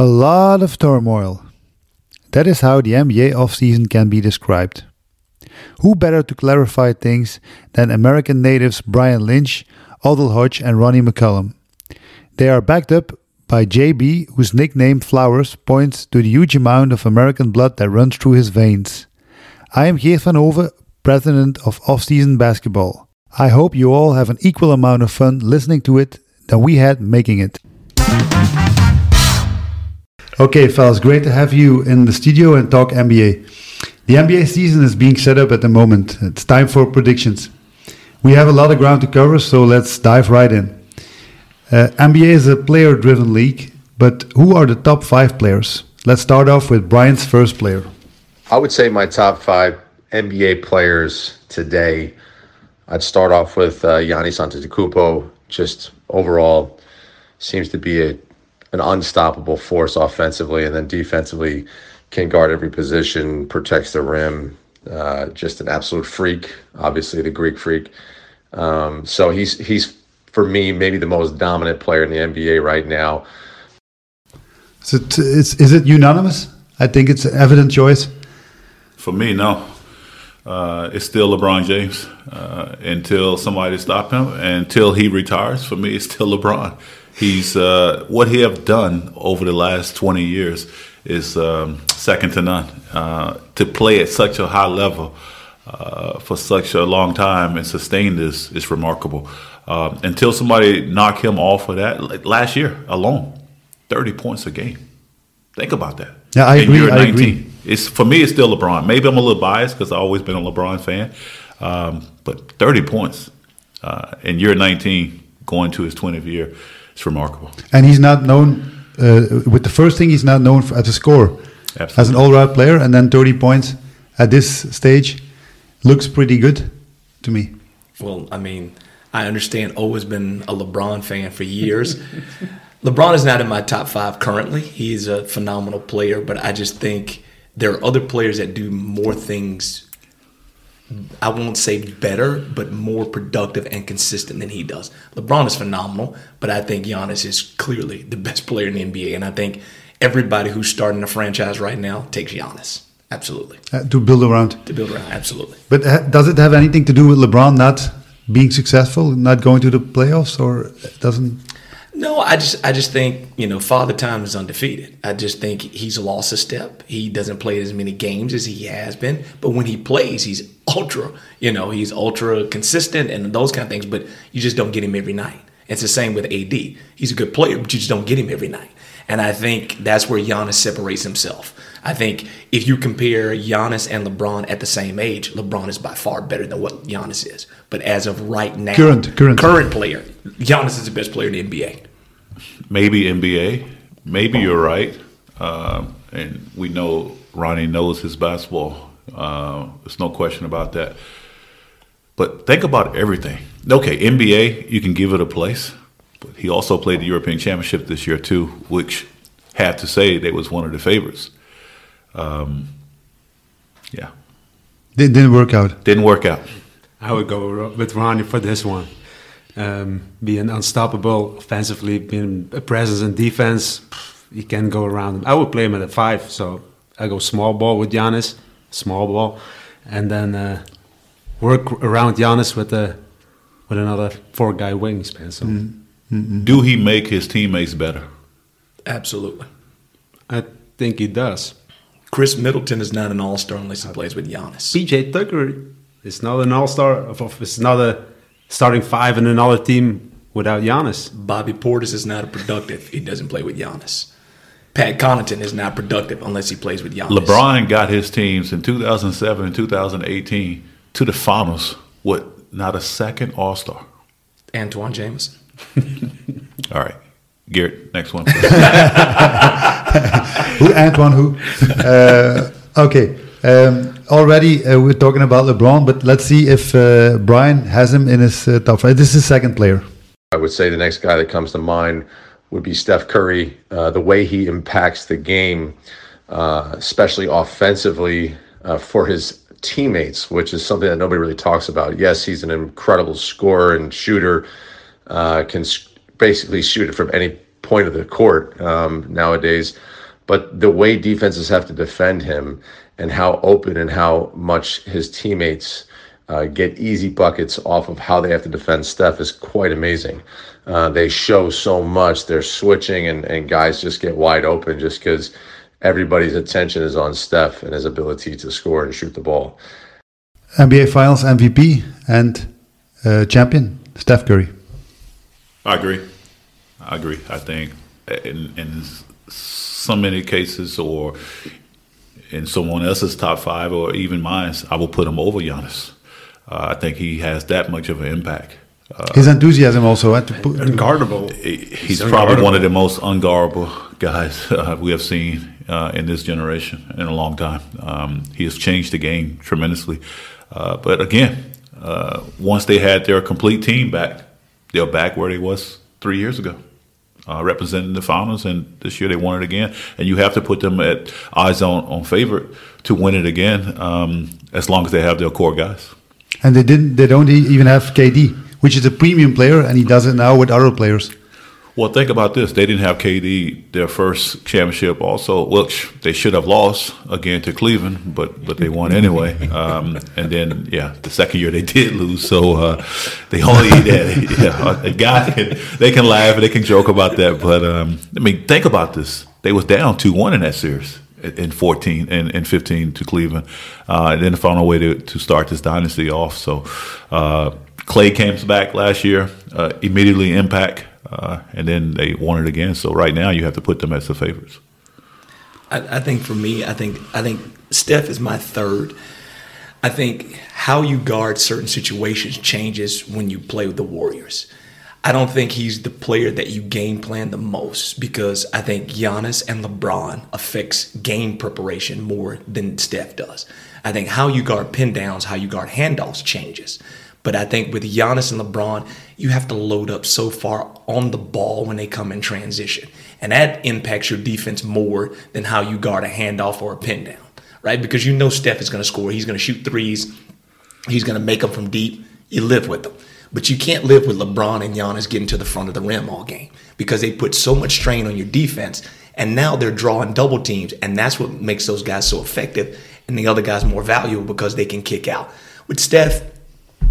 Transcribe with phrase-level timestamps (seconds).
[0.00, 1.42] A lot of turmoil.
[2.30, 4.84] That is how the NBA offseason can be described.
[5.80, 7.40] Who better to clarify things
[7.72, 9.66] than American natives Brian Lynch,
[10.04, 11.56] Odell Hodge, and Ronnie McCollum?
[12.36, 13.10] They are backed up
[13.48, 18.16] by JB, whose nickname Flowers points to the huge amount of American blood that runs
[18.16, 19.08] through his veins.
[19.74, 20.70] I am Geert Vanhove,
[21.02, 23.08] president of Offseason Basketball.
[23.36, 26.76] I hope you all have an equal amount of fun listening to it than we
[26.76, 27.58] had making it.
[30.40, 33.44] Okay, fellas, great to have you in the studio and talk NBA.
[34.06, 36.16] The NBA season is being set up at the moment.
[36.22, 37.50] It's time for predictions.
[38.22, 40.68] We have a lot of ground to cover, so let's dive right in.
[41.72, 45.82] Uh, NBA is a player driven league, but who are the top five players?
[46.06, 47.82] Let's start off with Brian's first player.
[48.48, 49.80] I would say my top five
[50.12, 52.14] NBA players today.
[52.86, 55.28] I'd start off with uh, Giannis Antetokounmpo.
[55.48, 56.78] Just overall,
[57.40, 58.16] seems to be a
[58.72, 61.66] an unstoppable force offensively, and then defensively
[62.10, 64.56] can guard every position, protects the rim.
[64.90, 66.54] Uh, just an absolute freak.
[66.76, 67.90] Obviously, the Greek freak.
[68.52, 69.96] Um, so he's he's
[70.32, 73.26] for me maybe the most dominant player in the NBA right now.
[74.82, 76.48] Is it is, is it unanimous?
[76.80, 78.08] I think it's an evident choice.
[78.96, 79.66] For me, no.
[80.46, 84.28] Uh, it's still LeBron James uh, until somebody stop him.
[84.32, 86.78] Until he retires, for me, it's still LeBron.
[87.18, 90.70] He's uh, what he have done over the last twenty years
[91.04, 92.66] is um, second to none.
[92.92, 95.14] Uh, to play at such a high level
[95.66, 99.28] uh, for such a long time and sustain this is remarkable.
[99.66, 103.38] Um, until somebody knock him off of that, like last year alone,
[103.88, 104.78] thirty points a game.
[105.56, 106.10] Think about that.
[106.36, 106.90] Yeah, I agree.
[106.90, 107.46] I agree.
[107.64, 108.22] It's for me.
[108.22, 108.86] It's still LeBron.
[108.86, 111.12] Maybe I'm a little biased because I've always been a LeBron fan,
[111.60, 113.30] um, but 30 points
[113.82, 116.54] uh, in year 19, going to his 20th year,
[116.98, 117.52] it's remarkable.
[117.72, 118.60] And he's not known
[118.98, 120.10] uh, with the first thing.
[120.10, 121.28] He's not known for, as a scorer,
[121.78, 122.00] Absolutely.
[122.02, 123.76] as an all-round player, and then 30 points
[124.18, 125.22] at this stage
[125.84, 126.68] looks pretty good
[127.22, 127.54] to me.
[128.00, 128.74] Well, I mean,
[129.14, 129.76] I understand.
[129.76, 132.02] Always been a LeBron fan for years.
[132.82, 134.60] LeBron is not in my top five currently.
[134.60, 137.22] He's a phenomenal player, but I just think
[137.56, 139.87] there are other players that do more things.
[141.20, 144.90] I won't say better, but more productive and consistent than he does.
[145.14, 149.14] LeBron is phenomenal, but I think Giannis is clearly the best player in the NBA,
[149.14, 149.60] and I think
[150.00, 152.84] everybody who's starting a franchise right now takes Giannis.
[153.10, 153.58] Absolutely.
[153.72, 154.64] Uh, to build around.
[154.66, 155.58] To build around, absolutely.
[155.68, 157.90] But ha does it have anything to do with LeBron not
[158.30, 161.40] being successful, not going to the playoffs, or doesn't?
[161.98, 164.96] No, I just I just think you know Father Time is undefeated.
[165.02, 166.84] I just think he's lost a step.
[166.86, 170.48] He doesn't play as many games as he has been, but when he plays, he's
[170.68, 171.12] ultra.
[171.40, 173.84] You know, he's ultra consistent and those kind of things.
[173.84, 175.40] But you just don't get him every night.
[175.66, 176.52] It's the same with AD.
[176.94, 178.70] He's a good player, but you just don't get him every night.
[179.08, 181.54] And I think that's where Giannis separates himself.
[181.82, 185.94] I think if you compare Giannis and LeBron at the same age, LeBron is by
[185.94, 187.46] far better than what Giannis is.
[187.70, 189.40] But as of right now, Current- current.
[189.40, 190.00] current player,
[190.38, 191.80] Giannis is the best player in the NBA.
[192.70, 193.68] Maybe NBA.
[194.04, 194.98] Maybe you're right.
[195.40, 198.90] Um, and we know Ronnie knows his basketball.
[199.14, 200.96] Uh, there's no question about that.
[202.16, 203.38] But think about everything.
[203.70, 205.72] Okay, NBA, you can give it a place.
[206.20, 209.06] But he also played the European Championship this year too, which
[209.54, 211.30] had to say they was one of the favorites.
[212.14, 212.68] Um,
[213.92, 214.10] yeah,
[214.96, 215.84] It didn't work out.
[215.84, 216.40] didn't work out.
[217.00, 218.86] I would go with Ronnie for this one.
[219.58, 225.22] Um, being unstoppable offensively, being a presence in defense, pff, you can go around him.
[225.26, 226.62] I would play him at a five, so
[226.98, 228.36] I go small ball with Giannis,
[228.70, 229.38] small ball,
[229.84, 230.64] and then uh,
[231.40, 232.96] work around Giannis with a
[233.68, 235.32] with another four guy wingspan.
[235.32, 235.46] So
[236.44, 238.08] Do he make his teammates better?
[238.86, 239.46] Absolutely.
[240.30, 240.44] I
[240.76, 241.54] think he does.
[242.10, 244.72] Khris Middleton is not an all star unless he plays with Giannis.
[244.74, 245.54] PJ Tucker
[246.02, 246.94] is not an all star.
[246.94, 248.04] Of, of, is not a
[248.48, 251.10] starting five in another team without Giannis.
[251.14, 252.80] Bobby Portis is not productive.
[252.80, 254.12] if He doesn't play with Giannis.
[254.74, 257.18] Pat Connaughton is not productive unless he plays with Giannis.
[257.18, 260.64] LeBron got his teams in 2007 and 2018
[260.94, 263.84] to the finals with not a second All Star.
[264.54, 265.38] Antawn Jamison.
[266.72, 266.94] All right,
[267.50, 268.24] Garrett, next one.
[270.58, 271.12] Who Antoine?
[271.12, 271.36] Who?
[271.84, 273.18] uh, okay.
[273.42, 278.08] Um, already uh, we're talking about LeBron, but let's see if uh, Brian has him
[278.08, 278.96] in his uh, top five.
[278.96, 279.82] This is second player.
[280.32, 282.04] I would say the next guy that comes to mind
[282.50, 283.56] would be Steph Curry.
[283.70, 285.74] Uh, the way he impacts the game,
[286.28, 291.98] uh, especially offensively, uh, for his teammates, which is something that nobody really talks about.
[291.98, 294.46] Yes, he's an incredible scorer and shooter,
[295.08, 295.64] can
[296.18, 297.30] basically shoot it from any
[297.62, 299.78] point of the court um, nowadays.
[300.26, 302.60] But the way defenses have to defend him
[302.98, 305.84] and how open and how much his teammates
[306.28, 310.22] uh, get easy buckets off of how they have to defend Steph is quite amazing.
[310.66, 312.26] Uh, they show so much.
[312.26, 315.34] They're switching, and, and guys just get wide open just because
[315.80, 319.58] everybody's attention is on Steph and his ability to score and shoot the ball.
[320.56, 322.54] NBA Finals MVP and
[323.04, 324.48] uh, champion, Steph Curry.
[325.64, 326.06] I agree.
[326.80, 327.20] I agree.
[327.30, 327.72] I think
[328.24, 328.82] in, in
[329.28, 331.14] so many cases, or
[332.30, 335.92] in someone else's top five, or even mine, I will put him over Giannis.
[336.46, 338.56] Uh, I think he has that much of an impact.
[338.94, 341.30] Uh, His enthusiasm also had to put unguardable.
[341.32, 346.06] He's, he's probably one of the most unguardable guys uh, we have seen uh, in
[346.06, 347.60] this generation in a long time.
[347.80, 350.00] Um, he has changed the game tremendously.
[350.50, 351.52] Uh, but again,
[351.82, 354.22] uh, once they had their complete team back,
[354.72, 356.56] they're back where they was three years ago.
[357.28, 359.74] Uh, representing the finals, and this year they won it again.
[359.98, 362.46] And you have to put them at eyes on, on favorite
[362.84, 365.94] to win it again, um, as long as they have their core guys.
[366.42, 366.96] And they didn't.
[366.96, 370.38] They don't even have KD, which is a premium player, and he does it now
[370.38, 371.14] with other players.
[371.78, 372.50] Well, think about this.
[372.50, 377.52] They didn't have KD their first championship also, which they should have lost again to
[377.52, 379.36] Cleveland, but but they won anyway.
[379.58, 382.84] Um, and then, yeah, the second year they did lose, so uh,
[383.30, 384.08] they only that.
[384.38, 387.98] Yeah, a guy can they can laugh and they can joke about that, but um,
[388.16, 389.26] I mean, think about this.
[389.42, 393.46] They was down two one in that series in 14 and, and 15 to Cleveland,
[393.88, 396.36] uh, and then found a way to, to start this dynasty off.
[396.36, 396.64] So
[397.10, 397.50] uh,
[397.86, 402.74] Klay came back last year, uh, immediately impact uh, and then they won it again.
[402.74, 404.58] So right now, you have to put them as the favorites.
[405.70, 407.40] I, I think for me, I think I think
[407.70, 408.94] Steph is my third.
[409.82, 414.52] I think how you guard certain situations changes when you play with the Warriors.
[415.04, 418.88] I don't think he's the player that you game plan the most because I think
[418.88, 423.46] Giannis and LeBron affects game preparation more than Steph does.
[423.84, 426.80] I think how you guard pin downs, how you guard handoffs changes.
[427.22, 431.10] But I think with Giannis and LeBron, you have to load up so far on
[431.10, 432.88] the ball when they come in transition.
[433.20, 437.04] And that impacts your defense more than how you guard a handoff or a pin
[437.04, 437.26] down,
[437.62, 437.80] right?
[437.80, 439.10] Because you know Steph is going to score.
[439.10, 440.16] He's going to shoot threes.
[440.88, 442.04] He's going to make them from deep.
[442.28, 442.94] You live with them.
[443.32, 446.08] But you can't live with LeBron and Giannis getting to the front of the rim
[446.08, 448.82] all game because they put so much strain on your defense.
[449.14, 450.72] And now they're drawing double teams.
[450.74, 452.78] And that's what makes those guys so effective
[453.08, 455.30] and the other guys more valuable because they can kick out.
[455.66, 456.22] With Steph,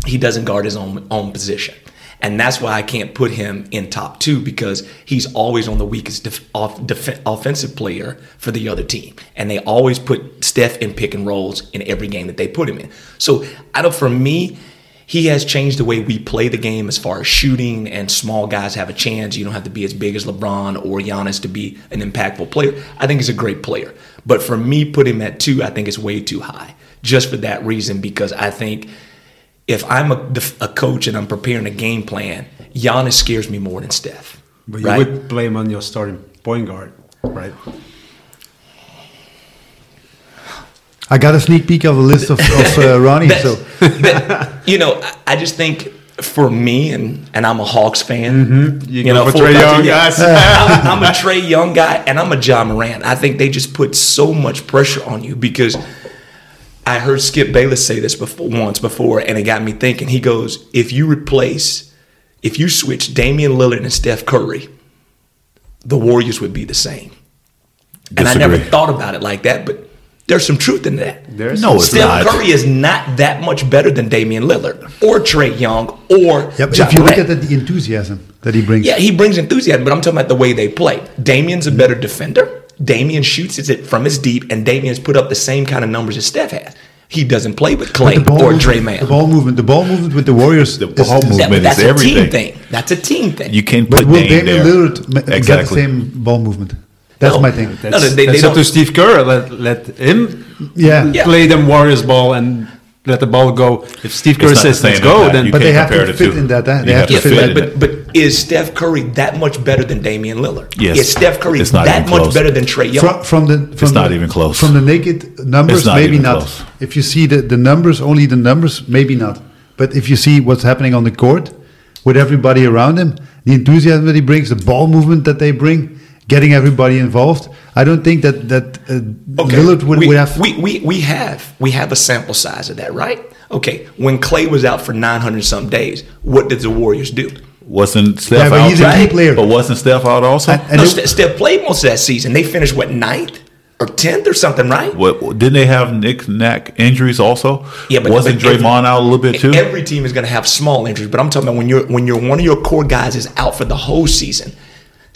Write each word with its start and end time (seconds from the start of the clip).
he 0.06 0.18
doesn't 0.18 0.46
guard 0.46 0.66
his 0.66 0.76
own 0.76 1.08
own 1.10 1.32
position. 1.32 1.76
And 2.20 2.40
that's 2.40 2.60
why 2.60 2.74
I 2.74 2.82
can't 2.82 3.14
put 3.14 3.32
him 3.32 3.68
in 3.72 3.90
top 3.90 4.20
two 4.20 4.42
because 4.42 4.90
he's 5.06 5.32
always 5.34 5.68
on 5.68 5.78
the 5.78 5.86
weakest 5.86 6.24
def- 6.24 6.50
off 6.54 6.84
def- 6.86 7.22
offensive 7.26 7.76
player 7.76 8.16
for 8.40 8.52
the 8.52 8.70
other 8.70 8.84
team. 8.84 9.16
And 9.36 9.52
they 9.52 9.60
always 9.60 10.00
put 10.00 10.44
Steph 10.44 10.78
in 10.80 10.94
pick 10.94 11.14
and 11.14 11.28
rolls 11.28 11.70
in 11.72 11.84
every 11.84 12.08
game 12.08 12.28
that 12.28 12.38
they 12.38 12.48
put 12.48 12.70
him 12.70 12.80
in. 12.80 12.90
So 13.20 13.46
I 13.74 13.84
don't, 13.84 13.94
for 13.94 14.10
me, 14.10 14.58
he 15.06 15.28
has 15.28 15.46
changed 15.46 15.78
the 15.78 15.86
way 15.86 16.00
we 16.00 16.18
play 16.18 16.48
the 16.48 16.58
game 16.58 16.88
as 16.88 16.98
far 16.98 17.20
as 17.20 17.28
shooting 17.28 17.88
and 17.88 18.10
small 18.10 18.48
guys 18.48 18.74
have 18.76 18.90
a 18.90 18.94
chance. 18.94 19.38
You 19.38 19.46
don't 19.46 19.54
have 19.54 19.64
to 19.66 19.70
be 19.70 19.84
as 19.84 19.94
big 19.94 20.16
as 20.16 20.26
LeBron 20.26 20.84
or 20.84 21.00
Giannis 21.00 21.42
to 21.44 21.48
be 21.48 21.78
an 21.92 22.02
impactful 22.02 22.50
player. 22.50 22.84
I 22.98 23.06
think 23.06 23.20
he's 23.20 23.30
a 23.30 23.34
great 23.34 23.62
player. 23.62 23.94
But 24.26 24.42
for 24.42 24.58
me, 24.58 24.92
put 24.92 25.08
him 25.08 25.22
at 25.22 25.40
two, 25.40 25.62
I 25.62 25.70
think 25.70 25.88
it's 25.88 26.00
way 26.00 26.20
too 26.22 26.42
high. 26.42 26.74
Just 27.04 27.30
for 27.30 27.38
that 27.38 27.64
reason, 27.64 28.02
because 28.02 28.34
I 28.34 28.50
think– 28.50 28.90
if 29.68 29.84
I'm 29.90 30.12
a, 30.12 30.34
a 30.62 30.70
coach 30.70 31.08
and 31.08 31.18
I'm 31.18 31.28
preparing 31.28 31.66
a 31.66 31.72
game 31.72 32.04
plan, 32.04 32.48
Giannis 32.74 33.14
scares 33.14 33.50
me 33.50 33.60
more 33.60 33.82
than 33.82 33.92
Steph. 33.92 34.42
But 34.68 34.82
you 34.82 34.88
right? 34.88 34.98
would 34.98 35.28
blame 35.28 35.52
him 35.52 35.58
on 35.58 35.70
your 35.70 35.82
starting 35.82 36.18
point 36.44 36.68
guard, 36.68 36.94
right? 37.24 37.54
I 41.10 41.18
got 41.18 41.36
a 41.36 41.40
sneak 41.40 41.68
peek 41.68 41.86
of 41.86 41.98
a 41.98 42.02
list 42.02 42.30
of, 42.30 42.40
of 42.40 42.78
uh, 42.78 43.00
Ronnie. 43.00 43.30
so, 43.30 43.56
you 44.66 44.78
know, 44.78 45.02
I 45.26 45.38
just 45.38 45.56
think 45.56 45.94
for 46.22 46.50
me, 46.50 46.92
and 46.92 47.30
and 47.34 47.46
I'm 47.46 47.60
a 47.62 47.64
Hawks 47.64 48.02
fan. 48.02 48.46
Mm-hmm. 48.46 48.90
You, 48.90 49.04
you 49.04 49.14
know, 49.14 49.30
for 49.32 49.38
Trae 49.38 49.54
Young 49.54 49.86
guys. 49.86 50.20
I'm, 50.20 50.88
I'm 50.98 51.04
a 51.04 51.08
Trae 51.08 51.48
Young 51.48 51.74
guy, 51.74 52.04
and 52.08 52.20
I'm 52.20 52.32
a 52.34 52.38
Ja 52.38 52.64
Morant. 52.66 53.06
I 53.06 53.16
think 53.16 53.38
they 53.38 53.48
just 53.48 53.74
put 53.74 53.96
so 53.96 54.34
much 54.34 54.68
pressure 54.68 55.04
on 55.06 55.24
you 55.24 55.36
because 55.36 55.78
I 56.88 57.00
heard 57.00 57.22
Skip 57.22 57.52
Bayless 57.52 57.86
say 57.86 58.00
this 58.00 58.16
before, 58.16 58.48
once 58.48 58.80
before, 58.80 59.20
and 59.20 59.38
it 59.38 59.44
got 59.44 59.62
me 59.62 59.74
thinking. 59.74 60.08
He 60.08 60.22
goes, 60.22 60.70
if 60.74 60.94
you 60.94 61.06
replace, 61.06 61.94
if 62.42 62.58
you 62.58 62.70
switch 62.70 63.14
Damian 63.14 63.52
Lillard 63.54 63.80
and 63.80 63.92
Steph 63.92 64.26
Curry, 64.26 64.70
the 65.82 65.98
Warriors 65.98 66.40
would 66.40 66.54
be 66.54 66.64
the 66.64 66.74
same. 66.74 67.12
And 68.16 68.26
I 68.26 68.36
never 68.36 68.58
thought 68.58 68.90
about 68.90 69.16
it 69.16 69.22
like 69.22 69.44
that, 69.44 69.66
but 69.66 69.90
there's 70.28 70.48
some 70.48 70.58
truth 70.58 70.86
in 70.86 70.96
that. 70.96 71.26
There's 71.28 71.62
no, 71.62 71.78
Steph 71.78 72.26
not. 72.26 72.26
Curry 72.26 72.52
is 72.52 72.66
not 72.66 73.18
that 73.18 73.44
much 73.44 73.70
better 73.70 73.92
than 73.92 74.08
Damian 74.08 74.44
Lillard 74.44 74.84
or 75.04 75.20
Trae 75.20 75.60
Young 75.60 75.90
or. 76.10 76.54
Yeah, 76.58 76.68
if 76.70 76.94
you 76.94 77.04
look 77.04 77.18
at 77.18 77.28
the, 77.28 77.36
the, 77.36 77.54
enthusiasm 77.54 78.34
that 78.44 78.56
he 78.56 78.66
brings. 78.66 78.86
Yeah, 78.86 78.96
he 78.96 79.12
brings 79.12 79.38
enthusiasm, 79.38 79.84
but 79.84 79.92
I'm 79.92 80.00
talking 80.00 80.20
about 80.20 80.30
the 80.30 80.36
way 80.36 80.54
they 80.54 80.70
play. 80.70 81.06
Damian's 81.22 81.68
a 81.68 81.72
better 81.72 81.96
defender. 81.96 82.64
Damian 82.84 83.24
shoots 83.24 83.58
it 83.58 83.88
from 83.88 84.04
his 84.04 84.20
deep, 84.20 84.52
and 84.52 84.66
Damian's 84.66 85.00
put 85.00 85.18
up 85.18 85.30
the 85.30 85.36
same 85.36 85.66
kind 85.66 85.84
of 85.84 85.90
numbers 85.90 86.18
as 86.18 86.26
Steph 86.26 86.52
has. 86.52 86.76
He 87.10 87.24
doesn't 87.24 87.56
play 87.56 87.76
with 87.76 87.94
Klay 87.94 88.18
or 88.18 88.54
Draymond. 88.54 89.00
The 89.00 89.06
ball 89.06 89.28
movement, 89.28 89.56
the 89.56 89.64
ball 89.64 89.86
movement 89.86 90.14
with 90.14 90.26
the 90.26 90.34
Warriors, 90.34 90.78
the 90.78 90.88
ball 90.88 91.20
is, 91.20 91.30
movement 91.30 91.64
that's 91.64 91.80
is 91.80 91.86
a 91.86 91.88
everything. 91.88 92.16
Team 92.16 92.30
thing. 92.32 92.60
That's 92.70 92.92
a 92.92 92.98
team 92.98 93.32
thing. 93.32 93.54
You 93.54 93.64
can't 93.64 93.90
put 93.90 94.00
but 94.00 94.08
will 94.08 94.28
Dame 94.28 94.46
Damian 94.46 94.66
Lillard 94.68 95.30
exactly. 95.30 95.42
get 95.42 95.58
the 95.62 95.66
same 95.68 96.24
ball 96.24 96.40
movement? 96.40 96.74
That's 97.20 97.36
no, 97.36 97.42
my 97.42 97.52
thing. 97.52 97.70
That's, 97.82 97.82
no, 97.82 98.00
they, 98.00 98.26
that's 98.26 98.42
they 98.42 98.48
up 98.48 98.54
to 98.54 98.64
Steve 98.64 98.94
Kerr. 98.94 99.24
Let, 99.24 99.52
let 99.52 99.88
him 99.98 100.46
yeah. 100.76 101.24
play 101.24 101.48
them 101.48 101.68
Warriors 101.68 102.04
ball 102.04 102.34
and 102.34 102.68
let 103.08 103.20
the 103.20 103.28
ball 103.28 103.52
go. 103.52 103.84
If 104.04 104.14
Steve 104.14 104.38
Kerr 104.38 104.54
says 104.54 104.84
let's 104.84 105.00
go, 105.00 105.32
then 105.32 105.50
but 105.50 105.62
they 105.62 105.74
have 105.74 105.90
to 105.90 106.14
fit 106.14 106.38
in 106.38 106.48
that. 106.48 106.66
They 106.66 106.94
have, 106.94 107.08
to 107.08 107.20
fit. 107.20 107.56
But 107.56 107.80
but 107.80 108.16
is 108.16 108.38
Steph 108.38 108.76
Curry 108.76 109.04
that 109.22 109.38
much 109.38 109.64
better 109.64 109.84
than 109.84 110.02
Damian 110.02 110.40
Lillard? 110.40 110.76
Yes. 110.78 110.98
Is 111.00 111.12
Steph 111.12 111.40
Curry 111.40 111.62
that 111.64 112.10
much 112.10 112.34
better 112.34 112.52
than 112.52 112.66
Trae 112.66 112.92
Young? 112.94 113.04
From, 113.04 113.24
from 113.24 113.46
the 113.48 113.58
from 113.58 113.72
it's 113.72 113.92
the, 113.92 114.02
not 114.02 114.12
even 114.12 114.30
close. 114.30 114.60
From 114.60 114.74
the 114.74 114.82
naked 114.82 115.46
numbers, 115.46 115.86
not 115.86 115.96
maybe 115.96 116.20
not. 116.20 116.40
Close. 116.40 116.64
If 116.80 116.96
you 116.96 117.02
see 117.02 117.26
the, 117.26 117.42
the 117.42 117.58
numbers, 117.58 118.02
only 118.02 118.26
the 118.26 118.36
numbers, 118.36 118.88
maybe 118.88 119.16
not. 119.16 119.42
But 119.78 119.96
if 119.96 120.10
you 120.10 120.16
see 120.16 120.40
what's 120.42 120.64
happening 120.64 120.94
on 120.94 121.04
the 121.04 121.12
court 121.12 121.54
with 122.04 122.18
everybody 122.18 122.66
around 122.66 122.98
him, 122.98 123.16
the 123.46 123.54
enthusiasm 123.54 124.06
that 124.06 124.16
he 124.16 124.22
brings, 124.22 124.50
the 124.50 124.56
ball 124.56 124.88
movement 124.88 125.24
that 125.26 125.40
they 125.40 125.52
bring, 125.52 126.00
getting 126.28 126.54
everybody 126.54 127.00
involved. 127.00 127.48
I 127.78 127.84
don't 127.84 128.04
think 128.04 128.24
that 128.24 128.50
that 128.50 128.68
uh, 128.90 129.44
okay. 129.44 129.56
Lillard 129.58 129.84
would, 129.84 130.00
we, 130.00 130.08
would 130.08 130.18
have. 130.18 130.40
We, 130.40 130.58
we 130.58 130.80
we 130.80 131.02
have 131.02 131.40
we 131.60 131.72
have 131.72 131.92
a 131.92 131.96
sample 131.96 132.34
size 132.34 132.72
of 132.72 132.78
that, 132.78 132.92
right? 132.94 133.20
Okay, 133.52 133.86
when 133.98 134.18
Klay 134.20 134.50
was 134.50 134.66
out 134.66 134.82
for 134.82 134.94
900 134.94 135.44
some 135.46 135.70
days, 135.70 136.04
what 136.24 136.50
did 136.50 136.60
the 136.62 136.70
Warriors 136.72 137.12
do? 137.12 137.30
Wasn't 137.62 138.20
Steph 138.20 138.40
Yeah, 138.40 138.50
but 138.50 138.60
out? 138.62 138.70
he's 138.70 138.82
a 138.82 138.92
key 138.96 139.08
player. 139.08 139.36
But 139.36 139.48
wasn't 139.48 139.78
Steph 139.78 140.06
out 140.06 140.24
also? 140.24 140.54
And- 140.54 140.62
and 140.72 140.78
no, 140.78 140.84
it- 140.84 141.08
Steph 141.08 141.38
played 141.38 141.62
most 141.64 141.84
of 141.84 141.90
that 141.92 142.00
season. 142.00 142.34
They 142.34 142.44
finished 142.44 142.76
what 142.76 142.92
ninth 142.92 143.40
or 143.80 143.86
tenth 143.86 144.26
or 144.28 144.34
something, 144.34 144.70
right? 144.70 144.94
what, 144.96 145.20
didn't 145.38 145.54
they 145.54 145.66
have 145.68 145.94
Nick 145.94 146.28
Knack 146.28 146.80
injuries 146.80 147.20
also? 147.20 147.66
Yeah, 147.90 148.00
but 148.00 148.12
wasn't 148.12 148.42
but 148.42 148.46
every- 148.54 148.64
Draymond 148.64 148.86
out 148.86 149.02
a 149.02 149.04
little 149.04 149.18
bit 149.20 149.40
too? 149.40 149.52
Every 149.54 149.84
team 149.84 150.04
is 150.06 150.14
going 150.14 150.26
to 150.26 150.32
have 150.32 150.48
small 150.48 150.88
injuries, 150.88 151.10
but 151.10 151.20
I'm 151.20 151.30
talking 151.30 151.48
about 151.48 151.58
when 151.58 151.70
you're 151.70 151.86
when 151.88 152.08
you're 152.08 152.20
one 152.20 152.40
of 152.40 152.46
your 152.46 152.60
core 152.62 152.86
guys 152.86 153.16
is 153.16 153.28
out 153.38 153.56
for 153.56 153.66
the 153.66 153.76
whole 153.78 154.08
season. 154.08 154.52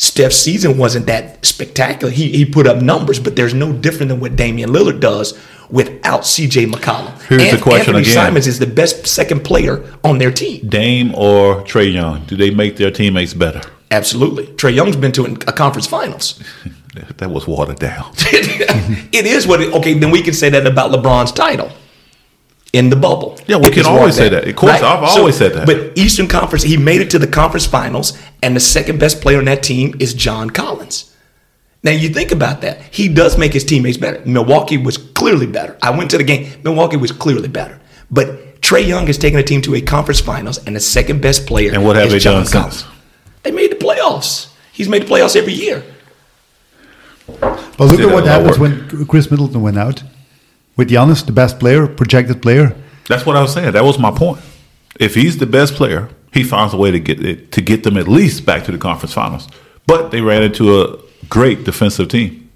Steph's 0.02 0.36
season 0.36 0.80
wasn't 0.80 1.06
that 1.06 1.46
spectacular. 1.46 2.12
He 2.12 2.32
he 2.32 2.44
put 2.44 2.66
up 2.66 2.82
numbers, 2.82 3.20
but 3.20 3.36
there's 3.36 3.54
no 3.54 3.72
different 3.72 4.10
than 4.10 4.20
what 4.20 4.36
Damian 4.36 4.72
Lillard 4.72 5.00
does 5.00 5.40
without 5.70 6.26
C.J. 6.26 6.66
McCollum. 6.66 7.22
Here's 7.28 7.52
the 7.52 7.62
question 7.62 7.96
Anthony 7.96 8.02
again. 8.02 8.14
Simons 8.16 8.48
is 8.48 8.58
the 8.58 8.66
best 8.66 9.06
second 9.06 9.44
player 9.44 9.86
on 10.04 10.18
their 10.18 10.32
team. 10.32 10.68
Dame 10.68 11.14
or 11.14 11.62
Trae 11.66 11.94
Young? 11.94 12.26
Do 12.26 12.36
they 12.36 12.50
make 12.50 12.78
their 12.78 12.90
teammates 12.90 13.36
better? 13.36 13.62
Absolutely, 13.92 14.48
Trae 14.48 14.74
Young's 14.74 14.96
been 14.96 15.12
to 15.12 15.26
a 15.26 15.54
conference 15.54 15.86
finals. 15.86 16.42
That 17.18 17.32
was 17.32 17.48
watered 17.48 17.80
down. 17.80 18.12
it 18.18 19.26
is 19.26 19.48
what. 19.48 19.62
It, 19.62 19.74
okay, 19.76 19.94
then 19.94 20.12
we 20.12 20.22
can 20.22 20.34
say 20.34 20.50
that 20.50 20.68
about 20.68 20.92
LeBron's 20.92 21.32
title 21.32 21.72
in 22.74 22.90
the 22.90 22.96
bubble. 22.96 23.38
Yeah, 23.48 23.58
we 23.58 23.70
can 23.70 23.86
always 23.86 24.16
say 24.16 24.30
that. 24.30 24.48
Of 24.48 24.56
course, 24.56 24.82
I've 24.82 25.04
always 25.04 25.36
said 25.36 25.54
that. 25.54 25.66
But 25.66 25.98
Eastern 25.98 26.28
Conference, 26.28 26.64
he 26.64 26.78
made 26.78 27.02
it 27.02 27.10
to 27.12 27.20
the 27.20 27.28
conference 27.28 27.66
finals, 27.66 28.18
and 28.42 28.56
the 28.56 28.60
second 28.62 29.00
best 29.00 29.22
player 29.22 29.40
on 29.40 29.46
that 29.46 29.64
team 29.64 29.96
is 30.00 30.14
John 30.14 30.50
Collins. 30.50 31.16
Now 31.84 31.92
you 31.92 32.10
think 32.10 32.32
about 32.32 32.62
that. 32.62 32.82
He 32.94 33.08
does 33.08 33.38
make 33.38 33.54
his 33.54 33.66
teammates 33.66 33.98
better. 33.98 34.22
Milwaukee 34.26 34.78
was 34.78 34.98
clearly 34.98 35.48
better. 35.48 35.78
I 35.82 35.90
went 35.90 36.12
to 36.12 36.18
the 36.18 36.24
game. 36.24 36.52
Milwaukee 36.64 36.98
was 36.98 37.12
clearly 37.12 37.48
better. 37.48 37.80
But 38.12 38.62
Trae 38.62 38.88
Young 38.88 39.08
has 39.08 39.18
taken 39.18 39.40
a 39.40 39.44
team 39.44 39.62
to 39.64 39.76
a 39.76 39.82
conference 39.82 40.20
finals, 40.20 40.60
and 40.66 40.76
the 40.76 40.80
second 40.80 41.22
best 41.22 41.48
player 41.48 41.72
And 41.74 41.84
what 41.84 41.96
have 41.96 42.06
is 42.08 42.14
they 42.14 42.20
John 42.20 42.44
done 42.44 42.52
Collins. 42.52 42.78
since? 42.82 42.92
They 43.44 43.52
made 43.52 43.72
the 43.72 43.76
playoffs. 43.78 44.50
He's 44.72 44.88
made 44.88 45.02
the 45.02 45.08
playoffs 45.08 45.36
every 45.36 45.54
year. 45.54 45.84
But 47.40 47.80
look 47.80 48.00
at 48.00 48.06
what 48.06 48.26
lot 48.26 48.28
happens 48.28 48.60
work. 48.60 48.92
when 48.92 49.06
Khris 49.08 49.32
Middleton 49.32 49.62
went 49.62 49.78
out. 49.78 50.04
With 50.82 50.90
Giannis, 50.90 51.24
the 51.24 51.32
best 51.32 51.60
player, 51.60 51.86
projected 51.86 52.42
player. 52.42 52.76
That's 53.08 53.24
what 53.24 53.36
I 53.36 53.42
was 53.44 53.54
saying. 53.54 53.74
That 53.74 53.84
was 53.84 54.00
my 54.00 54.10
point. 54.10 54.42
If 55.00 55.14
he's 55.14 55.38
the 55.38 55.46
best 55.46 55.76
player, 55.76 56.10
he 56.34 56.44
finds 56.44 56.74
a 56.74 56.78
way 56.78 56.90
to 56.90 57.00
get 57.00 57.24
it, 57.24 57.52
to 57.52 57.62
get 57.62 57.84
them 57.84 57.98
at 57.98 58.08
least 58.08 58.48
back 58.48 58.64
to 58.64 58.72
the 58.72 58.80
conference 58.80 59.14
finals. 59.14 59.48
But 59.86 60.10
they 60.10 60.22
ran 60.22 60.42
into 60.42 60.82
a 60.82 60.98
great 61.30 61.66
defensive 61.66 62.08
team 62.10 62.50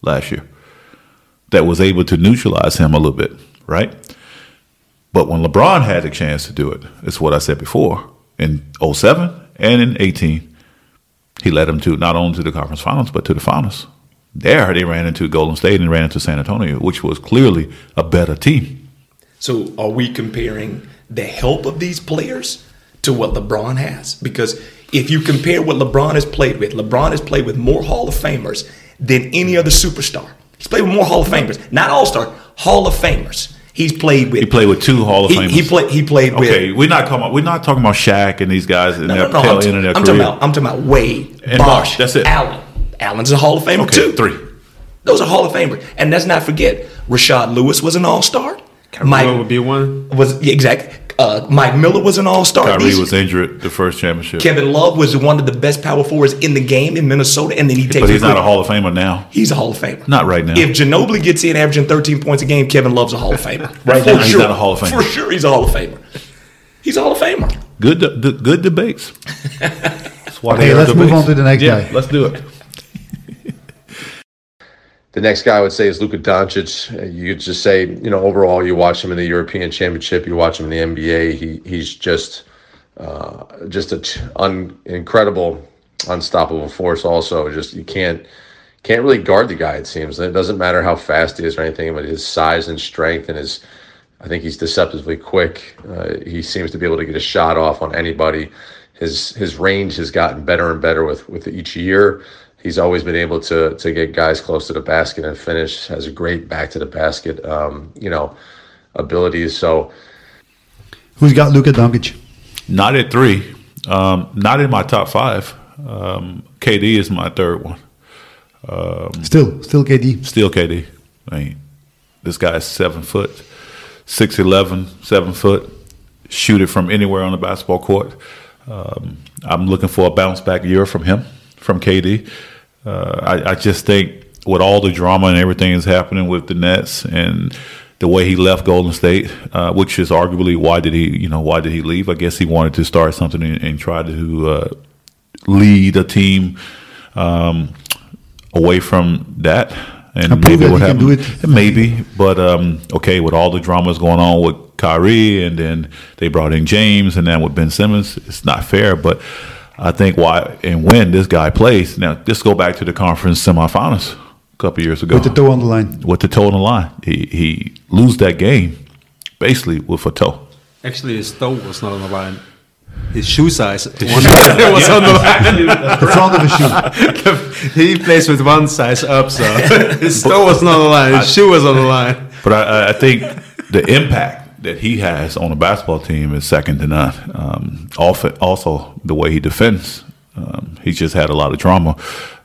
last 0.00 0.32
year 0.32 0.42
that 1.52 1.64
was 1.64 1.80
able 1.80 2.04
to 2.06 2.16
neutralize 2.16 2.78
him 2.78 2.94
a 2.94 2.98
little 2.98 3.16
bit, 3.16 3.30
right? 3.68 3.94
But 5.12 5.28
when 5.28 5.44
LeBron 5.44 5.84
had 5.84 6.02
the 6.02 6.10
chance 6.10 6.46
to 6.48 6.52
do 6.52 6.68
it, 6.72 6.82
it's 7.04 7.20
what 7.20 7.32
I 7.32 7.38
said 7.38 7.58
before 7.58 8.10
in 8.40 8.64
07 8.82 9.30
and 9.54 9.80
in 9.80 10.02
18, 10.02 10.56
he 11.44 11.52
led 11.52 11.68
them 11.68 11.78
to 11.82 11.96
not 11.96 12.16
only 12.16 12.34
to 12.38 12.42
the 12.42 12.50
conference 12.50 12.80
finals 12.80 13.12
but 13.12 13.24
to 13.26 13.34
the 13.34 13.40
finals. 13.40 13.86
There, 14.34 14.72
they 14.72 14.84
ran 14.84 15.06
into 15.06 15.28
Golden 15.28 15.56
State 15.56 15.80
and 15.80 15.90
ran 15.90 16.04
into 16.04 16.18
San 16.20 16.38
Antonio, 16.38 16.78
which 16.78 17.02
was 17.04 17.18
clearly 17.18 17.70
a 17.96 18.02
better 18.02 18.34
team. 18.34 18.88
So 19.38 19.72
are 19.78 19.90
we 19.90 20.10
comparing 20.12 20.86
the 21.10 21.24
help 21.24 21.66
of 21.66 21.80
these 21.80 22.00
players 22.00 22.64
to 23.02 23.12
what 23.12 23.34
LeBron 23.34 23.76
has? 23.76 24.14
Because 24.14 24.54
if 24.92 25.10
you 25.10 25.20
compare 25.20 25.60
what 25.60 25.76
LeBron 25.76 26.14
has 26.14 26.24
played 26.24 26.58
with, 26.58 26.72
LeBron 26.72 27.10
has 27.10 27.20
played 27.20 27.44
with 27.44 27.56
more 27.56 27.82
Hall 27.82 28.08
of 28.08 28.14
Famers 28.14 28.70
than 28.98 29.24
any 29.34 29.56
other 29.56 29.70
superstar. 29.70 30.30
He's 30.56 30.68
played 30.68 30.82
with 30.82 30.92
more 30.94 31.04
Hall 31.04 31.22
of 31.22 31.28
Famers, 31.28 31.70
not 31.72 31.90
All 31.90 32.06
Star, 32.06 32.32
Hall 32.56 32.86
of 32.86 32.94
Famers. 32.94 33.54
He's 33.74 33.92
played 33.92 34.30
with. 34.32 34.40
He 34.40 34.46
played 34.46 34.68
with 34.68 34.82
two 34.82 35.04
Hall 35.04 35.24
of 35.24 35.30
He, 35.30 35.38
Famers. 35.38 35.50
he 35.50 35.62
played. 35.62 35.90
He 35.90 36.02
played 36.02 36.34
with. 36.38 36.48
Okay, 36.48 36.72
we're 36.72 36.88
not 36.88 37.02
talking 37.02 37.16
about 37.18 37.32
we're 37.32 37.42
not 37.42 37.64
talking 37.64 37.82
about 37.82 37.94
Shaq 37.96 38.40
and 38.40 38.50
these 38.50 38.66
guys 38.66 38.98
in 38.98 39.06
No, 39.08 39.14
their 39.14 39.28
no, 39.28 39.32
no. 39.32 39.42
tail 39.42 39.58
I'm, 39.58 39.66
end 39.66 39.76
of 39.78 39.82
their 39.82 39.96
I'm 39.96 40.04
career. 40.04 40.04
talking 40.04 40.20
about. 40.20 40.42
I'm 40.42 40.52
talking 40.52 40.66
about 40.68 40.80
Wade, 40.82 41.42
And 41.46 41.58
Bosh, 41.58 41.68
Bosh, 41.90 41.96
that's 41.96 42.16
it. 42.16 42.26
Allen. 42.26 42.60
Allen's 43.02 43.30
a 43.32 43.36
Hall 43.36 43.58
of 43.58 43.64
Famer 43.64 43.80
okay, 43.84 43.96
too. 43.96 44.12
three. 44.12 44.36
Those 45.04 45.20
are 45.20 45.26
Hall 45.26 45.44
of 45.44 45.52
Famers, 45.52 45.84
and 45.98 46.10
let's 46.10 46.26
not 46.26 46.44
forget 46.44 46.86
Rashard 47.08 47.54
Lewis 47.54 47.82
was 47.82 47.96
an 47.96 48.04
All 48.04 48.22
Star. 48.22 48.58
Mike 49.04 49.26
would 49.38 49.48
be 49.48 49.58
one. 49.58 50.08
was 50.10 50.40
yeah, 50.42 50.52
exactly. 50.52 50.94
Uh, 51.18 51.46
Mike 51.50 51.76
Miller 51.76 52.02
was 52.02 52.18
an 52.18 52.26
All 52.26 52.44
Star. 52.44 52.64
Kyrie 52.66 52.94
was 52.98 53.12
injured 53.12 53.60
the 53.60 53.68
first 53.70 53.98
championship, 53.98 54.40
Kevin 54.40 54.72
Love 54.72 54.96
was 54.96 55.16
one 55.16 55.40
of 55.40 55.46
the 55.46 55.52
best 55.52 55.82
power 55.82 56.04
forwards 56.04 56.34
in 56.34 56.54
the 56.54 56.64
game 56.64 56.96
in 56.96 57.08
Minnesota, 57.08 57.58
and 57.58 57.68
then 57.68 57.76
he 57.76 57.84
takes. 57.88 58.00
but 58.00 58.10
he's 58.10 58.22
not 58.22 58.36
a 58.36 58.42
Hall 58.42 58.60
of 58.60 58.66
Famer 58.68 58.92
now. 58.94 59.26
He's 59.30 59.50
a 59.50 59.54
Hall 59.56 59.72
of 59.72 59.76
Famer. 59.78 60.06
Not 60.06 60.26
right 60.26 60.44
now. 60.44 60.54
If 60.56 60.70
Ginobili 60.70 61.22
gets 61.22 61.42
in 61.42 61.56
averaging 61.56 61.86
13 61.88 62.20
points 62.22 62.42
a 62.42 62.46
game, 62.46 62.68
Kevin 62.68 62.94
Love's 62.94 63.12
a 63.12 63.18
Hall 63.18 63.34
of 63.34 63.40
Famer. 63.48 63.68
Right 63.84 64.02
For 64.04 64.12
now, 64.14 64.22
he's 64.22 64.36
not 64.36 64.50
a 64.50 64.54
Hall 64.54 64.72
of 64.74 64.78
Famer. 64.80 64.96
For 64.96 65.02
sure, 65.02 65.30
he's 65.32 65.44
a 65.44 65.48
Hall 65.50 65.64
of 65.64 65.70
Famer. 65.70 65.98
He's 66.82 66.96
a 66.96 67.02
Hall 67.02 67.12
of 67.12 67.18
Famer. 67.18 67.60
Good, 67.80 67.98
de- 67.98 68.16
de- 68.16 68.32
good 68.32 68.62
debates. 68.62 69.10
That's 69.58 70.42
why 70.42 70.54
Okay, 70.54 70.74
let's 70.74 70.94
move 70.94 71.12
on 71.12 71.24
to 71.26 71.34
the 71.34 71.42
next 71.42 71.62
yeah, 71.62 71.82
guy. 71.82 71.92
Let's 71.92 72.06
do 72.08 72.26
it. 72.26 72.42
The 75.12 75.20
next 75.20 75.42
guy 75.42 75.58
I 75.58 75.60
would 75.60 75.72
say 75.72 75.88
is 75.88 76.00
Luka 76.00 76.18
Doncic. 76.18 77.12
You 77.12 77.34
just 77.34 77.62
say, 77.62 77.86
you 77.86 78.08
know, 78.10 78.20
overall, 78.20 78.66
you 78.66 78.74
watch 78.74 79.04
him 79.04 79.10
in 79.10 79.18
the 79.18 79.26
European 79.26 79.70
Championship, 79.70 80.26
you 80.26 80.34
watch 80.34 80.58
him 80.58 80.72
in 80.72 80.94
the 80.94 81.02
NBA. 81.02 81.34
He 81.34 81.60
he's 81.68 81.94
just 81.94 82.44
uh, 82.96 83.44
just 83.68 83.92
a 83.92 83.98
t- 83.98 84.20
un, 84.36 84.78
incredible, 84.86 85.66
unstoppable 86.08 86.68
force. 86.68 87.04
Also, 87.04 87.50
just 87.50 87.74
you 87.74 87.84
can't 87.84 88.24
can't 88.84 89.02
really 89.02 89.22
guard 89.22 89.48
the 89.48 89.54
guy. 89.54 89.74
It 89.76 89.86
seems 89.86 90.18
it 90.18 90.32
doesn't 90.32 90.58
matter 90.58 90.82
how 90.82 90.96
fast 90.96 91.38
he 91.38 91.44
is 91.44 91.58
or 91.58 91.62
anything, 91.62 91.92
but 91.94 92.06
his 92.06 92.26
size 92.26 92.68
and 92.68 92.80
strength 92.80 93.28
and 93.28 93.36
his 93.36 93.60
I 94.22 94.28
think 94.28 94.42
he's 94.42 94.56
deceptively 94.56 95.16
quick. 95.16 95.76
Uh, 95.88 96.14
he 96.24 96.42
seems 96.42 96.70
to 96.70 96.78
be 96.78 96.86
able 96.86 96.98
to 96.98 97.04
get 97.04 97.16
a 97.16 97.20
shot 97.20 97.58
off 97.58 97.82
on 97.82 97.94
anybody. 97.94 98.50
His 98.94 99.30
his 99.30 99.56
range 99.56 99.96
has 99.96 100.10
gotten 100.10 100.44
better 100.44 100.70
and 100.70 100.80
better 100.80 101.04
with 101.04 101.28
with 101.28 101.48
each 101.48 101.76
year. 101.76 102.22
He's 102.62 102.78
always 102.78 103.02
been 103.02 103.16
able 103.16 103.40
to 103.40 103.76
to 103.76 103.92
get 103.92 104.12
guys 104.12 104.40
close 104.40 104.66
to 104.68 104.72
the 104.72 104.80
basket 104.80 105.24
and 105.24 105.36
finish. 105.36 105.86
Has 105.88 106.06
a 106.06 106.12
great 106.12 106.48
back 106.48 106.70
to 106.72 106.78
the 106.78 106.86
basket, 106.86 107.44
um, 107.44 107.92
you 107.98 108.10
know, 108.10 108.36
abilities. 108.94 109.56
So 109.56 109.92
Who's 111.16 111.32
got 111.32 111.52
Luka 111.52 111.72
Doncic? 111.72 112.16
Not 112.68 112.96
at 112.96 113.10
three. 113.10 113.54
Um, 113.88 114.30
not 114.34 114.60
in 114.60 114.70
my 114.70 114.82
top 114.82 115.08
five. 115.08 115.54
Um, 115.86 116.44
KD 116.60 116.98
is 116.98 117.10
my 117.10 117.28
third 117.28 117.62
one. 117.64 117.80
Still, 119.22 119.62
still 119.62 119.84
KD. 119.84 120.24
Still 120.24 120.50
KD. 120.50 120.86
I 121.30 121.38
mean, 121.38 121.60
this 122.22 122.38
guy's 122.38 122.64
seven 122.64 123.02
foot, 123.02 123.30
6'11", 124.06 125.04
seven 125.04 125.32
foot. 125.32 125.70
Shoot 126.28 126.60
it 126.60 126.68
from 126.68 126.90
anywhere 126.90 127.22
on 127.22 127.32
the 127.32 127.38
basketball 127.38 127.80
court. 127.80 128.16
Um, 128.66 129.18
I'm 129.44 129.66
looking 129.66 129.88
for 129.88 130.06
a 130.06 130.10
bounce 130.10 130.40
back 130.40 130.64
year 130.64 130.86
from 130.86 131.04
him, 131.04 131.24
from 131.56 131.80
KD. 131.80 132.28
Uh, 132.84 133.20
I, 133.22 133.50
I 133.50 133.54
just 133.54 133.86
think 133.86 134.26
with 134.46 134.60
all 134.60 134.80
the 134.80 134.90
drama 134.90 135.28
and 135.28 135.38
everything 135.38 135.72
that's 135.72 135.84
happening 135.84 136.26
with 136.26 136.48
the 136.48 136.54
Nets 136.54 137.04
and 137.04 137.56
the 138.00 138.08
way 138.08 138.24
he 138.24 138.34
left 138.34 138.64
Golden 138.64 138.92
State, 138.92 139.32
uh, 139.52 139.72
which 139.72 139.98
is 139.98 140.10
arguably 140.10 140.56
why 140.56 140.80
did 140.80 140.92
he, 140.92 141.16
you 141.16 141.28
know, 141.28 141.40
why 141.40 141.60
did 141.60 141.70
he 141.70 141.82
leave? 141.82 142.08
I 142.08 142.14
guess 142.14 142.38
he 142.38 142.44
wanted 142.44 142.74
to 142.74 142.84
start 142.84 143.14
something 143.14 143.42
and, 143.42 143.62
and 143.62 143.78
try 143.78 144.02
to 144.02 144.48
uh, 144.48 144.68
lead 145.46 145.96
a 145.96 146.02
team 146.02 146.58
um, 147.14 147.72
away 148.54 148.80
from 148.80 149.34
that. 149.38 149.72
And, 150.14 150.42
prove 150.42 150.60
maybe 150.60 150.72
what 150.72 150.82
happened, 150.82 151.00
do 151.00 151.10
it. 151.10 151.48
maybe, 151.48 152.04
but 152.18 152.38
um, 152.38 152.82
okay, 152.92 153.20
with 153.20 153.32
all 153.32 153.50
the 153.50 153.60
dramas 153.60 153.98
going 153.98 154.20
on 154.20 154.42
with 154.42 154.76
Kyrie, 154.76 155.42
and 155.44 155.58
then 155.58 155.90
they 156.18 156.28
brought 156.28 156.52
in 156.52 156.66
James, 156.66 157.16
and 157.16 157.26
then 157.26 157.40
with 157.40 157.54
Ben 157.54 157.70
Simmons, 157.70 158.18
it's 158.18 158.44
not 158.44 158.64
fair. 158.64 158.94
But 158.94 159.22
I 159.78 159.90
think 159.92 160.16
why 160.16 160.56
and 160.62 160.84
when 160.84 161.10
this 161.10 161.26
guy 161.26 161.50
plays 161.50 161.98
now, 161.98 162.14
just 162.14 162.44
go 162.44 162.54
back 162.54 162.76
to 162.76 162.84
the 162.84 162.92
conference 162.92 163.44
semifinals 163.44 164.14
a 164.54 164.56
couple 164.58 164.82
years 164.84 165.02
ago 165.02 165.16
With 165.16 165.24
the 165.24 165.30
toe 165.30 165.50
on 165.50 165.58
the 165.60 165.64
line. 165.66 166.00
with 166.00 166.20
the 166.20 166.28
toe 166.28 166.46
on 166.46 166.52
the 166.52 166.58
line. 166.58 166.90
He 167.04 167.28
he 167.30 167.74
lose 167.88 168.16
that 168.18 168.38
game 168.38 168.76
basically 169.38 169.80
with 169.80 170.04
a 170.06 170.10
toe. 170.10 170.46
Actually, 170.84 171.16
his 171.16 171.32
toe 171.32 171.54
was 171.54 171.80
not 171.82 171.92
on 171.92 172.00
the 172.02 172.08
line. 172.08 172.38
His 173.12 173.26
shoe 173.26 173.48
size 173.50 173.86
one 173.86 173.94
was 174.76 174.88
on 174.90 175.02
the 175.02 175.12
line. 175.12 175.66
The 176.00 176.08
front 176.12 176.34
of 176.34 176.42
the 176.42 176.50
shoe. 176.56 177.68
he 177.80 177.96
plays 177.98 178.28
with 178.28 178.40
one 178.42 178.68
size 178.68 179.02
up, 179.04 179.30
so 179.30 179.42
his 180.00 180.22
toe 180.22 180.44
was 180.44 180.62
not 180.62 180.74
on 180.74 180.82
the 180.84 180.88
line. 180.88 181.14
His 181.20 181.32
shoe 181.32 181.48
was 181.50 181.64
on 181.64 181.76
the 181.76 181.82
line. 181.82 182.28
But 182.44 182.52
I- 182.52 182.62
I, 182.62 182.88
I 182.90 182.92
think 182.92 183.22
the 183.70 183.82
impact 183.88 184.41
that 184.62 184.78
he 184.78 184.98
has 184.98 185.36
on 185.36 185.52
a 185.52 185.56
basketball 185.56 186.00
team 186.00 186.34
is 186.34 186.44
second 186.44 186.78
to 186.78 186.86
none. 186.86 187.14
Um, 187.34 187.88
also, 187.96 189.00
the 189.04 189.14
way 189.14 189.30
he 189.30 189.40
defends. 189.40 190.04
Um, 190.36 190.78
he's 190.82 190.98
just 190.98 191.14
had 191.14 191.30
a 191.30 191.34
lot 191.34 191.52
of 191.52 191.58
drama. 191.58 191.96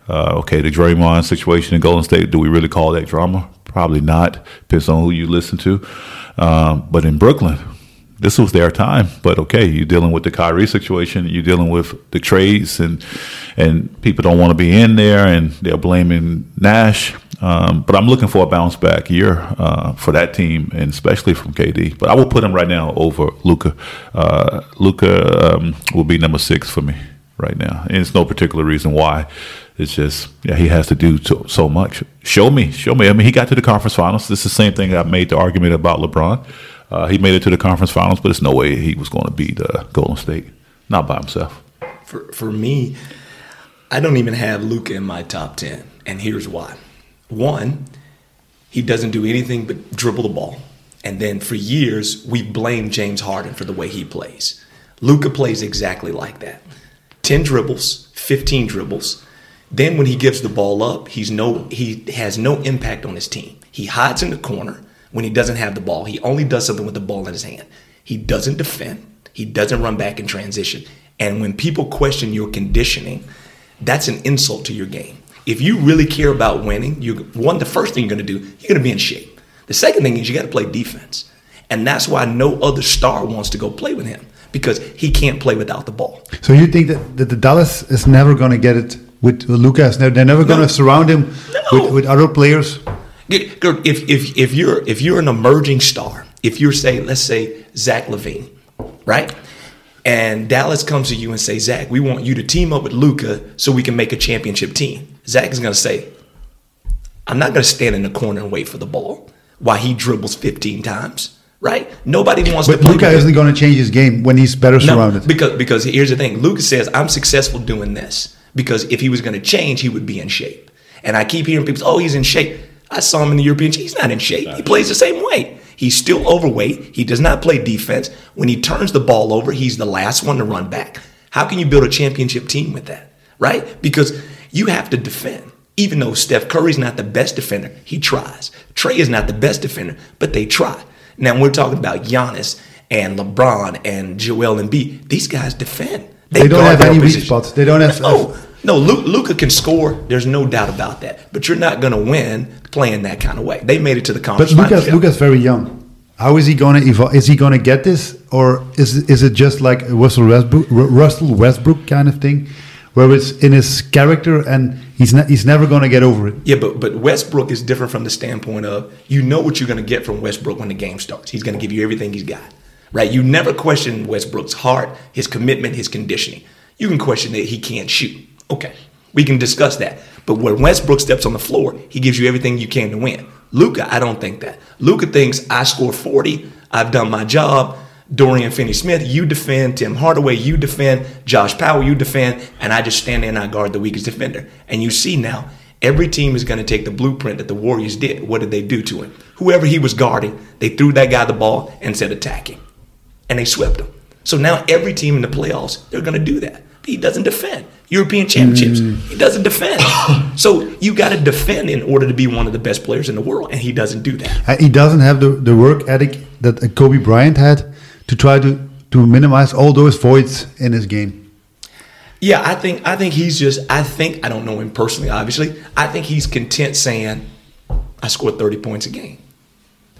Uh, 0.09 0.35
okay, 0.37 0.61
the 0.61 0.71
Draymond 0.71 1.25
situation 1.25 1.75
in 1.75 1.81
Golden 1.81 2.03
State, 2.03 2.31
do 2.31 2.39
we 2.39 2.47
really 2.47 2.69
call 2.69 2.91
that 2.91 3.07
drama? 3.07 3.49
Probably 3.65 4.01
not. 4.01 4.45
Depends 4.61 4.89
on 4.89 5.03
who 5.03 5.11
you 5.11 5.27
listen 5.27 5.57
to. 5.59 5.85
Um, 6.37 6.87
but 6.89 7.03
in 7.03 7.17
Brooklyn, 7.17 7.57
this 8.19 8.39
was 8.39 8.51
their 8.51 8.71
time. 8.71 9.07
But 9.21 9.37
okay, 9.37 9.65
you're 9.65 9.85
dealing 9.85 10.11
with 10.11 10.23
the 10.23 10.31
Kyrie 10.31 10.67
situation. 10.67 11.27
You're 11.27 11.43
dealing 11.43 11.69
with 11.69 12.09
the 12.11 12.19
trades, 12.19 12.79
and 12.79 13.05
and 13.57 14.01
people 14.01 14.23
don't 14.23 14.39
want 14.39 14.51
to 14.51 14.55
be 14.55 14.79
in 14.79 14.95
there, 14.95 15.27
and 15.27 15.51
they're 15.51 15.77
blaming 15.77 16.51
Nash. 16.57 17.13
Um, 17.41 17.83
but 17.83 17.95
I'm 17.95 18.07
looking 18.07 18.27
for 18.27 18.43
a 18.43 18.47
bounce 18.47 18.75
back 18.75 19.09
year 19.09 19.39
uh, 19.57 19.93
for 19.93 20.11
that 20.11 20.33
team, 20.33 20.71
and 20.73 20.89
especially 20.89 21.33
from 21.33 21.53
KD. 21.53 21.97
But 21.97 22.09
I 22.09 22.15
will 22.15 22.25
put 22.25 22.43
him 22.43 22.53
right 22.53 22.67
now 22.67 22.93
over 22.95 23.29
Luka. 23.43 23.75
Uh, 24.13 24.61
Luka 24.77 25.55
um, 25.55 25.75
will 25.93 26.03
be 26.03 26.17
number 26.17 26.39
six 26.39 26.69
for 26.69 26.81
me 26.81 26.95
right 27.37 27.57
now, 27.57 27.85
and 27.87 27.97
it's 27.97 28.13
no 28.13 28.25
particular 28.25 28.63
reason 28.63 28.91
why. 28.91 29.27
It's 29.77 29.93
just 29.93 30.29
yeah, 30.43 30.55
he 30.55 30.67
has 30.69 30.87
to 30.87 30.95
do 30.95 31.19
so, 31.19 31.43
so 31.47 31.69
much. 31.69 32.03
Show 32.23 32.49
me, 32.49 32.71
show 32.71 32.95
me. 32.95 33.07
I 33.09 33.13
mean, 33.13 33.25
he 33.25 33.31
got 33.31 33.47
to 33.49 33.55
the 33.55 33.61
conference 33.61 33.93
finals. 33.95 34.27
This 34.27 34.39
is 34.39 34.43
the 34.45 34.49
same 34.49 34.73
thing 34.73 34.95
I 34.95 35.03
made 35.03 35.29
the 35.29 35.37
argument 35.37 35.73
about 35.73 35.99
LeBron. 35.99 36.45
Uh, 36.89 37.07
he 37.07 37.17
made 37.19 37.35
it 37.35 37.43
to 37.43 37.49
the 37.49 37.57
conference 37.57 37.91
finals, 37.91 38.19
but 38.19 38.29
there's 38.29 38.41
no 38.41 38.53
way 38.53 38.75
he 38.75 38.95
was 38.95 39.09
going 39.09 39.25
to 39.25 39.31
beat 39.31 39.59
uh, 39.61 39.83
Golden 39.93 40.15
State, 40.15 40.47
not 40.89 41.07
by 41.07 41.17
himself. 41.17 41.61
For 42.05 42.31
for 42.31 42.51
me, 42.51 42.95
I 43.91 43.99
don't 43.99 44.17
even 44.17 44.33
have 44.33 44.63
Luka 44.63 44.95
in 44.95 45.03
my 45.03 45.21
top 45.21 45.57
ten, 45.57 45.83
and 46.07 46.21
here's 46.21 46.47
why. 46.47 46.75
One, 47.29 47.85
he 48.69 48.81
doesn't 48.81 49.11
do 49.11 49.25
anything 49.25 49.65
but 49.65 49.95
dribble 49.95 50.23
the 50.23 50.29
ball. 50.29 50.57
And 51.03 51.19
then 51.19 51.39
for 51.39 51.55
years, 51.55 52.25
we 52.25 52.41
blame 52.41 52.89
James 52.89 53.21
Harden 53.21 53.53
for 53.53 53.65
the 53.65 53.73
way 53.73 53.87
he 53.87 54.03
plays. 54.03 54.63
Luka 55.01 55.29
plays 55.29 55.61
exactly 55.61 56.11
like 56.11 56.39
that 56.39 56.61
10 57.21 57.43
dribbles, 57.43 58.09
15 58.13 58.67
dribbles. 58.67 59.23
Then 59.69 59.97
when 59.97 60.07
he 60.07 60.15
gives 60.15 60.41
the 60.41 60.49
ball 60.49 60.81
up, 60.81 61.09
he's 61.09 61.29
no, 61.29 61.67
he 61.69 62.03
has 62.11 62.37
no 62.37 62.61
impact 62.61 63.05
on 63.05 63.15
his 63.15 63.27
team. 63.27 63.59
He 63.71 63.85
hides 63.85 64.23
in 64.23 64.29
the 64.29 64.37
corner 64.37 64.81
when 65.11 65.25
he 65.25 65.29
doesn't 65.29 65.57
have 65.57 65.75
the 65.75 65.81
ball. 65.81 66.05
He 66.05 66.19
only 66.21 66.43
does 66.43 66.65
something 66.65 66.85
with 66.85 66.93
the 66.93 67.01
ball 67.01 67.27
in 67.27 67.33
his 67.33 67.43
hand. 67.43 67.65
He 68.03 68.17
doesn't 68.17 68.57
defend, 68.57 69.05
he 69.33 69.43
doesn't 69.43 69.81
run 69.81 69.97
back 69.97 70.19
in 70.19 70.27
transition. 70.27 70.83
And 71.19 71.41
when 71.41 71.53
people 71.53 71.85
question 71.85 72.33
your 72.33 72.49
conditioning, 72.49 73.23
that's 73.81 74.07
an 74.07 74.21
insult 74.23 74.65
to 74.65 74.73
your 74.73 74.85
game 74.85 75.17
if 75.47 75.61
you 75.61 75.79
really 75.79 76.05
care 76.05 76.29
about 76.29 76.63
winning, 76.65 77.01
you 77.01 77.15
one 77.33 77.57
the 77.57 77.65
first 77.65 77.93
thing 77.93 78.03
you're 78.03 78.09
going 78.09 78.25
to 78.27 78.33
do, 78.33 78.39
you're 78.59 78.67
going 78.67 78.77
to 78.77 78.83
be 78.83 78.91
in 78.91 78.97
shape. 78.97 79.39
The 79.67 79.73
second 79.73 80.03
thing 80.03 80.17
is 80.17 80.29
you 80.29 80.35
got 80.35 80.43
to 80.43 80.49
play 80.49 80.69
defense, 80.69 81.31
and 81.69 81.87
that's 81.87 82.07
why 82.07 82.25
no 82.25 82.59
other 82.59 82.81
star 82.81 83.25
wants 83.25 83.49
to 83.51 83.57
go 83.57 83.71
play 83.71 83.93
with 83.93 84.05
him 84.05 84.25
because 84.51 84.79
he 84.95 85.09
can't 85.09 85.39
play 85.39 85.55
without 85.55 85.85
the 85.85 85.91
ball. 85.91 86.21
So 86.41 86.53
you 86.53 86.67
think 86.67 86.87
that, 86.87 87.17
that 87.17 87.29
the 87.29 87.35
Dallas 87.35 87.89
is 87.89 88.05
never 88.07 88.35
going 88.35 88.51
to 88.51 88.57
get 88.57 88.75
it 88.75 88.97
with 89.21 89.43
Lucas? 89.49 89.97
They're 89.97 90.11
never 90.11 90.43
going 90.43 90.59
to 90.59 90.67
no. 90.67 90.79
surround 90.79 91.09
him 91.09 91.33
no. 91.53 91.83
with, 91.83 91.93
with 91.93 92.05
other 92.05 92.27
players. 92.27 92.79
If, 93.29 93.57
if, 93.63 94.37
if 94.37 94.53
you're 94.53 94.87
if 94.87 95.01
you're 95.01 95.19
an 95.19 95.27
emerging 95.27 95.79
star, 95.79 96.25
if 96.43 96.59
you're 96.59 96.73
say 96.73 97.01
let's 97.01 97.21
say 97.21 97.65
Zach 97.75 98.09
Levine, 98.09 98.49
right? 99.05 99.33
And 100.07 100.47
Dallas 100.47 100.83
comes 100.83 101.09
to 101.09 101.15
you 101.15 101.31
and 101.31 101.39
say, 101.39 101.59
Zach, 101.59 101.91
we 101.91 101.99
want 101.99 102.23
you 102.23 102.33
to 102.35 102.41
team 102.41 102.71
up 102.71 102.81
with 102.81 102.93
Luka 102.93 103.41
so 103.59 103.73
we 103.73 103.83
can 103.83 103.97
make 103.97 104.13
a 104.13 104.15
championship 104.15 104.73
team. 104.73 105.19
Zach 105.27 105.51
is 105.51 105.59
going 105.59 105.73
to 105.73 105.77
say, 105.77 106.07
I'm 107.27 107.37
not 107.37 107.49
going 107.49 107.63
to 107.63 107.67
stand 107.67 107.93
in 107.93 108.03
the 108.03 108.09
corner 108.09 108.39
and 108.39 108.49
wait 108.49 108.69
for 108.69 108.77
the 108.77 108.85
ball 108.85 109.29
while 109.59 109.75
he 109.75 109.93
dribbles 109.93 110.33
15 110.33 110.81
times. 110.81 111.37
Right? 111.59 111.91
Nobody 112.05 112.49
wants 112.53 112.69
but 112.69 112.77
to. 112.77 112.83
But 112.83 112.91
Luka 112.93 113.09
isn't 113.09 113.33
going 113.33 113.53
to 113.53 113.59
change 113.59 113.75
his 113.75 113.89
game 113.89 114.23
when 114.23 114.37
he's 114.37 114.55
better 114.55 114.79
surrounded. 114.79 115.23
No, 115.23 115.27
because 115.27 115.57
because 115.57 115.83
here's 115.83 116.11
the 116.11 116.15
thing. 116.15 116.37
Luka 116.37 116.61
says, 116.61 116.87
"I'm 116.93 117.09
successful 117.09 117.59
doing 117.59 117.95
this 117.95 118.37
because 118.53 118.83
if 118.91 119.01
he 119.01 119.09
was 119.09 119.21
going 119.21 119.33
to 119.33 119.41
change, 119.41 119.81
he 119.81 119.89
would 119.89 120.05
be 120.05 120.19
in 120.19 120.27
shape." 120.27 120.69
And 121.03 121.17
I 121.17 121.25
keep 121.25 121.47
hearing 121.47 121.65
people, 121.65 121.81
"Oh, 121.83 121.97
he's 121.97 122.13
in 122.13 122.21
shape." 122.21 122.59
I 122.91 122.99
saw 122.99 123.23
him 123.23 123.31
in 123.31 123.37
the 123.37 123.43
European. 123.43 123.71
He's 123.71 123.97
not 123.97 124.11
in 124.11 124.19
shape. 124.19 124.47
He 124.49 124.61
plays 124.61 124.87
the 124.87 124.93
same 124.93 125.25
way. 125.25 125.57
He's 125.77 125.95
still 125.95 126.27
overweight. 126.27 126.95
He 126.95 127.05
does 127.05 127.21
not 127.21 127.41
play 127.41 127.63
defense. 127.63 128.09
When 128.35 128.49
he 128.49 128.59
turns 128.59 128.91
the 128.91 128.99
ball 128.99 129.31
over, 129.31 129.53
he's 129.53 129.77
the 129.77 129.85
last 129.85 130.23
one 130.23 130.37
to 130.37 130.43
run 130.43 130.69
back. 130.69 130.99
How 131.29 131.47
can 131.47 131.59
you 131.59 131.67
build 131.67 131.83
a 131.83 131.89
championship 131.89 132.49
team 132.49 132.73
with 132.73 132.87
that? 132.87 133.13
Right? 133.37 133.79
Because 133.81 134.21
you 134.51 134.65
have 134.65 134.89
to 134.89 134.97
defend. 134.97 135.51
Even 135.77 135.99
though 135.99 136.15
Steph 136.15 136.47
Curry's 136.47 136.79
not 136.79 136.97
the 136.97 137.03
best 137.03 137.35
defender, 137.35 137.71
he 137.85 137.99
tries. 137.99 138.49
Trae 138.73 138.97
is 138.97 139.07
not 139.07 139.27
the 139.27 139.33
best 139.33 139.61
defender, 139.61 139.95
but 140.17 140.33
they 140.33 140.47
try. 140.47 140.83
Now 141.15 141.39
we're 141.39 141.51
talking 141.51 141.77
about 141.77 142.01
Giannis 142.01 142.59
and 142.89 143.19
LeBron 143.19 143.81
and 143.85 144.19
Joel 144.19 144.55
Embiid. 144.55 145.09
These 145.09 145.27
guys 145.27 145.53
defend. 145.53 146.09
They, 146.31 146.41
they 146.41 146.47
don't 146.47 146.63
have 146.63 146.81
any 146.81 146.99
weak 146.99 147.23
spots. 147.23 147.51
They 147.51 147.65
don't 147.65 147.81
have. 147.81 148.01
No, 148.01 148.35
no. 148.67 148.77
Luka 148.77 149.33
can 149.33 149.49
score. 149.49 149.93
There's 149.93 150.25
no 150.25 150.45
doubt 150.45 150.69
about 150.69 151.01
that. 151.01 151.31
But 151.33 151.47
you're 151.47 151.57
not 151.57 151.81
going 151.81 151.93
to 151.93 152.11
win 152.11 152.53
playing 152.71 153.01
that 153.03 153.19
kind 153.19 153.39
of 153.39 153.45
way. 153.45 153.61
They 153.63 153.79
made 153.79 153.97
it 153.97 154.05
to 154.05 154.13
the 154.13 154.19
conference. 154.19 154.53
But 154.53 154.69
Luka's, 154.69 154.93
Luka's, 154.93 155.17
very 155.17 155.39
young. 155.39 155.83
How 156.17 156.37
is 156.37 156.45
he 156.45 156.53
going 156.53 156.81
to 156.81 156.87
evolve? 156.87 157.15
Is 157.15 157.27
he 157.27 157.35
going 157.35 157.53
to 157.53 157.59
get 157.59 157.83
this, 157.83 158.21
or 158.31 158.63
is 158.75 159.09
is 159.09 159.23
it 159.23 159.33
just 159.33 159.61
like 159.61 159.81
Russell 159.89 160.27
Westbrook, 160.27 160.67
Russell 160.69 161.33
Westbrook 161.33 161.87
kind 161.87 162.07
of 162.07 162.19
thing, 162.19 162.47
where 162.95 163.11
it's 163.11 163.31
in 163.43 163.51
his 163.51 163.81
character 163.81 164.47
and 164.47 164.73
he's 164.97 165.13
not, 165.13 165.27
he's 165.27 165.45
never 165.45 165.67
going 165.67 165.83
to 165.83 165.89
get 165.89 166.03
over 166.03 166.27
it? 166.27 166.35
Yeah, 166.43 166.57
but 166.57 166.79
but 166.79 166.95
Westbrook 166.95 167.51
is 167.51 167.61
different 167.61 167.91
from 167.91 168.03
the 168.03 168.09
standpoint 168.09 168.65
of 168.65 168.91
you 169.07 169.21
know 169.21 169.39
what 169.41 169.59
you're 169.59 169.67
going 169.67 169.83
to 169.83 169.89
get 169.95 170.05
from 170.05 170.21
Westbrook 170.21 170.57
when 170.57 170.69
the 170.69 170.73
game 170.73 170.97
starts. 170.99 171.29
He's 171.31 171.43
going 171.43 171.57
to 171.57 171.61
give 171.61 171.71
you 171.71 171.83
everything 171.83 172.13
he's 172.13 172.23
got, 172.23 172.51
right? 172.91 173.11
You 173.11 173.21
never 173.21 173.53
question 173.53 174.07
Westbrook's 174.07 174.53
heart, 174.53 174.89
his 175.13 175.27
commitment, 175.27 175.75
his 175.75 175.87
conditioning. 175.87 176.41
You 176.79 176.87
can 176.87 176.97
question 176.97 177.31
that 177.33 177.45
he 177.45 177.59
can't 177.59 177.91
shoot. 177.91 178.27
Okay, 178.49 178.73
we 179.13 179.23
can 179.23 179.37
discuss 179.37 179.77
that. 179.77 179.99
But 180.25 180.35
when 180.35 180.61
Westbrook 180.61 180.99
steps 180.99 181.25
on 181.25 181.33
the 181.33 181.39
floor, 181.39 181.79
he 181.89 181.99
gives 181.99 182.19
you 182.19 182.27
everything 182.27 182.57
you 182.57 182.67
can 182.67 182.91
to 182.91 182.97
win. 182.97 183.27
Luka, 183.51 183.91
I 183.93 183.99
don't 183.99 184.19
think 184.19 184.41
that. 184.41 184.59
Luka 184.79 185.07
thinks 185.07 185.49
I 185.49 185.63
score 185.63 185.93
40, 185.93 186.51
I've 186.71 186.91
done 186.91 187.09
my 187.09 187.23
job. 187.23 187.77
Dorian 188.13 188.51
Finney 188.51 188.73
Smith, 188.73 189.05
you 189.05 189.25
defend. 189.25 189.77
Tim 189.77 189.95
Hardaway, 189.95 190.35
you 190.35 190.55
defend. 190.55 191.05
Josh 191.25 191.57
Powell, 191.57 191.83
you 191.83 191.93
defend. 191.93 192.47
And 192.59 192.71
I 192.71 192.81
just 192.81 192.99
stand 193.01 193.23
there 193.23 193.29
and 193.29 193.39
I 193.39 193.47
guard 193.47 193.73
the 193.73 193.79
weakest 193.79 194.05
defender. 194.05 194.49
And 194.67 194.81
you 194.81 194.91
see 194.91 195.17
now, 195.17 195.49
every 195.81 196.07
team 196.07 196.35
is 196.35 196.45
going 196.45 196.57
to 196.57 196.63
take 196.63 196.85
the 196.85 196.91
blueprint 196.91 197.37
that 197.37 197.47
the 197.47 197.53
Warriors 197.53 197.97
did. 197.97 198.27
What 198.27 198.39
did 198.39 198.51
they 198.51 198.61
do 198.61 198.81
to 198.83 199.01
him? 199.01 199.13
Whoever 199.35 199.65
he 199.65 199.77
was 199.77 199.93
guarding, 199.93 200.39
they 200.59 200.69
threw 200.69 200.93
that 200.93 201.11
guy 201.11 201.25
the 201.25 201.33
ball 201.33 201.73
and 201.81 201.97
said 201.97 202.11
attacking. 202.11 202.61
And 203.29 203.39
they 203.39 203.45
swept 203.45 203.79
him. 203.79 203.87
So 204.23 204.37
now 204.37 204.63
every 204.69 204.93
team 204.93 205.15
in 205.17 205.21
the 205.21 205.27
playoffs, 205.27 205.89
they're 205.89 206.01
going 206.01 206.17
to 206.17 206.23
do 206.23 206.39
that. 206.41 206.63
He 206.87 206.95
doesn't 206.95 207.23
defend. 207.23 207.65
European 207.89 208.29
championships. 208.29 208.79
Mm. 208.79 208.95
He 209.09 209.17
doesn't 209.17 209.43
defend. 209.43 209.81
so 210.39 210.61
you 210.79 210.95
got 210.95 211.09
to 211.09 211.19
defend 211.19 211.69
in 211.69 211.81
order 211.81 212.07
to 212.07 212.13
be 212.13 212.27
one 212.27 212.47
of 212.47 212.53
the 212.53 212.59
best 212.59 212.85
players 212.85 213.09
in 213.09 213.15
the 213.15 213.21
world, 213.21 213.49
and 213.51 213.59
he 213.59 213.73
doesn't 213.73 214.03
do 214.03 214.15
that. 214.15 214.49
Uh, 214.49 214.55
he 214.57 214.69
doesn't 214.69 215.01
have 215.01 215.19
the, 215.19 215.31
the 215.31 215.53
work 215.53 215.85
ethic 215.89 216.17
that 216.39 216.63
uh, 216.63 216.69
Kobe 216.69 216.97
Bryant 216.97 217.35
had 217.35 217.75
to 218.07 218.15
try 218.15 218.39
to 218.39 218.57
to 218.91 219.05
minimize 219.05 219.53
all 219.53 219.73
those 219.73 219.97
voids 219.97 220.47
in 220.61 220.71
his 220.71 220.85
game. 220.85 221.29
Yeah, 222.21 222.41
I 222.41 222.55
think 222.55 222.87
I 222.87 222.95
think 222.95 223.13
he's 223.13 223.37
just 223.37 223.69
I 223.69 223.83
think 223.83 224.25
I 224.25 224.29
don't 224.29 224.45
know 224.45 224.61
him 224.61 224.71
personally, 224.71 225.09
obviously. 225.09 225.61
I 225.75 225.87
think 225.87 226.05
he's 226.05 226.25
content 226.25 226.77
saying, 226.77 227.29
I 228.01 228.07
scored 228.07 228.39
30 228.39 228.59
points 228.59 228.85
a 228.85 228.89
game. 228.89 229.17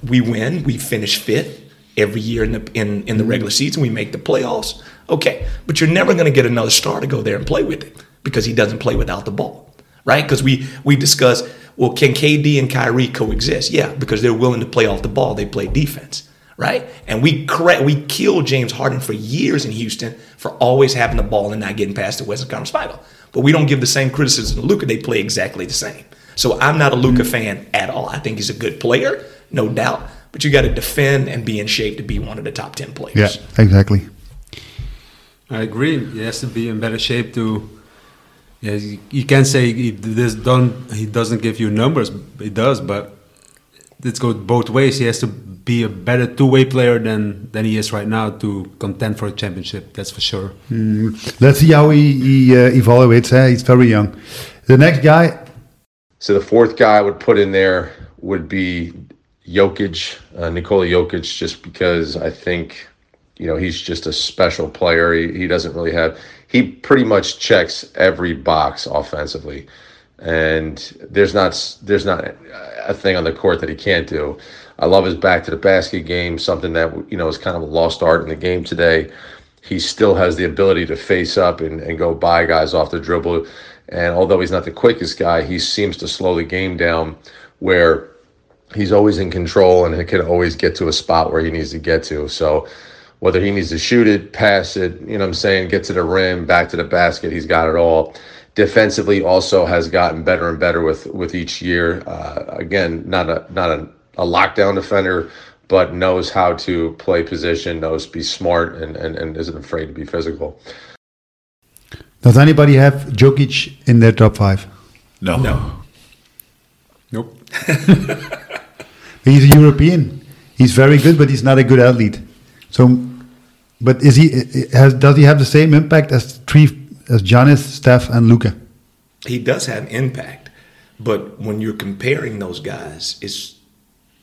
We 0.02 0.22
win, 0.22 0.64
we 0.64 0.78
finish 0.78 1.18
fifth 1.20 1.68
every 1.98 2.22
year 2.22 2.44
in 2.44 2.52
the 2.54 2.72
in, 2.74 3.04
in 3.08 3.18
the 3.18 3.26
regular 3.26 3.52
season, 3.52 3.82
we 3.82 3.90
make 3.90 4.14
the 4.14 4.18
playoffs. 4.18 4.82
Okay, 5.10 5.48
but 5.66 5.80
you're 5.80 5.90
never 5.90 6.14
going 6.14 6.26
to 6.26 6.32
get 6.32 6.46
another 6.46 6.70
star 6.70 7.00
to 7.00 7.08
go 7.08 7.22
there 7.22 7.38
and 7.38 7.46
play 7.46 7.64
with 7.64 7.84
it 7.84 7.96
because 8.24 8.46
he 8.46 8.54
doesn't 8.54 8.80
play 8.80 8.96
without 8.96 9.26
the 9.26 9.32
ball, 9.32 9.74
right? 10.04 10.24
Because 10.24 10.44
we 10.44 10.68
we 10.84 10.96
discuss, 10.96 11.44
well, 11.78 11.94
can 11.94 12.12
KD 12.12 12.60
and 12.60 12.70
Kyrie 12.70 13.08
coexist? 13.08 13.72
Yeah, 13.72 13.94
because 13.94 14.22
they're 14.22 14.34
willing 14.34 14.60
to 14.60 14.66
play 14.66 14.86
off 14.86 15.02
the 15.02 15.08
ball. 15.08 15.34
They 15.34 15.46
play 15.46 15.68
defense, 15.68 16.28
right? 16.58 16.86
And 17.08 17.24
we 17.24 17.46
correct 17.46 17.84
we 17.84 18.04
killed 18.06 18.46
James 18.46 18.74
Harden 18.74 19.00
for 19.00 19.14
years 19.14 19.64
in 19.64 19.72
Houston 19.72 20.16
for 20.38 20.52
always 20.56 20.94
having 20.94 21.18
the 21.18 21.24
ball 21.24 21.52
and 21.52 21.62
not 21.62 21.78
getting 21.78 21.96
past 21.96 22.20
the 22.20 22.26
Western 22.26 22.50
Conference 22.50 22.72
Final. 22.72 23.00
But 23.32 23.42
we 23.42 23.52
don't 23.52 23.66
give 23.66 23.80
the 23.80 23.88
same 23.88 24.10
criticism 24.10 24.62
to 24.62 24.68
Luka. 24.68 24.86
They 24.86 24.98
play 24.98 25.20
exactly 25.20 25.66
the 25.66 25.74
same. 25.74 26.06
So 26.36 26.60
I'm 26.60 26.78
not 26.78 26.92
a 26.92 26.96
Luka 26.96 27.24
mm-hmm. 27.24 27.32
fan 27.32 27.68
at 27.74 27.90
all. 27.90 28.10
I 28.10 28.20
think 28.20 28.38
he's 28.38 28.50
a 28.50 28.54
good 28.54 28.80
player, 28.80 29.26
no 29.52 29.70
doubt. 29.70 30.08
But 30.32 30.44
you 30.44 30.52
got 30.52 30.62
to 30.64 30.74
defend 30.74 31.30
and 31.30 31.46
be 31.46 31.60
in 31.60 31.68
shape 31.68 31.98
to 31.98 32.04
be 32.04 32.20
one 32.20 32.38
of 32.38 32.44
the 32.44 32.52
top 32.52 32.76
ten 32.76 32.94
players. 32.94 33.38
Yeah, 33.38 33.64
exactly. 33.64 34.08
I 35.50 35.62
agree. 35.62 36.06
He 36.06 36.20
has 36.20 36.40
to 36.42 36.48
be 36.48 36.70
in 36.70 36.80
better 36.80 37.00
shape 37.00 37.34
to. 37.36 37.70
Yeah, 38.60 38.74
you, 39.12 39.24
can't 39.26 39.46
say 39.46 39.72
he 39.72 39.92
this 39.92 40.34
don't 40.34 40.92
he 40.92 41.06
doesn't 41.06 41.42
give 41.42 41.60
you 41.60 41.70
numbers. 41.70 42.12
He 42.40 42.50
does, 42.50 42.82
but 42.82 43.16
it 44.04 44.20
goes 44.20 44.36
both 44.36 44.70
ways. 44.70 44.98
He 44.98 45.06
has 45.06 45.20
to 45.20 45.28
be 45.28 45.84
a 45.84 45.90
better 45.90 46.26
two-way 46.26 46.66
player 46.66 46.98
than 46.98 47.52
than 47.52 47.66
he 47.66 47.78
is 47.78 47.94
right 47.94 48.08
now 48.08 48.32
to 48.32 48.72
contend 48.80 49.20
for 49.20 49.28
a 49.28 49.32
championship. 49.32 49.94
That's 49.94 50.10
for 50.10 50.22
sure. 50.22 50.54
Mm. 50.72 51.40
Let's 51.40 51.60
see 51.60 51.72
how 51.72 51.92
he, 51.92 52.14
he 52.14 52.56
uh, 52.58 52.72
evaluates. 52.72 53.32
Eh? 53.32 53.50
He's 53.50 53.62
very 53.62 53.88
young. 53.88 54.20
The 54.66 54.78
next 54.78 55.00
guy. 55.04 55.38
So 56.20 56.34
the 56.34 56.42
fourth 56.42 56.78
guy 56.78 56.98
I 56.98 57.02
would 57.02 57.20
put 57.20 57.38
in 57.38 57.52
there 57.52 57.92
would 58.20 58.50
be 58.50 58.94
Jokic, 59.48 60.18
uh, 60.36 60.50
Nikola 60.50 60.88
Jokic, 60.88 61.38
just 61.38 61.62
because 61.62 62.18
I 62.18 62.32
think 62.32 62.87
you 63.38 63.48
know, 63.48 63.56
he's 63.56 63.80
just 63.80 64.06
a 64.08 64.14
special 64.14 64.70
player. 64.70 65.14
He, 65.14 65.32
he 65.38 65.48
doesn't 65.48 65.74
really 65.74 65.94
have, 65.94 66.18
he 66.48 66.72
pretty 66.72 67.04
much 67.04 67.40
checks 67.40 67.92
every 67.96 68.34
box 68.34 68.86
offensively. 68.86 69.68
And 70.20 70.78
there's 71.10 71.34
not, 71.34 71.78
there's 71.84 72.06
not 72.06 72.26
a 72.86 72.94
thing 72.94 73.16
on 73.16 73.24
the 73.24 73.32
court 73.32 73.60
that 73.62 73.70
he 73.70 73.76
can't 73.76 74.08
do. 74.08 74.38
I 74.80 74.88
love 74.88 75.06
his 75.06 75.16
back 75.16 75.44
to 75.44 75.52
the 75.52 75.58
basket 75.58 76.02
game, 76.02 76.40
something 76.40 76.74
that, 76.74 76.92
you 77.12 77.18
know, 77.18 77.28
is 77.28 77.38
kind 77.38 77.56
of 77.56 77.62
a 77.62 77.66
lost 77.66 78.02
art 78.02 78.24
in 78.24 78.30
the 78.30 78.36
game 78.36 78.64
today. 78.64 79.12
He 79.62 79.80
still 79.80 80.16
has 80.16 80.36
the 80.36 80.46
ability 80.46 80.86
to 80.88 80.96
face 80.96 81.38
up 81.38 81.62
and, 81.62 81.82
and 81.82 81.98
go 81.98 82.16
by 82.16 82.46
guys 82.46 82.74
off 82.74 82.90
the 82.90 83.00
dribble. 83.00 83.46
And 83.90 84.16
although 84.16 84.40
he's 84.40 84.52
not 84.52 84.66
the 84.66 84.72
quickest 84.72 85.20
guy, 85.20 85.44
he 85.44 85.60
seems 85.60 85.98
to 85.98 86.08
slow 86.08 86.36
the 86.36 86.44
game 86.44 86.78
down 86.78 87.16
where 87.60 88.10
he's 88.74 88.92
always 88.92 89.18
in 89.18 89.30
control 89.30 89.86
and 89.86 89.96
he 89.96 90.04
can 90.04 90.22
always 90.22 90.56
get 90.56 90.76
to 90.76 90.88
a 90.88 90.94
spot 90.94 91.32
where 91.32 91.44
he 91.44 91.52
needs 91.52 91.72
to 91.72 91.80
get 91.80 92.04
to. 92.04 92.28
So 92.28 92.68
whether 93.20 93.42
he 93.42 93.52
needs 93.52 93.70
to 93.70 93.80
shoot 93.80 94.08
it, 94.08 94.34
pass 94.34 94.78
it, 94.78 95.00
you 95.02 95.18
know 95.18 95.20
what 95.20 95.30
I'm 95.30 95.34
saying, 95.34 95.70
get 95.70 95.84
to 95.86 95.94
the 95.94 96.04
rim, 96.04 96.46
back 96.46 96.70
to 96.70 96.78
the 96.78 96.84
basket, 96.84 97.32
he's 97.32 97.46
got 97.46 97.68
it 97.68 97.76
all. 97.76 98.14
Defensively 98.56 99.24
also 99.24 99.66
has 99.66 99.88
gotten 99.88 100.24
better 100.24 100.50
and 100.50 100.60
better 100.60 100.82
with 100.82 101.06
with 101.08 101.36
each 101.36 101.62
year. 101.62 102.02
Uh, 102.08 102.46
again, 102.58 103.04
not 103.08 103.30
a 103.30 103.46
not 103.52 103.70
a, 103.70 103.88
a 104.18 104.26
lockdown 104.26 104.74
defender, 104.74 105.30
but 105.68 105.94
knows 105.94 106.32
how 106.32 106.54
to 106.54 106.94
play 106.94 107.22
position, 107.22 107.80
knows 107.80 108.06
to 108.08 108.12
be 108.12 108.24
smart, 108.24 108.76
and, 108.76 108.96
and, 108.96 109.16
and 109.16 109.38
isn't 109.38 109.58
afraid 109.58 109.88
to 109.88 109.94
be 109.94 110.06
physical. 110.06 110.60
Does 112.22 112.38
anybody 112.38 112.74
have 112.76 112.94
Jokic 113.14 113.88
in 113.88 114.00
their 114.00 114.12
top 114.12 114.38
five? 114.38 114.66
No. 115.22 115.38
No. 115.38 115.74
Nope. 117.12 117.38
He's 119.24 119.44
a 119.44 119.60
European. 119.60 120.26
He's 120.58 120.74
very 120.74 120.98
good, 120.98 121.18
but 121.18 121.30
he's 121.30 121.44
not 121.44 121.58
a 121.58 121.64
good 121.64 121.80
athlete. 121.80 122.20
So, 122.72 122.88
but 123.80 124.02
is 124.02 124.16
he 124.16 124.30
has 124.74 124.94
does 124.94 125.18
he 125.18 125.24
have 125.24 125.40
the 125.40 125.46
same 125.46 125.74
impact 125.74 126.12
as 126.12 126.38
three 126.48 126.66
as 127.10 127.22
Giannis, 127.22 127.60
Steph, 127.60 128.10
and 128.10 128.28
Luka? 128.28 128.56
he 129.26 129.40
does 129.40 129.66
have 129.66 129.92
impact, 129.92 130.50
but 131.00 131.40
when 131.40 131.62
you're 131.62 131.74
comparing 131.74 132.40
those 132.40 132.60
guys, 132.60 133.18
it's 133.22 133.56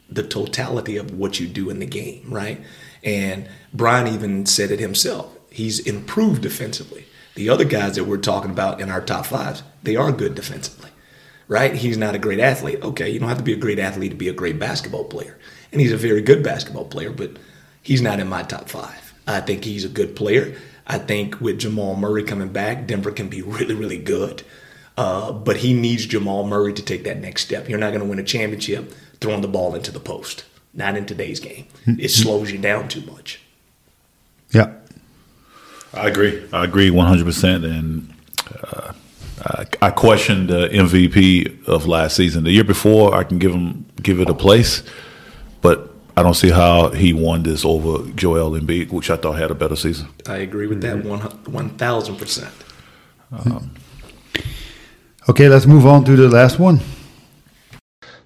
the 0.09 0.23
totality 0.23 0.97
of 0.97 1.17
what 1.17 1.41
you 1.41 1.47
do 1.47 1.71
in 1.71 1.79
the 1.79 1.87
game, 1.87 2.27
right? 2.29 2.61
And 3.03 3.49
Brian 3.73 4.13
even 4.13 4.47
said 4.47 4.71
it 4.71 4.81
himself. 4.81 5.37
He's 5.51 5.81
improved 5.81 6.43
defensively. 6.43 7.07
The 7.35 7.49
other 7.49 7.65
guys 7.65 7.97
that 7.97 8.05
we're 8.05 8.19
talking 8.19 8.51
about 8.51 8.81
in 8.81 8.91
our 8.91 9.01
top 9.01 9.27
fives, 9.27 9.63
they 9.83 9.97
are 9.97 10.13
good 10.13 10.35
defensively, 10.35 10.91
right? 11.49 11.75
He's 11.75 11.99
not 11.99 12.15
a 12.15 12.19
great 12.19 12.39
athlete. 12.39 12.83
Okay, 12.83 13.09
you 13.11 13.19
don't 13.19 13.29
have 13.29 13.39
to 13.39 13.45
be 13.45 13.53
a 13.53 13.57
great 13.57 13.79
athlete 13.79 14.13
to 14.13 14.17
be 14.17 14.29
a 14.29 14.33
great 14.33 14.59
basketball 14.59 15.05
player. 15.05 15.39
And 15.73 15.81
he's 15.81 15.93
a 15.93 15.97
very 15.97 16.23
good 16.23 16.43
basketball 16.43 16.85
player, 16.85 17.11
but 17.11 17.37
he's 17.83 18.03
not 18.03 18.21
in 18.21 18.29
my 18.29 18.43
top 18.43 18.69
five. 18.69 19.04
I 19.27 19.41
think 19.41 19.65
he's 19.65 19.85
a 19.85 19.89
good 19.89 20.17
player. 20.17 20.57
I 20.87 20.99
think 20.99 21.41
with 21.41 21.61
Jamal 21.61 21.97
Murray 21.97 22.25
coming 22.25 22.49
back, 22.49 22.87
Denver 22.87 23.11
can 23.11 23.29
be 23.29 23.43
really, 23.43 23.75
really 23.75 23.99
good. 23.99 24.43
Uh, 24.97 25.33
but 25.33 25.57
he 25.57 25.73
needs 25.73 26.07
Jamal 26.07 26.47
Murray 26.47 26.73
to 26.73 26.83
take 26.83 27.05
that 27.05 27.19
next 27.19 27.43
step. 27.45 27.69
You're 27.69 27.79
not 27.79 27.91
going 27.91 28.03
to 28.03 28.09
win 28.09 28.19
a 28.19 28.25
championship 28.25 28.93
throwing 29.21 29.41
the 29.41 29.49
ball 29.49 29.75
into 29.75 29.91
the 29.91 30.01
post. 30.01 30.45
Not 30.73 30.97
in 30.97 31.07
today's 31.07 31.41
game. 31.41 31.67
It 31.87 32.09
slows 32.11 32.51
you 32.51 32.59
down 32.59 32.89
too 32.89 33.01
much. 33.03 33.41
Yeah. 34.51 34.73
I 35.93 36.09
agree. 36.09 36.45
I 36.53 36.65
agree 36.65 36.91
100%. 36.91 37.65
And 37.65 38.13
uh, 38.63 38.93
I, 39.45 39.67
I 39.83 39.91
question 39.91 40.47
the 40.47 40.69
MVP 40.69 41.67
of 41.67 41.87
last 41.87 42.17
season. 42.17 42.45
The 42.45 42.51
year 42.51 42.65
before, 42.65 43.15
I 43.15 43.25
can 43.25 43.39
give 43.39 43.53
him 43.53 43.87
give 44.03 44.21
it 44.21 44.29
a 44.29 44.35
place, 44.35 44.83
but 45.61 45.94
I 46.17 46.23
don't 46.23 46.35
see 46.35 46.51
how 46.51 46.91
he 46.91 47.13
won 47.13 47.43
this 47.43 47.65
over 47.65 48.09
Joel 48.13 48.53
Embiid, 48.53 48.93
which 48.93 49.11
I 49.11 49.17
thought 49.17 49.33
had 49.33 49.51
a 49.51 49.55
better 49.55 49.75
season. 49.75 50.09
I 50.29 50.37
agree 50.39 50.69
with 50.69 50.81
that 50.83 51.05
one 51.05 51.21
one 51.47 51.71
thousand 51.71 52.17
percent. 52.17 52.55
Uh-huh. 53.33 53.61
Okay, 55.29 55.49
let's 55.49 55.67
move 55.67 55.87
on 55.87 56.05
to 56.05 56.17
the 56.17 56.29
last 56.29 56.59
one. 56.59 56.81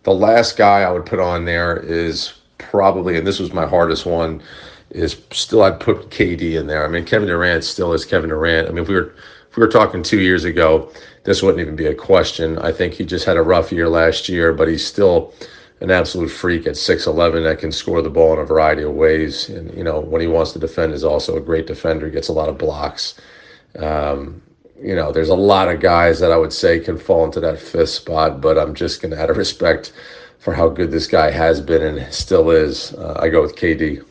The 0.02 0.12
last 0.12 0.56
guy 0.56 0.82
I 0.82 0.90
would 0.90 1.06
put 1.06 1.18
on 1.18 1.44
there 1.44 1.76
is 1.76 2.34
probably, 2.58 3.16
and 3.16 3.26
this 3.26 3.38
was 3.38 3.52
my 3.52 3.66
hardest 3.66 4.04
one, 4.04 4.42
is 4.90 5.22
still 5.32 5.62
I'd 5.62 5.80
put 5.80 6.10
KD 6.10 6.58
in 6.58 6.66
there. 6.66 6.84
I 6.84 6.88
mean, 6.88 7.04
Kevin 7.04 7.28
Durant 7.28 7.64
still 7.64 7.92
is 7.92 8.04
Kevin 8.04 8.30
Durant. 8.30 8.68
I 8.68 8.70
mean, 8.70 8.82
if 8.82 8.88
we 8.88 8.96
were 8.96 9.14
if 9.50 9.56
we 9.56 9.62
were 9.62 9.68
talking 9.68 10.02
two 10.02 10.20
years 10.20 10.44
ago, 10.44 10.92
this 11.24 11.42
wouldn't 11.42 11.60
even 11.60 11.76
be 11.76 11.86
a 11.86 11.94
question. 11.94 12.58
I 12.58 12.70
think 12.70 12.92
he 12.92 13.04
just 13.04 13.24
had 13.24 13.36
a 13.36 13.42
rough 13.42 13.72
year 13.72 13.88
last 13.88 14.28
year, 14.28 14.52
but 14.52 14.68
he's 14.68 14.86
still 14.86 15.32
an 15.80 15.90
absolute 15.90 16.28
freak 16.28 16.66
at 16.66 16.74
6'11 16.74 17.44
that 17.44 17.58
can 17.58 17.70
score 17.70 18.02
the 18.02 18.10
ball 18.10 18.32
in 18.32 18.40
a 18.40 18.44
variety 18.44 18.82
of 18.82 18.94
ways. 18.94 19.48
And, 19.48 19.72
you 19.76 19.84
know, 19.84 20.00
when 20.00 20.20
he 20.20 20.26
wants 20.26 20.52
to 20.52 20.58
defend 20.58 20.92
is 20.92 21.04
also 21.04 21.36
a 21.36 21.40
great 21.40 21.66
defender, 21.66 22.10
gets 22.10 22.28
a 22.28 22.32
lot 22.32 22.48
of 22.48 22.58
blocks. 22.58 23.14
Um, 23.78 24.42
you 24.80 24.94
know, 24.94 25.12
there's 25.12 25.28
a 25.28 25.34
lot 25.34 25.68
of 25.68 25.80
guys 25.80 26.20
that 26.20 26.32
I 26.32 26.36
would 26.36 26.52
say 26.52 26.80
can 26.80 26.98
fall 26.98 27.24
into 27.24 27.40
that 27.40 27.60
fifth 27.60 27.90
spot, 27.90 28.40
but 28.40 28.58
I'm 28.58 28.74
just 28.74 29.00
going 29.02 29.10
to, 29.14 29.22
out 29.22 29.30
of 29.30 29.36
respect 29.36 29.92
for 30.38 30.52
how 30.54 30.68
good 30.68 30.90
this 30.90 31.06
guy 31.06 31.30
has 31.30 31.60
been 31.60 31.82
and 31.82 32.12
still 32.12 32.50
is, 32.50 32.94
uh, 32.94 33.18
I 33.20 33.28
go 33.28 33.42
with 33.42 33.56
KD. 33.56 34.04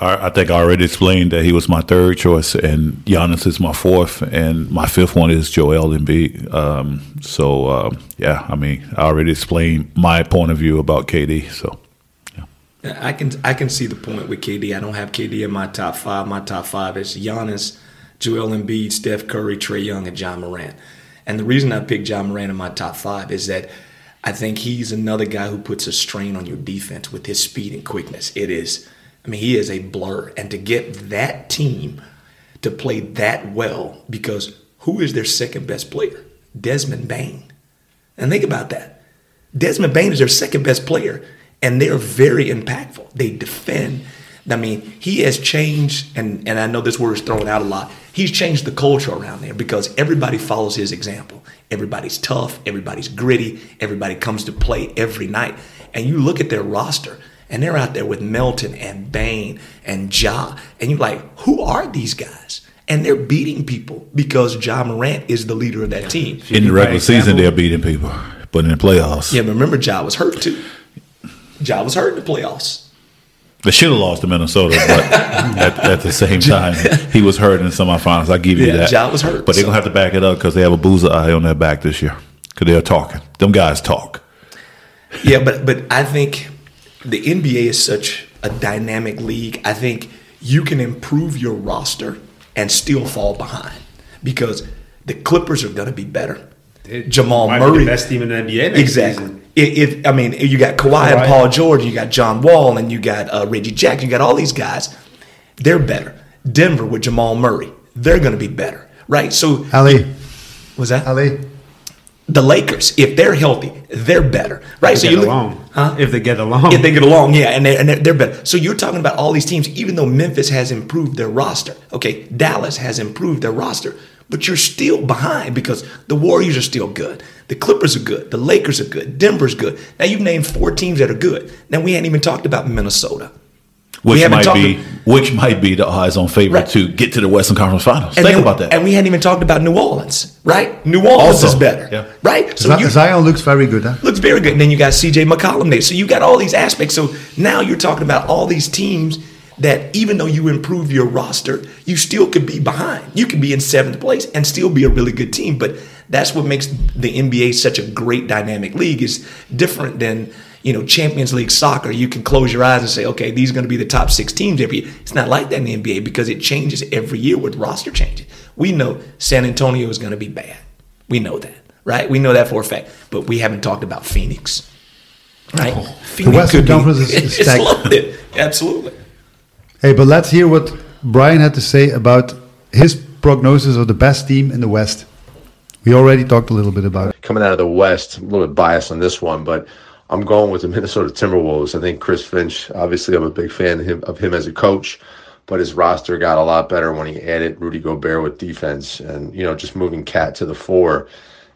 I, 0.00 0.30
think 0.30 0.50
I 0.50 0.54
already 0.54 0.84
explained 0.84 1.30
that 1.30 1.44
he 1.44 1.52
was 1.52 1.68
my 1.68 1.80
third 1.82 2.18
choice, 2.18 2.54
and 2.54 2.94
Giannis 3.04 3.46
is 3.46 3.60
my 3.60 3.72
fourth, 3.72 4.22
and 4.22 4.68
my 4.70 4.86
fifth 4.86 5.14
one 5.14 5.30
is 5.30 5.50
Joel 5.50 5.96
Embiid. 5.96 6.52
Um, 6.52 7.00
so 7.20 7.66
uh, 7.66 7.90
yeah, 8.16 8.44
I 8.48 8.56
mean, 8.56 8.84
I 8.96 9.02
already 9.02 9.30
explained 9.30 9.92
my 9.94 10.24
point 10.24 10.50
of 10.50 10.58
view 10.58 10.80
about 10.80 11.06
KD. 11.06 11.50
So 11.50 11.78
I 12.84 13.12
can 13.12 13.30
I 13.44 13.54
can 13.54 13.68
see 13.68 13.86
the 13.86 13.94
point 13.94 14.28
with 14.28 14.40
KD. 14.40 14.76
I 14.76 14.80
don't 14.80 14.94
have 14.94 15.12
KD 15.12 15.44
in 15.44 15.52
my 15.52 15.68
top 15.68 15.94
five. 15.94 16.26
My 16.26 16.40
top 16.40 16.66
five 16.66 16.96
is 16.96 17.16
Giannis, 17.16 17.78
Joel 18.18 18.48
Embiid, 18.48 18.90
Steph 18.92 19.28
Curry, 19.28 19.56
Trae 19.56 19.84
Young, 19.84 20.08
and 20.08 20.18
Ja 20.18 20.36
Morant. 20.36 20.74
And 21.24 21.38
the 21.38 21.44
reason 21.44 21.70
I 21.70 21.80
picked 21.80 22.08
Ja 22.08 22.22
Morant 22.22 22.50
in 22.50 22.56
my 22.56 22.70
top 22.70 22.96
five 22.96 23.30
is 23.30 23.46
that 23.46 23.70
I 24.24 24.32
think 24.32 24.58
he's 24.58 24.90
another 24.90 25.24
guy 25.24 25.48
who 25.48 25.58
puts 25.58 25.86
a 25.86 25.92
strain 25.92 26.34
on 26.34 26.46
your 26.46 26.56
defense 26.56 27.12
with 27.12 27.26
his 27.26 27.42
speed 27.42 27.72
and 27.72 27.84
quickness. 27.84 28.32
It 28.34 28.50
is, 28.50 28.88
I 29.28 29.30
mean, 29.30 29.40
he 29.40 29.58
is 29.58 29.70
a 29.70 29.80
blur. 29.80 30.32
And 30.38 30.50
to 30.50 30.56
get 30.56 31.10
that 31.10 31.50
team 31.50 32.00
to 32.62 32.70
play 32.70 33.00
that 33.00 33.52
well, 33.52 34.02
because 34.08 34.58
who 34.80 35.00
is 35.00 35.12
their 35.12 35.26
second 35.26 35.66
best 35.66 35.90
player? 35.90 36.24
Desmond 36.58 37.08
Bane. 37.08 37.44
And 38.16 38.30
think 38.30 38.42
about 38.42 38.70
that. 38.70 39.02
Desmond 39.56 39.92
Bane 39.92 40.12
is 40.12 40.18
their 40.18 40.28
second 40.28 40.62
best 40.62 40.86
player, 40.86 41.22
and 41.60 41.80
they're 41.80 41.98
very 41.98 42.46
impactful. 42.46 43.12
They 43.12 43.30
defend. 43.30 44.06
I 44.50 44.56
mean, 44.56 44.80
he 44.98 45.20
has 45.20 45.38
changed, 45.38 46.16
and, 46.16 46.48
and 46.48 46.58
I 46.58 46.66
know 46.66 46.80
this 46.80 46.98
word 46.98 47.12
is 47.12 47.20
thrown 47.20 47.48
out 47.48 47.60
a 47.60 47.66
lot. 47.66 47.92
He's 48.14 48.30
changed 48.30 48.64
the 48.64 48.72
culture 48.72 49.12
around 49.12 49.42
there 49.42 49.52
because 49.52 49.94
everybody 49.96 50.38
follows 50.38 50.74
his 50.74 50.90
example. 50.90 51.44
Everybody's 51.70 52.16
tough, 52.16 52.60
everybody's 52.64 53.08
gritty, 53.08 53.60
everybody 53.78 54.14
comes 54.14 54.44
to 54.44 54.52
play 54.52 54.90
every 54.96 55.26
night. 55.26 55.54
And 55.92 56.06
you 56.06 56.18
look 56.18 56.40
at 56.40 56.48
their 56.48 56.62
roster, 56.62 57.18
and 57.50 57.62
they're 57.62 57.76
out 57.76 57.94
there 57.94 58.04
with 58.06 58.20
Melton 58.20 58.74
and 58.74 59.10
Bane 59.10 59.58
and 59.84 60.18
Ja, 60.22 60.56
and 60.80 60.90
you're 60.90 60.98
like, 61.00 61.20
who 61.40 61.60
are 61.62 61.86
these 61.86 62.14
guys? 62.14 62.60
And 62.88 63.04
they're 63.04 63.16
beating 63.16 63.66
people 63.66 64.06
because 64.14 64.64
Ja 64.64 64.82
Morant 64.84 65.24
is 65.28 65.46
the 65.46 65.54
leader 65.54 65.84
of 65.84 65.90
that 65.90 66.10
team. 66.10 66.40
in 66.50 66.64
the 66.64 66.72
regular 66.72 67.00
season, 67.00 67.36
they're 67.36 67.50
beating 67.52 67.82
people, 67.82 68.10
but 68.50 68.64
in 68.64 68.70
the 68.70 68.76
playoffs, 68.76 69.32
Yeah, 69.32 69.42
but 69.42 69.48
remember, 69.50 69.76
Ja 69.76 70.02
was 70.02 70.14
hurt 70.14 70.40
too. 70.40 70.62
Ja 71.60 71.82
was 71.82 71.94
hurt 71.94 72.16
in 72.16 72.24
the 72.24 72.30
playoffs. 72.30 72.86
they 73.64 73.72
should 73.72 73.90
have 73.90 73.98
lost 73.98 74.20
to 74.22 74.26
Minnesota, 74.26 74.76
but 74.86 75.00
at, 75.58 75.78
at 75.80 76.00
the 76.00 76.12
same 76.12 76.40
time, 76.40 76.74
he 77.12 77.20
was 77.20 77.36
hurt 77.36 77.60
in 77.60 77.66
the 77.66 77.72
semifinals. 77.72 78.30
I 78.30 78.38
give 78.38 78.58
you 78.58 78.66
Yeah, 78.66 78.76
that. 78.76 78.92
Ja 78.92 79.10
was 79.10 79.20
hurt, 79.22 79.44
but 79.44 79.54
they're 79.54 79.64
gonna 79.64 79.74
have 79.74 79.84
to 79.84 79.90
back 79.90 80.14
it 80.14 80.22
up 80.24 80.38
because 80.38 80.54
they 80.54 80.62
have 80.62 80.72
a 80.72 80.76
boozer 80.76 81.10
eye 81.12 81.32
on 81.32 81.42
their 81.42 81.54
back 81.54 81.82
this 81.82 82.00
year 82.00 82.16
because 82.50 82.66
they're 82.66 82.80
talking. 82.80 83.20
Them 83.38 83.52
guys 83.52 83.80
talk. 83.82 84.22
Yeah, 85.24 85.42
but 85.42 85.66
but 85.66 85.90
I 85.92 86.04
think 86.04 86.48
the 87.08 87.22
NBA 87.22 87.66
is 87.66 87.82
such 87.82 88.26
a 88.42 88.50
dynamic 88.50 89.20
league. 89.20 89.60
I 89.64 89.72
think 89.72 90.10
you 90.40 90.62
can 90.62 90.80
improve 90.80 91.36
your 91.36 91.54
roster 91.54 92.18
and 92.54 92.70
still 92.70 93.06
fall 93.06 93.34
behind 93.34 93.80
because 94.22 94.66
the 95.06 95.14
Clippers 95.14 95.64
are 95.64 95.70
going 95.70 95.88
to 95.88 95.94
be 95.94 96.04
better. 96.04 96.48
Jamal 97.08 97.48
Might 97.48 97.58
be 97.58 97.66
Murray, 97.66 97.78
the 97.80 97.90
best 97.90 98.08
team 98.08 98.22
in 98.22 98.28
the 98.28 98.34
NBA 98.36 98.68
next 98.72 98.78
exactly. 98.78 99.24
season. 99.24 99.42
If, 99.54 99.96
if 99.96 100.06
I 100.06 100.12
mean, 100.12 100.32
you 100.32 100.56
got 100.56 100.76
Kawhi, 100.78 101.12
and 101.12 101.26
Paul 101.26 101.48
George, 101.48 101.84
you 101.84 101.92
got 101.92 102.10
John 102.10 102.40
Wall, 102.40 102.78
and 102.78 102.90
you 102.90 103.00
got 103.00 103.28
uh, 103.28 103.46
Reggie 103.48 103.72
Jackson, 103.72 104.08
you 104.08 104.10
got 104.10 104.20
all 104.20 104.34
these 104.34 104.52
guys. 104.52 104.96
They're 105.56 105.78
better. 105.78 106.18
Denver 106.50 106.86
with 106.86 107.02
Jamal 107.02 107.34
Murray, 107.34 107.72
they're 107.94 108.20
going 108.20 108.32
to 108.32 108.38
be 108.38 108.48
better, 108.48 108.88
right? 109.06 109.32
So 109.32 109.66
Ali, 109.72 110.14
was 110.78 110.88
that 110.90 111.06
Ali. 111.06 111.40
The 112.28 112.42
Lakers? 112.42 112.96
If 112.98 113.16
they're 113.16 113.34
healthy, 113.34 113.72
they're 113.88 114.22
better, 114.22 114.62
right? 114.80 114.92
If 114.94 114.98
so 115.00 115.06
they 115.06 115.12
you 115.12 115.18
look, 115.20 115.26
along. 115.26 115.68
huh? 115.72 115.96
If 115.98 116.10
they 116.12 116.20
get 116.20 116.38
along. 116.38 116.72
if 116.72 116.82
they 116.82 116.92
get 116.92 117.02
along, 117.02 117.34
yeah, 117.34 117.50
and 117.50 117.64
they're, 117.64 117.78
and 117.80 117.88
they're, 117.88 117.96
they're 117.96 118.14
better. 118.14 118.44
So 118.44 118.56
you're 118.56 118.74
talking 118.74 119.00
about 119.00 119.16
all 119.16 119.32
these 119.32 119.46
teams, 119.46 119.68
even 119.70 119.94
though 119.96 120.06
Memphis 120.06 120.48
has 120.50 120.70
improved 120.70 121.16
their 121.16 121.28
roster. 121.28 121.74
Okay, 121.92 122.24
Dallas 122.24 122.76
has 122.76 122.98
improved 122.98 123.42
their 123.42 123.52
roster, 123.52 123.94
but 124.28 124.46
you're 124.46 124.56
still 124.58 125.04
behind 125.06 125.54
because 125.54 125.88
the 126.06 126.14
Warriors 126.16 126.56
are 126.56 126.62
still 126.62 126.88
good. 126.88 127.22
The 127.48 127.54
Clippers 127.54 127.96
are 127.96 128.00
good. 128.04 128.30
The 128.30 128.36
Lakers 128.36 128.78
are 128.78 128.84
good. 128.88 129.16
Denver's 129.18 129.54
good. 129.54 129.78
Now 129.98 130.04
you've 130.04 130.20
named 130.20 130.46
four 130.46 130.70
teams 130.70 130.98
that 130.98 131.10
are 131.10 131.14
good. 131.14 131.50
Now 131.70 131.80
we 131.80 131.92
hadn't 131.94 132.06
even 132.06 132.20
talked 132.20 132.44
about 132.44 132.68
Minnesota. 132.68 133.32
We 134.04 134.12
Which 134.12 134.22
haven't 134.22 134.36
might 134.38 134.44
talked- 134.44 134.56
be 134.56 134.78
which 135.04 135.32
might 135.32 135.62
be 135.62 135.74
the 135.74 135.86
odds-on 135.86 136.28
favorite 136.28 136.60
Right. 136.60 136.68
to 136.70 136.86
get 136.88 137.14
to 137.14 137.22
the 137.22 137.28
Western 137.28 137.56
Conference 137.56 137.82
Finals. 137.82 138.18
And 138.18 138.26
Think 138.26 138.34
then- 138.36 138.42
about 138.42 138.58
that. 138.58 138.74
And 138.74 138.84
we 138.84 138.92
hadn't 138.92 139.06
even 139.06 139.20
talked 139.20 139.42
about 139.42 139.62
New 139.62 139.72
Orleans, 139.72 140.32
right? 140.44 140.70
Oh. 140.74 140.78
New 140.88 141.00
Orleans 141.00 141.36
Also, 141.42 141.46
is 141.46 141.54
better, 141.54 141.88
yeah. 141.90 142.04
right? 142.22 142.58
So 142.58 142.68
Zion 142.68 142.80
you, 142.80 142.90
Zion 142.90 143.24
looks 143.24 143.40
very 143.40 143.66
good, 143.66 143.84
huh? 143.84 143.94
looks 144.02 144.18
very 144.18 144.38
good. 144.40 144.52
And 144.52 144.60
then 144.60 144.70
you 144.70 144.76
got 144.76 144.92
CJ 144.92 145.24
McCollum 145.24 145.70
there. 145.70 145.80
So 145.80 145.94
you 145.94 146.06
got 146.06 146.20
all 146.20 146.36
these 146.36 146.52
aspects. 146.52 146.94
So 146.94 147.08
now 147.38 147.62
you're 147.62 147.78
talking 147.78 148.02
about 148.02 148.28
all 148.28 148.46
these 148.46 148.68
teams 148.68 149.18
that 149.58 149.96
even 149.96 150.18
though 150.18 150.26
you 150.26 150.46
improve 150.48 150.92
your 150.92 151.06
roster, 151.06 151.62
you 151.86 151.96
still 151.96 152.26
could 152.26 152.44
be 152.44 152.60
behind. 152.60 153.02
You 153.14 153.24
could 153.26 153.40
be 153.40 153.54
in 153.54 153.60
seventh 153.60 153.98
place 154.00 154.26
and 154.34 154.46
still 154.46 154.68
be 154.68 154.84
a 154.84 154.88
really 154.90 155.12
good 155.12 155.32
team. 155.32 155.56
But 155.56 155.76
that's 156.10 156.34
what 156.34 156.44
makes 156.44 156.66
the 156.94 157.16
NBA 157.18 157.52
such 157.54 157.78
a 157.78 157.82
great 157.82 158.28
dynamic 158.28 158.74
league. 158.74 159.02
is 159.02 159.26
different 159.56 159.98
than 160.00 160.28
you 160.62 160.72
know 160.72 160.84
Champions 160.84 161.32
League 161.32 161.50
soccer. 161.50 161.90
You 161.90 162.08
can 162.08 162.22
close 162.22 162.52
your 162.52 162.64
eyes 162.64 162.80
and 162.80 162.90
say, 162.90 163.04
okay, 163.06 163.30
these 163.30 163.50
are 163.50 163.54
going 163.54 163.64
to 163.64 163.68
be 163.68 163.76
the 163.76 163.84
top 163.86 164.10
six 164.10 164.32
teams 164.32 164.60
every 164.60 164.80
year. 164.80 164.92
It's 165.00 165.14
not 165.14 165.28
like 165.28 165.50
that 165.50 165.56
in 165.56 165.64
the 165.64 165.76
NBA 165.76 166.04
because 166.04 166.28
it 166.28 166.40
changes 166.40 166.82
every 166.92 167.18
year 167.18 167.38
with 167.38 167.56
roster 167.56 167.90
changes. 167.90 168.26
We 168.56 168.72
know 168.72 169.00
San 169.18 169.44
Antonio 169.44 169.88
is 169.88 169.98
going 169.98 170.10
to 170.10 170.16
be 170.16 170.28
bad. 170.28 170.56
We 171.08 171.20
know 171.20 171.38
that, 171.38 171.54
right? 171.84 172.08
We 172.10 172.18
know 172.18 172.32
that 172.32 172.48
for 172.48 172.60
a 172.60 172.64
fact. 172.64 172.90
But 173.10 173.22
we 173.22 173.38
haven't 173.38 173.62
talked 173.62 173.84
about 173.84 174.04
Phoenix, 174.04 174.70
right? 175.54 175.72
Oh. 175.76 175.82
The 175.82 176.04
Phoenix 176.04 176.36
Western 176.36 176.66
Conference 176.66 176.98
is- 176.98 177.10
is 177.14 177.24
it's 177.38 177.42
stacked. 177.48 177.62
loaded. 177.62 178.18
Absolutely. 178.36 178.92
Hey, 179.80 179.92
but 179.92 180.06
let's 180.08 180.30
hear 180.30 180.48
what 180.48 180.74
Brian 181.02 181.40
had 181.40 181.54
to 181.54 181.60
say 181.60 181.90
about 181.90 182.34
his 182.72 182.96
prognosis 183.22 183.76
of 183.76 183.86
the 183.86 183.94
best 183.94 184.26
team 184.28 184.50
in 184.50 184.60
the 184.60 184.68
West. 184.68 185.06
We 185.84 185.94
already 185.94 186.24
talked 186.24 186.50
a 186.50 186.52
little 186.52 186.72
bit 186.72 186.84
about 186.84 187.08
it. 187.10 187.22
coming 187.22 187.42
out 187.42 187.52
of 187.52 187.58
the 187.58 187.66
West, 187.66 188.18
a 188.18 188.22
little 188.22 188.46
bit 188.46 188.54
biased 188.56 188.90
on 188.92 188.98
this 188.98 189.22
one, 189.22 189.44
but 189.44 189.66
I'm 190.10 190.22
going 190.22 190.50
with 190.50 190.62
the 190.62 190.68
Minnesota 190.68 191.12
Timberwolves. 191.12 191.76
I 191.76 191.80
think 191.80 192.00
Chris 192.00 192.24
Finch, 192.24 192.70
obviously, 192.70 193.16
I'm 193.16 193.24
a 193.24 193.30
big 193.30 193.52
fan 193.52 193.80
of 193.80 193.86
him, 193.86 194.04
of 194.04 194.18
him 194.18 194.32
as 194.32 194.46
a 194.46 194.52
coach, 194.52 194.98
but 195.46 195.60
his 195.60 195.74
roster 195.74 196.16
got 196.16 196.38
a 196.38 196.42
lot 196.42 196.68
better 196.68 196.92
when 196.92 197.06
he 197.06 197.20
added 197.20 197.60
Rudy 197.60 197.78
Gobert 197.78 198.22
with 198.22 198.38
defense 198.38 199.00
and, 199.00 199.34
you 199.34 199.42
know, 199.42 199.54
just 199.54 199.76
moving 199.76 200.04
KAT 200.04 200.34
to 200.36 200.46
the 200.46 200.54
four 200.54 201.08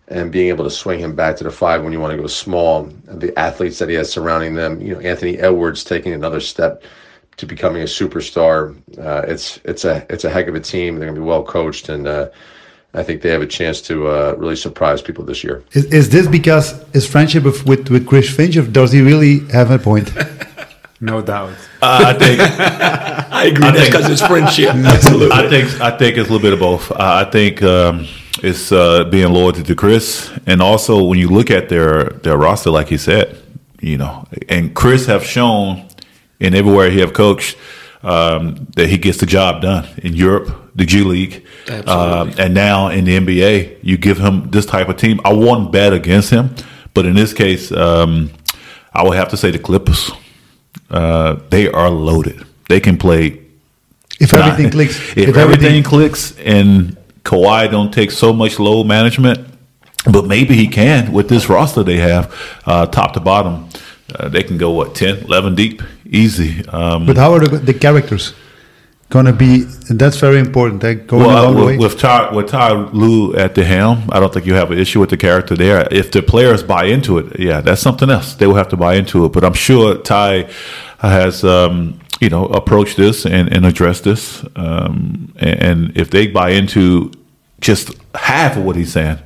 and 0.08 0.30
being 0.30 0.48
able 0.48 0.64
to 0.64 0.70
swing 0.70 0.98
him 0.98 1.14
back 1.14 1.36
to 1.36 1.44
the 1.44 1.50
five 1.50 1.82
when 1.82 1.92
you 1.92 2.00
want 2.00 2.12
to 2.12 2.20
go 2.20 2.26
small. 2.26 2.84
The 3.04 3.36
athletes 3.38 3.78
that 3.78 3.88
he 3.88 3.94
has 3.94 4.12
surrounding 4.12 4.54
them, 4.54 4.80
you 4.80 4.94
know, 4.94 5.00
Anthony 5.00 5.38
Edwards 5.38 5.84
taking 5.84 6.12
another 6.12 6.40
step 6.40 6.82
to 7.38 7.46
becoming 7.46 7.82
a 7.82 7.86
superstar. 7.86 8.76
Uh, 8.98 9.24
it's 9.26 9.58
it's 9.64 9.86
a 9.86 10.06
it's 10.10 10.24
a 10.24 10.30
heck 10.30 10.48
of 10.48 10.54
a 10.54 10.60
team. 10.60 10.96
They're 10.96 11.06
going 11.06 11.14
to 11.14 11.20
be 11.20 11.26
well 11.26 11.42
coached, 11.44 11.88
and 11.88 12.06
uh, 12.06 12.28
I 12.94 13.02
think 13.02 13.22
they 13.22 13.30
have 13.30 13.40
a 13.42 13.46
chance 13.46 13.80
to 13.82 14.06
uh, 14.08 14.34
really 14.38 14.56
surprise 14.56 15.00
people 15.00 15.24
this 15.24 15.42
year. 15.42 15.64
Is, 15.72 15.86
is 15.86 16.10
this 16.10 16.26
because 16.26 16.84
his 16.92 17.06
friendship 17.06 17.44
with, 17.44 17.64
with, 17.66 17.88
with 17.88 18.06
Chris 18.06 18.28
Finch, 18.28 18.56
or 18.56 18.62
does 18.66 18.92
he 18.92 19.00
really 19.00 19.40
have 19.50 19.70
a 19.70 19.78
point? 19.78 20.12
No 21.04 21.20
doubt. 21.20 21.50
Uh, 21.82 22.04
I 22.06 22.12
think 22.14 22.40
I 23.32 23.46
agree. 23.46 23.64
I 23.66 23.70
That's 23.72 23.80
think- 23.80 23.92
because 23.92 24.08
it's 24.08 24.24
friendship. 24.24 24.68
Absolutely. 24.72 25.32
I 25.32 25.48
think 25.48 25.80
I 25.80 25.90
think 25.98 26.16
it's 26.16 26.28
a 26.28 26.32
little 26.32 26.38
bit 26.38 26.52
of 26.52 26.60
both. 26.60 26.92
Uh, 26.92 26.96
I 27.26 27.28
think 27.28 27.60
um, 27.60 28.06
it's 28.40 28.70
uh, 28.70 29.02
being 29.10 29.32
loyal 29.32 29.50
to 29.52 29.74
Chris, 29.74 30.30
and 30.46 30.62
also 30.62 31.02
when 31.02 31.18
you 31.18 31.28
look 31.28 31.50
at 31.50 31.68
their 31.68 32.04
their 32.22 32.36
roster, 32.36 32.70
like 32.70 32.86
he 32.86 32.98
said, 32.98 33.36
you 33.80 33.98
know, 33.98 34.28
and 34.48 34.76
Chris 34.76 35.06
have 35.06 35.24
shown 35.26 35.88
in 36.38 36.54
everywhere 36.54 36.88
he 36.88 37.00
have 37.00 37.12
coached 37.14 37.56
um, 38.04 38.68
that 38.76 38.88
he 38.88 38.96
gets 38.96 39.18
the 39.18 39.26
job 39.26 39.62
done 39.62 39.88
in 40.04 40.14
Europe, 40.14 40.54
the 40.74 40.86
G 40.86 41.02
League, 41.02 41.44
um, 41.86 42.32
and 42.38 42.54
now 42.54 42.88
in 42.88 43.04
the 43.04 43.18
NBA. 43.18 43.78
You 43.82 43.96
give 43.96 44.18
him 44.18 44.50
this 44.50 44.66
type 44.66 44.88
of 44.88 44.96
team. 44.96 45.20
I 45.24 45.32
wouldn't 45.32 45.72
bet 45.72 45.92
against 45.92 46.30
him, 46.30 46.54
but 46.94 47.06
in 47.06 47.14
this 47.14 47.32
case, 47.32 47.70
um, 47.72 48.30
I 48.92 49.02
would 49.02 49.16
have 49.16 49.28
to 49.30 49.36
say 49.36 49.50
the 49.50 49.58
Clippers. 49.58 50.10
Uh, 50.90 51.40
they 51.50 51.68
are 51.70 51.90
loaded. 51.90 52.44
They 52.68 52.80
can 52.80 52.96
play 52.96 53.40
If 54.20 54.32
everything 54.34 54.70
clicks, 54.70 54.96
If, 55.16 55.36
everything, 55.36 55.82
clicks 55.82 56.38
and 56.38 56.96
Kawhi 57.24 57.70
don't 57.70 57.92
take 57.92 58.10
so 58.10 58.32
much 58.32 58.58
load 58.58 58.86
management, 58.86 59.46
but 60.10 60.26
maybe 60.26 60.54
he 60.54 60.68
can 60.68 61.12
with 61.12 61.28
this 61.28 61.48
roster 61.48 61.82
they 61.82 61.98
have, 61.98 62.34
uh, 62.66 62.86
top 62.86 63.12
to 63.14 63.20
bottom. 63.20 63.68
Uh, 64.14 64.28
they 64.28 64.42
can 64.42 64.58
go 64.58 64.70
what 64.72 64.94
10, 64.94 65.24
11 65.24 65.54
deep, 65.54 65.82
easy. 66.04 66.66
Um, 66.68 67.06
But 67.06 67.16
how 67.16 67.32
are 67.32 67.40
the, 67.40 67.58
the 67.58 67.74
characters 67.74 68.34
going 69.12 69.26
to 69.26 69.32
be? 69.32 69.60
That's 69.90 70.16
very 70.16 70.38
important. 70.38 70.80
They're 70.80 70.94
going 70.94 71.26
well, 71.26 71.44
a 71.44 71.50
long 71.50 71.66
way. 71.66 71.76
with, 71.76 71.92
with 71.92 72.00
Ty 72.00 72.34
with 72.34 72.48
Ty 72.48 72.72
Lue 72.92 73.36
at 73.36 73.54
the 73.54 73.62
helm, 73.62 74.08
I 74.10 74.18
don't 74.18 74.32
think 74.32 74.46
you 74.46 74.54
have 74.54 74.70
an 74.70 74.78
issue 74.78 75.00
with 75.00 75.10
the 75.10 75.18
character 75.18 75.54
there. 75.54 75.86
If 75.90 76.10
the 76.10 76.22
players 76.22 76.62
buy 76.62 76.84
into 76.86 77.18
it, 77.18 77.38
yeah, 77.38 77.60
that's 77.60 77.82
something 77.82 78.08
else. 78.08 78.34
They 78.34 78.46
will 78.46 78.56
have 78.62 78.70
to 78.70 78.76
buy 78.76 78.94
into 78.94 79.26
it. 79.26 79.32
But 79.32 79.44
I'm 79.44 79.58
sure 79.68 79.98
Ty 79.98 80.50
has, 80.98 81.44
um, 81.44 82.00
you 82.20 82.30
know, 82.30 82.46
approached 82.46 82.96
this 82.96 83.26
and, 83.26 83.52
and 83.54 83.66
addressed 83.66 84.04
this. 84.04 84.44
Um, 84.56 85.34
and, 85.36 85.62
and 85.62 85.96
if 85.96 86.10
they 86.10 86.26
buy 86.28 86.50
into 86.50 87.12
just 87.60 87.90
half 88.14 88.56
of 88.56 88.64
what 88.64 88.76
he's 88.76 88.92
saying, 88.92 89.18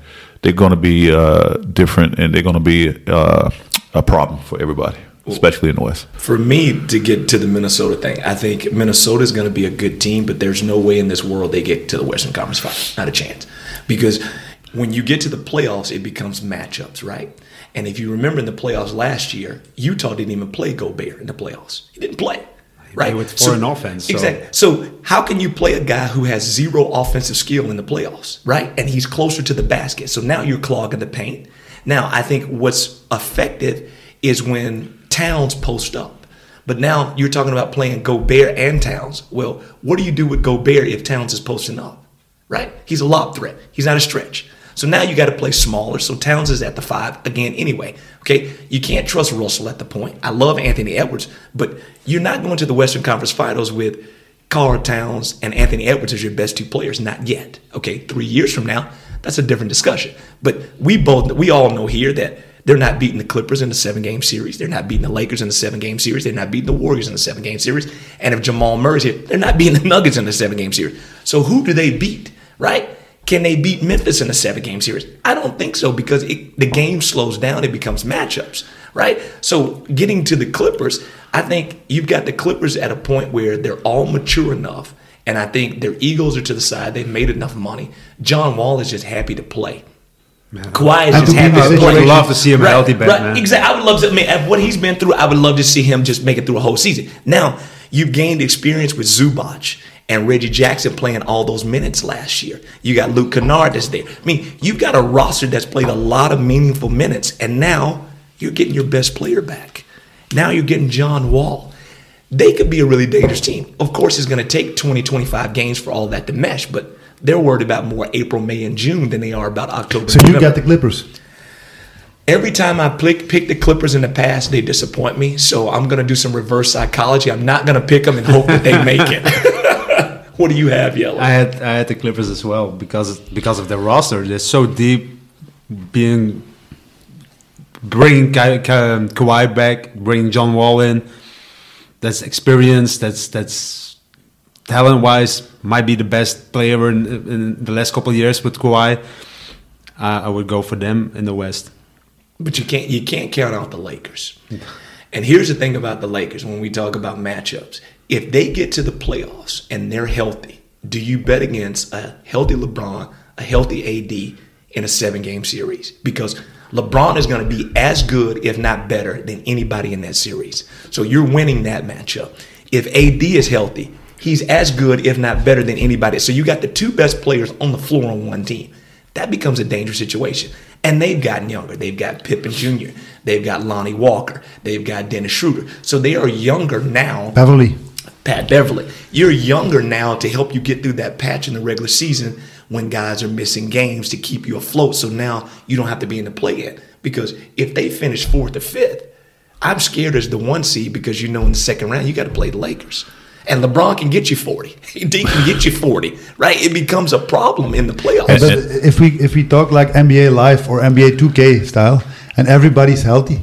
they're 0.43 0.53
going 0.53 0.71
to 0.71 0.77
be 0.77 1.13
uh, 1.13 1.55
different, 1.73 2.19
and 2.19 2.35
they're 2.35 2.43
going 2.43 2.55
to 2.65 2.69
be 2.77 2.81
uh, 3.07 3.51
a 3.95 4.03
problem 4.03 4.41
for 4.41 4.61
everybody, 4.61 4.99
especially 5.27 5.71
in 5.71 5.77
the 5.77 5.83
West. 5.83 6.07
For 6.15 6.39
me 6.39 6.87
to 6.87 6.99
get 6.99 7.29
to 7.31 7.39
the 7.39 7.47
Minnesota 7.47 7.97
thing, 7.97 8.23
I 8.23 8.35
think 8.35 8.73
Minnesota 8.73 9.23
is 9.23 9.33
going 9.33 9.47
to 9.47 9.53
be 9.55 9.65
a 9.65 9.71
good 9.71 10.01
team, 10.01 10.27
but 10.27 10.41
there's 10.41 10.63
no 10.63 10.79
way 10.79 10.99
in 10.99 11.09
this 11.09 11.25
world 11.25 11.53
they 11.53 11.63
get 11.63 11.89
to 11.91 11.99
the 11.99 12.05
Western 12.05 12.33
Conference 12.33 12.59
Finals. 12.59 12.97
Not 12.97 13.09
a 13.09 13.13
chance. 13.13 13.47
Because 13.89 14.23
when 14.73 14.93
you 14.93 15.03
get 15.03 15.21
to 15.23 15.29
the 15.29 15.37
playoffs, 15.37 15.95
it 15.95 16.01
becomes 16.01 16.41
matchups, 16.41 17.03
right? 17.05 17.37
And 17.75 17.87
if 17.87 17.99
you 17.99 18.11
remember 18.11 18.39
in 18.41 18.47
the 18.47 18.53
playoffs 18.53 18.95
last 18.95 19.35
year, 19.35 19.63
Utah 19.77 20.15
didn't 20.15 20.33
even 20.33 20.51
play 20.53 20.73
Gobert 20.75 21.21
in 21.21 21.27
the 21.27 21.35
playoffs. 21.35 21.91
He 21.93 22.01
didn't 22.01 22.17
play. 22.19 22.47
Right. 22.95 23.15
with 23.15 23.39
foreign 23.39 23.63
offense, 23.63 24.07
so- 24.07 24.15
Exactly. 24.15 24.49
So 24.53 24.91
how 25.03 25.21
can 25.21 25.39
you 25.39 25.51
play 25.51 25.75
a 25.75 25.85
guy 25.85 26.07
who 26.07 26.25
has 26.25 26.43
zero 26.43 26.87
offensive 26.93 27.37
skill 27.37 27.71
in 27.71 27.77
the 27.77 27.83
playoffs, 27.83 28.39
right? 28.47 28.73
And 28.79 28.89
he's 28.89 29.07
closer 29.07 29.43
to 29.43 29.53
the 29.53 29.63
basket. 29.63 30.09
So 30.09 30.23
now 30.23 30.41
you're 30.41 30.59
clogging 30.59 31.01
the 31.01 31.07
paint. 31.07 31.47
Now 31.85 32.09
I 32.11 32.23
think 32.23 32.47
what's 32.47 33.03
effective 33.13 33.93
is 34.23 34.43
when 34.43 34.96
Towns 35.17 35.55
post 35.55 35.97
up. 35.97 36.27
But 36.67 36.79
now 36.79 37.15
you're 37.17 37.31
talking 37.31 37.53
about 37.53 37.73
playing 37.73 38.03
Gobert 38.03 38.59
and 38.59 38.83
Towns. 38.83 39.23
Well, 39.31 39.63
what 39.81 39.97
do 39.97 40.05
you 40.05 40.13
do 40.13 40.27
with 40.27 40.43
Gobert 40.43 40.89
if 40.89 41.05
Towns 41.05 41.33
is 41.33 41.41
posting 41.41 41.79
up? 41.79 42.05
Right? 42.51 42.71
He's 42.85 43.01
a 43.01 43.07
lob 43.07 43.35
threat. 43.35 43.57
He's 43.73 43.87
not 43.87 43.97
a 43.97 44.01
stretch. 44.01 44.47
So 44.75 44.87
now 44.87 45.01
you 45.01 45.17
got 45.17 45.31
to 45.31 45.33
play 45.33 45.53
smaller. 45.53 46.01
So 46.01 46.17
Towns 46.17 46.51
is 46.51 46.61
at 46.61 46.77
the 46.77 46.83
five 46.83 47.25
again 47.25 47.55
anyway. 47.55 47.95
Okay, 48.21 48.55
you 48.69 48.79
can't 48.79 49.09
trust 49.09 49.33
Russell 49.33 49.71
at 49.71 49.79
the 49.79 49.87
point. 49.87 50.19
I 50.23 50.29
love 50.29 50.59
Anthony 50.59 50.99
Edwards, 50.99 51.29
but 51.55 51.79
you're 52.05 52.21
not 52.21 52.43
going 52.43 52.59
to 52.59 52.67
the 52.67 52.75
Western 52.75 53.03
Conference 53.03 53.33
Finals 53.33 53.73
with 53.73 54.07
Karl 54.51 54.83
Towns 54.83 55.39
and 55.41 55.55
Anthony 55.55 55.87
Edwards 55.87 56.13
as 56.13 56.23
your 56.23 56.33
best 56.33 56.59
two 56.59 56.67
players. 56.67 57.01
Not 57.01 57.27
yet. 57.27 57.59
Okay, 57.73 58.01
three 58.01 58.27
years 58.27 58.53
from 58.53 58.67
now, 58.67 58.93
that's 59.23 59.39
a 59.39 59.43
different 59.43 59.71
discussion. 59.71 60.15
But 60.43 60.59
we 60.79 60.99
both, 60.99 61.33
we 61.33 61.49
all 61.49 61.71
know 61.71 61.87
here 61.87 62.13
that 62.13 62.37
they're 62.67 62.77
not 62.77 62.99
beating 62.99 63.19
the 63.19 63.25
Clippers 63.25 63.63
in 63.63 63.69
the 63.69 63.75
seven 63.77 64.03
game 64.03 64.23
series. 64.23 64.59
They're 64.59 64.67
not 64.67 64.89
beating 64.89 65.07
the 65.07 65.13
Lakers 65.13 65.41
in 65.41 65.49
the 65.49 65.55
seven 65.55 65.79
game 65.79 66.01
series. 66.01 66.25
They're 66.25 66.33
not 66.33 66.51
beating 66.51 66.67
the 66.67 66.73
Warriors 66.73 67.07
in 67.07 67.15
the 67.15 67.19
seven 67.19 67.45
game 67.45 67.61
series. 67.61 67.91
And 68.19 68.35
if 68.35 68.43
Jamal 68.43 68.77
Murray's 68.77 69.05
here, 69.05 69.17
they're 69.17 69.39
not 69.39 69.57
beating 69.57 69.81
the 69.81 69.89
Nuggets 69.89 70.17
in 70.17 70.25
the 70.25 70.33
seven 70.33 70.57
game 70.59 70.73
series. 70.73 71.01
So 71.23 71.45
who 71.45 71.65
do 71.65 71.73
they 71.73 71.97
beat, 71.97 72.33
right? 72.59 72.91
Can 73.25 73.45
they 73.45 73.55
beat 73.55 73.85
Memphis 73.85 74.21
in 74.21 74.29
a 74.29 74.35
seven 74.35 74.65
game 74.65 74.81
series? 74.81 75.07
I 75.25 75.35
don't 75.35 75.57
think 75.59 75.77
so 75.77 75.93
because 75.93 76.25
it, 76.25 76.59
the 76.59 76.67
game 76.67 77.01
slows 77.01 77.39
down. 77.39 77.63
It 77.63 77.71
becomes 77.71 78.03
matchups, 78.03 78.67
right? 78.95 79.21
So 79.41 79.77
getting 79.95 80.25
to 80.25 80.35
the 80.35 80.51
Clippers, 80.51 81.07
I 81.33 81.43
think 81.43 81.81
you've 81.89 82.09
got 82.09 82.27
the 82.27 82.33
Clippers 82.33 82.77
at 82.77 82.91
a 82.91 82.97
point 82.97 83.33
where 83.33 83.57
they're 83.57 83.81
all 83.83 84.07
mature 84.07 84.53
enough. 84.53 84.93
And 85.25 85.39
I 85.39 85.47
think 85.47 85.81
their 85.81 85.95
egos 86.01 86.37
are 86.37 86.43
to 86.43 86.55
the 86.55 86.61
side. 86.61 86.95
They've 86.95 87.07
made 87.07 87.31
enough 87.31 87.55
money. 87.55 87.91
John 88.21 88.57
Wall 88.57 88.81
is 88.81 88.91
just 88.91 89.05
happy 89.05 89.37
to 89.37 89.43
play. 89.43 89.85
Kawhi 90.55 91.09
is 91.09 91.15
And 91.15 91.25
just 91.27 91.37
to 91.37 91.43
happy 91.43 91.75
to 91.75 91.81
play. 91.81 91.93
I 91.93 91.99
would 91.99 92.09
love 92.09 92.29
to 92.29 92.35
see 92.35 92.53
him 92.53 92.63
right, 92.63 92.71
healthy 92.71 92.95
back, 92.95 93.09
right, 93.09 93.21
man. 93.21 93.37
Exactly. 93.37 93.69
I 93.69 93.77
would 93.77 93.85
love 93.85 94.01
to. 94.01 94.09
I 94.09 94.13
mean, 94.13 94.49
what 94.49 94.61
he's 94.61 94.77
been 94.77 94.95
through, 94.95 95.15
I 95.15 95.27
would 95.27 95.39
love 95.39 95.57
to 95.57 95.65
see 95.65 95.83
him 95.83 96.05
just 96.05 96.25
make 96.25 96.39
it 96.39 96.47
through 96.47 96.59
a 96.59 96.61
whole 96.61 96.77
season. 96.77 97.11
Now 97.25 97.59
you've 97.91 98.13
gained 98.13 98.41
experience 98.41 98.95
with 98.95 99.07
Zubac 99.07 99.81
and 100.09 100.29
Reggie 100.29 100.49
Jackson 100.49 100.95
playing 100.95 101.23
all 101.23 101.45
those 101.45 101.65
minutes 101.65 102.05
last 102.05 102.43
year. 102.43 102.61
You 102.83 102.95
got 102.95 103.11
Luke 103.11 103.33
Kennard 103.33 103.75
that's 103.75 103.89
there. 103.89 104.05
I 104.05 104.25
mean, 104.25 104.53
you've 104.63 104.79
got 104.79 104.95
a 104.95 105.03
roster 105.03 105.47
that's 105.47 105.67
played 105.67 105.89
a 105.89 105.95
lot 105.95 106.33
of 106.33 106.41
meaningful 106.41 106.89
minutes, 106.89 107.37
and 107.39 107.59
now 107.59 108.07
you're 108.39 108.53
getting 108.53 108.75
your 108.75 108.85
best 108.85 109.15
player 109.15 109.43
back. 109.43 109.85
Now 110.33 110.51
you're 110.51 110.65
getting 110.65 110.91
John 110.91 111.33
Wall. 111.33 111.73
They 112.31 112.53
could 112.53 112.71
be 112.71 112.81
a 112.81 112.87
really 112.87 113.07
dangerous 113.07 113.41
team. 113.41 113.75
Of 113.79 113.93
course, 113.93 114.19
it's 114.19 114.27
going 114.27 114.43
to 114.43 114.49
take 114.49 114.77
20, 114.77 115.03
25 115.03 115.55
games 115.55 115.79
for 115.79 115.93
all 115.93 116.09
that 116.09 116.27
to 116.27 116.33
mesh, 116.33 116.67
but 116.67 116.96
they're 117.27 117.39
worried 117.41 117.63
about 117.63 117.85
more 117.87 118.09
April, 118.15 118.41
May, 118.41 118.63
and 118.65 118.79
June 118.79 119.09
than 119.11 119.21
they 119.21 119.33
are 119.33 119.49
about 119.49 119.69
October. 119.71 120.09
so 120.09 120.19
you 120.21 120.27
November. 120.27 120.41
got 120.41 120.55
the 120.55 120.63
Clippers. 120.63 121.21
Every 122.29 122.53
time 122.53 122.79
I 122.81 122.89
pick, 122.89 123.29
pick 123.29 123.49
the 123.49 123.55
Clippers 123.57 123.95
in 123.97 124.01
the 124.03 124.09
past, 124.09 124.53
they 124.53 124.61
disappoint 124.61 125.19
me. 125.19 125.37
So 125.37 125.69
I'm 125.69 125.89
going 125.89 125.99
to 125.99 126.05
do 126.05 126.15
some 126.15 126.33
reverse 126.35 126.73
psychology. 126.73 127.31
I'm 127.31 127.45
not 127.45 127.67
going 127.67 127.81
to 127.81 127.87
pick 127.87 128.05
them 128.05 128.17
and 128.17 128.27
hope 128.27 128.47
that 128.47 128.63
they 128.63 128.83
make 128.93 129.01
it. 129.11 129.25
what 130.37 130.51
do 130.51 130.57
you 130.57 130.69
have, 130.69 130.95
Jelle? 130.97 131.19
I 131.21 131.29
had 131.31 131.57
I 131.63 131.75
had 131.79 131.89
the 131.89 131.95
Clippers 131.97 132.31
as 132.31 132.45
well 132.45 132.71
because 132.71 133.19
because 133.21 133.59
of 133.59 133.67
their 133.69 133.79
roster. 133.79 134.23
They're 134.23 134.39
so 134.39 134.65
deep, 134.67 135.19
being 135.93 136.43
bringing 137.83 138.33
Ka- 138.33 138.59
Ka- 138.59 139.07
Kawhi 139.19 139.53
back, 139.53 139.95
bringing 139.95 140.31
John 140.31 140.55
Wall 140.55 140.81
in. 140.81 141.09
That's 142.01 142.23
experience. 142.23 142.99
That's 142.99 143.29
that's 143.29 143.97
talent 144.65 145.01
wise 145.03 145.49
might 145.67 145.87
be 145.87 145.97
the 145.97 146.05
best 146.05 146.53
player 146.53 146.89
in, 146.89 147.07
in 147.07 147.65
the 147.65 147.73
last 147.73 147.93
couple 147.93 148.13
years 148.13 148.45
with 148.45 148.59
Kawhi. 148.59 149.03
Uh, 149.99 150.23
I 150.25 150.29
would 150.29 150.47
go 150.47 150.63
for 150.63 150.77
them 150.77 151.13
in 151.15 151.25
the 151.25 151.35
West. 151.35 151.71
But 152.39 152.59
you 152.59 152.65
can't 152.65 152.89
you 152.89 153.03
can't 153.03 153.33
count 153.33 153.55
out 153.55 153.71
the 153.71 153.79
Lakers. 153.79 154.39
And 155.13 155.25
here's 155.25 155.49
the 155.49 155.55
thing 155.55 155.75
about 155.77 156.01
the 156.01 156.07
Lakers 156.07 156.45
when 156.45 156.61
we 156.61 156.71
talk 156.71 156.95
about 156.97 157.17
matchups. 157.17 157.81
if 158.09 158.31
they 158.31 158.53
get 158.53 158.71
to 158.73 158.83
the 158.83 158.93
playoffs 158.93 159.67
and 159.71 159.91
they're 159.91 160.07
healthy, 160.07 160.61
do 160.89 161.01
you 161.01 161.19
bet 161.19 161.43
against 161.43 161.93
a 161.93 162.17
healthy 162.25 162.55
LeBron, 162.55 163.13
a 163.39 163.43
healthy 163.43 163.81
AD 163.83 164.39
in 164.71 164.85
a 164.85 164.89
seven 164.89 165.23
game 165.23 165.45
series? 165.45 165.91
Because 165.91 166.41
LeBron 166.71 167.17
is 167.17 167.27
going 167.27 167.49
to 167.49 167.57
be 167.57 167.73
as 167.75 168.03
good, 168.03 168.45
if 168.45 168.59
not 168.59 168.89
better, 168.89 169.23
than 169.23 169.43
anybody 169.47 169.93
in 169.93 170.03
that 170.03 170.17
series. 170.17 170.69
So 170.91 171.03
you're 171.03 171.27
winning 171.27 171.63
that 171.63 171.85
matchup. 171.85 172.39
If 172.71 172.87
AD 172.89 173.23
is 173.23 173.49
healthy, 173.49 173.95
he's 174.19 174.43
as 174.43 174.71
good, 174.71 175.07
if 175.07 175.19
not 175.19 175.45
better, 175.45 175.63
than 175.63 175.79
anybody. 175.79 176.19
So 176.19 176.33
you 176.33 176.45
got 176.45 176.61
the 176.61 176.69
two 176.69 176.93
best 176.93 177.23
players 177.23 177.53
on 177.61 177.73
the 177.73 177.79
floor 177.79 178.11
on 178.11 178.27
one 178.27 178.45
team. 178.45 178.73
That 179.15 179.31
becomes 179.31 179.59
a 179.59 179.65
dangerous 179.65 179.99
situation. 179.99 180.53
And 180.85 181.01
they've 181.01 181.21
gotten 181.21 181.51
younger. 181.51 181.77
They've 181.77 181.97
got 181.97 182.23
Pippen 182.23 182.53
Jr., 182.53 182.91
they've 183.25 183.45
got 183.45 183.65
Lonnie 183.65 183.95
Walker, 183.95 184.43
they've 184.63 184.85
got 184.85 185.09
Dennis 185.09 185.33
Schroeder. 185.33 185.67
So 185.83 185.99
they 185.99 186.17
are 186.17 186.29
younger 186.29 186.81
now. 186.81 187.31
Beverley. 187.31 187.77
Pat 188.25 188.49
Beverley. 188.49 188.89
You're 189.11 189.31
younger 189.31 189.83
now 189.83 190.17
to 190.17 190.29
help 190.29 190.55
you 190.55 190.61
get 190.61 190.83
through 190.83 190.95
that 190.95 191.19
patch 191.19 191.49
in 191.49 191.55
the 191.55 191.61
regular 191.61 191.89
season 191.89 192.41
when 192.69 192.91
guys 192.91 193.23
are 193.23 193.29
missing 193.29 193.71
games 193.71 194.09
to 194.11 194.17
keep 194.17 194.47
you 194.47 194.57
afloat. 194.57 194.97
So 194.97 195.09
now 195.09 195.49
you 195.67 195.77
don't 195.77 195.89
have 195.89 196.01
to 196.01 196.07
be 196.07 196.19
in 196.19 196.25
the 196.25 196.31
play 196.31 196.67
in. 196.67 196.81
Because 197.03 197.35
if 197.57 197.75
they 197.75 197.89
finish 197.89 198.27
fourth 198.27 198.57
or 198.57 198.61
fifth, 198.61 199.07
I'm 199.63 199.81
scared 199.81 200.17
as 200.17 200.29
the 200.29 200.39
one 200.39 200.65
seed 200.65 200.93
because 200.93 201.23
you 201.23 201.29
know 201.29 201.43
in 201.43 201.53
the 201.53 201.59
second 201.59 201.91
round 201.91 202.07
you 202.07 202.13
got 202.13 202.25
to 202.25 202.33
play 202.33 202.51
the 202.51 202.59
Lakers. 202.59 203.05
And 203.49 203.63
LeBron 203.63 203.97
can 203.99 204.11
get 204.11 204.29
you 204.31 204.37
40. 204.37 204.71
AD 205.03 205.13
can 205.13 205.47
get 205.47 205.65
you 205.65 205.71
40, 205.71 206.19
right? 206.37 206.61
It 206.61 206.75
becomes 206.75 207.13
a 207.13 207.19
problem 207.19 207.75
in 207.75 207.87
the 207.87 207.93
playoffs. 207.93 208.41
But 208.41 208.59
if 208.85 208.99
we 208.99 209.09
if 209.21 209.35
we 209.35 209.45
talk 209.45 209.71
like 209.71 209.89
NBA 209.93 210.33
Live 210.35 210.69
or 210.69 210.81
NBA 210.81 211.17
2K 211.19 211.65
style, 211.67 212.03
and 212.37 212.49
everybody's 212.49 213.03
healthy, 213.03 213.41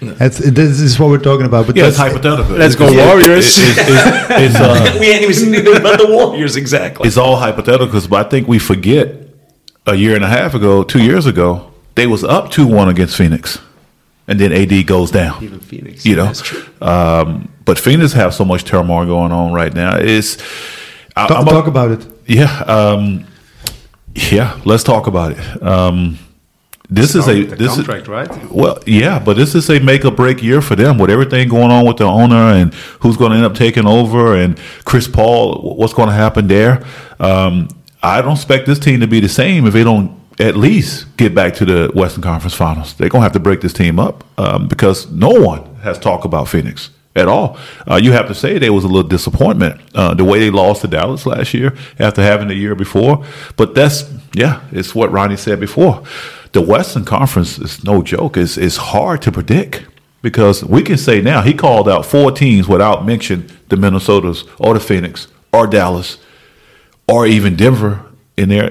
that's 0.00 0.38
this 0.38 0.80
is 0.80 0.98
what 0.98 1.08
we're 1.10 1.18
talking 1.18 1.46
about. 1.46 1.66
But 1.66 1.76
Yeah, 1.76 1.86
it's 1.88 1.96
that's- 1.98 2.14
hypothetical. 2.14 2.56
Let's 2.56 2.74
go 2.74 2.86
It's- 2.88 3.06
Warriors. 3.06 3.58
it- 3.58 3.78
it- 3.78 3.88
it- 3.88 4.42
it's, 4.44 4.54
uh, 4.56 4.96
we 5.00 5.06
ain't 5.10 5.22
even 5.22 5.34
seen 5.34 5.54
anything 5.54 5.76
about 5.76 5.98
the 5.98 6.06
Warriors 6.06 6.56
exactly. 6.56 7.06
it's 7.06 7.16
all 7.18 7.36
hypotheticals, 7.36 8.08
but 8.08 8.26
I 8.26 8.28
think 8.30 8.48
we 8.48 8.58
forget 8.58 9.14
a 9.86 9.94
year 9.94 10.14
and 10.16 10.24
a 10.24 10.28
half 10.28 10.54
ago, 10.54 10.82
two 10.82 11.02
years 11.02 11.26
ago, 11.26 11.70
they 11.96 12.06
was 12.06 12.24
up 12.24 12.50
two 12.50 12.66
one 12.66 12.88
against 12.88 13.14
Phoenix, 13.16 13.58
and 14.26 14.40
then 14.40 14.52
AD 14.52 14.82
goes 14.86 15.10
down. 15.10 15.44
Even 15.44 15.60
Phoenix. 15.60 16.04
You 16.06 16.16
know, 16.16 16.24
That's 16.24 16.40
true. 16.40 16.62
Um, 16.80 17.48
but 17.64 17.78
Phoenix 17.78 18.12
have 18.12 18.34
so 18.34 18.44
much 18.44 18.64
turmoil 18.64 19.06
going 19.06 19.32
on 19.32 19.52
right 19.52 19.72
now. 19.72 19.96
It's 19.96 20.38
I, 21.16 21.26
talk, 21.26 21.38
I'm 21.38 21.48
a- 21.48 21.50
talk 21.50 21.66
about 21.66 21.90
it. 21.92 22.06
yeah, 22.26 22.58
um, 22.66 23.26
yeah. 24.14 24.60
Let's 24.64 24.82
talk 24.82 25.06
about 25.06 25.32
it. 25.32 25.62
Um, 25.62 26.18
this 26.90 27.14
is 27.14 27.26
a 27.28 27.44
the 27.44 27.56
this 27.56 27.78
is 27.78 27.86
contract, 27.86 28.08
right? 28.08 28.52
well, 28.52 28.78
yeah, 28.86 29.18
but 29.18 29.36
this 29.36 29.54
is 29.54 29.70
a 29.70 29.80
make 29.80 30.04
or 30.04 30.10
break 30.10 30.42
year 30.42 30.60
for 30.60 30.76
them 30.76 30.98
with 30.98 31.10
everything 31.10 31.48
going 31.48 31.70
on 31.70 31.86
with 31.86 31.96
the 31.96 32.04
owner 32.04 32.36
and 32.36 32.74
who's 33.00 33.16
going 33.16 33.30
to 33.30 33.36
end 33.36 33.46
up 33.46 33.54
taking 33.54 33.86
over 33.86 34.36
and 34.36 34.58
Chris 34.84 35.08
Paul, 35.08 35.76
what's 35.76 35.94
going 35.94 36.08
to 36.08 36.14
happen 36.14 36.46
there. 36.46 36.84
Um, 37.18 37.68
I 38.02 38.20
don't 38.20 38.34
expect 38.34 38.66
this 38.66 38.78
team 38.78 39.00
to 39.00 39.06
be 39.06 39.20
the 39.20 39.30
same 39.30 39.66
if 39.66 39.72
they 39.72 39.82
don't 39.82 40.20
at 40.38 40.56
least 40.56 41.16
get 41.16 41.34
back 41.34 41.54
to 41.54 41.64
the 41.64 41.90
Western 41.94 42.22
Conference 42.22 42.54
Finals. 42.54 42.92
They're 42.94 43.08
going 43.08 43.20
to 43.20 43.24
have 43.24 43.32
to 43.32 43.40
break 43.40 43.62
this 43.62 43.72
team 43.72 43.98
up 43.98 44.22
um, 44.38 44.68
because 44.68 45.10
no 45.10 45.30
one 45.30 45.76
has 45.76 45.98
talked 45.98 46.26
about 46.26 46.48
Phoenix 46.48 46.90
at 47.16 47.28
all. 47.28 47.58
Uh, 47.88 47.96
you 48.02 48.12
have 48.12 48.26
to 48.28 48.34
say 48.34 48.58
there 48.58 48.72
was 48.72 48.84
a 48.84 48.88
little 48.88 49.08
disappointment 49.08 49.80
uh, 49.94 50.14
the 50.14 50.24
way 50.24 50.40
they 50.40 50.50
lost 50.50 50.82
to 50.82 50.88
Dallas 50.88 51.26
last 51.26 51.54
year 51.54 51.76
after 51.98 52.22
having 52.22 52.48
the 52.48 52.54
year 52.54 52.74
before. 52.74 53.24
But 53.56 53.74
that's 53.74 54.10
yeah, 54.32 54.62
it's 54.72 54.94
what 54.94 55.12
Ronnie 55.12 55.36
said 55.36 55.60
before. 55.60 56.02
The 56.52 56.60
Western 56.60 57.04
Conference 57.04 57.58
is 57.58 57.84
no 57.84 58.02
joke. 58.02 58.36
It's 58.36 58.56
it's 58.56 58.76
hard 58.76 59.22
to 59.22 59.32
predict 59.32 59.86
because 60.22 60.64
we 60.64 60.82
can 60.82 60.96
say 60.96 61.20
now 61.20 61.42
he 61.42 61.54
called 61.54 61.88
out 61.88 62.06
four 62.06 62.32
teams 62.32 62.66
without 62.66 63.04
mention 63.04 63.48
the 63.68 63.76
Minnesotas 63.76 64.48
or 64.58 64.74
the 64.74 64.80
Phoenix 64.80 65.28
or 65.52 65.66
Dallas 65.66 66.18
or 67.06 67.26
even 67.26 67.56
Denver 67.56 68.04
in 68.36 68.48
there. 68.48 68.70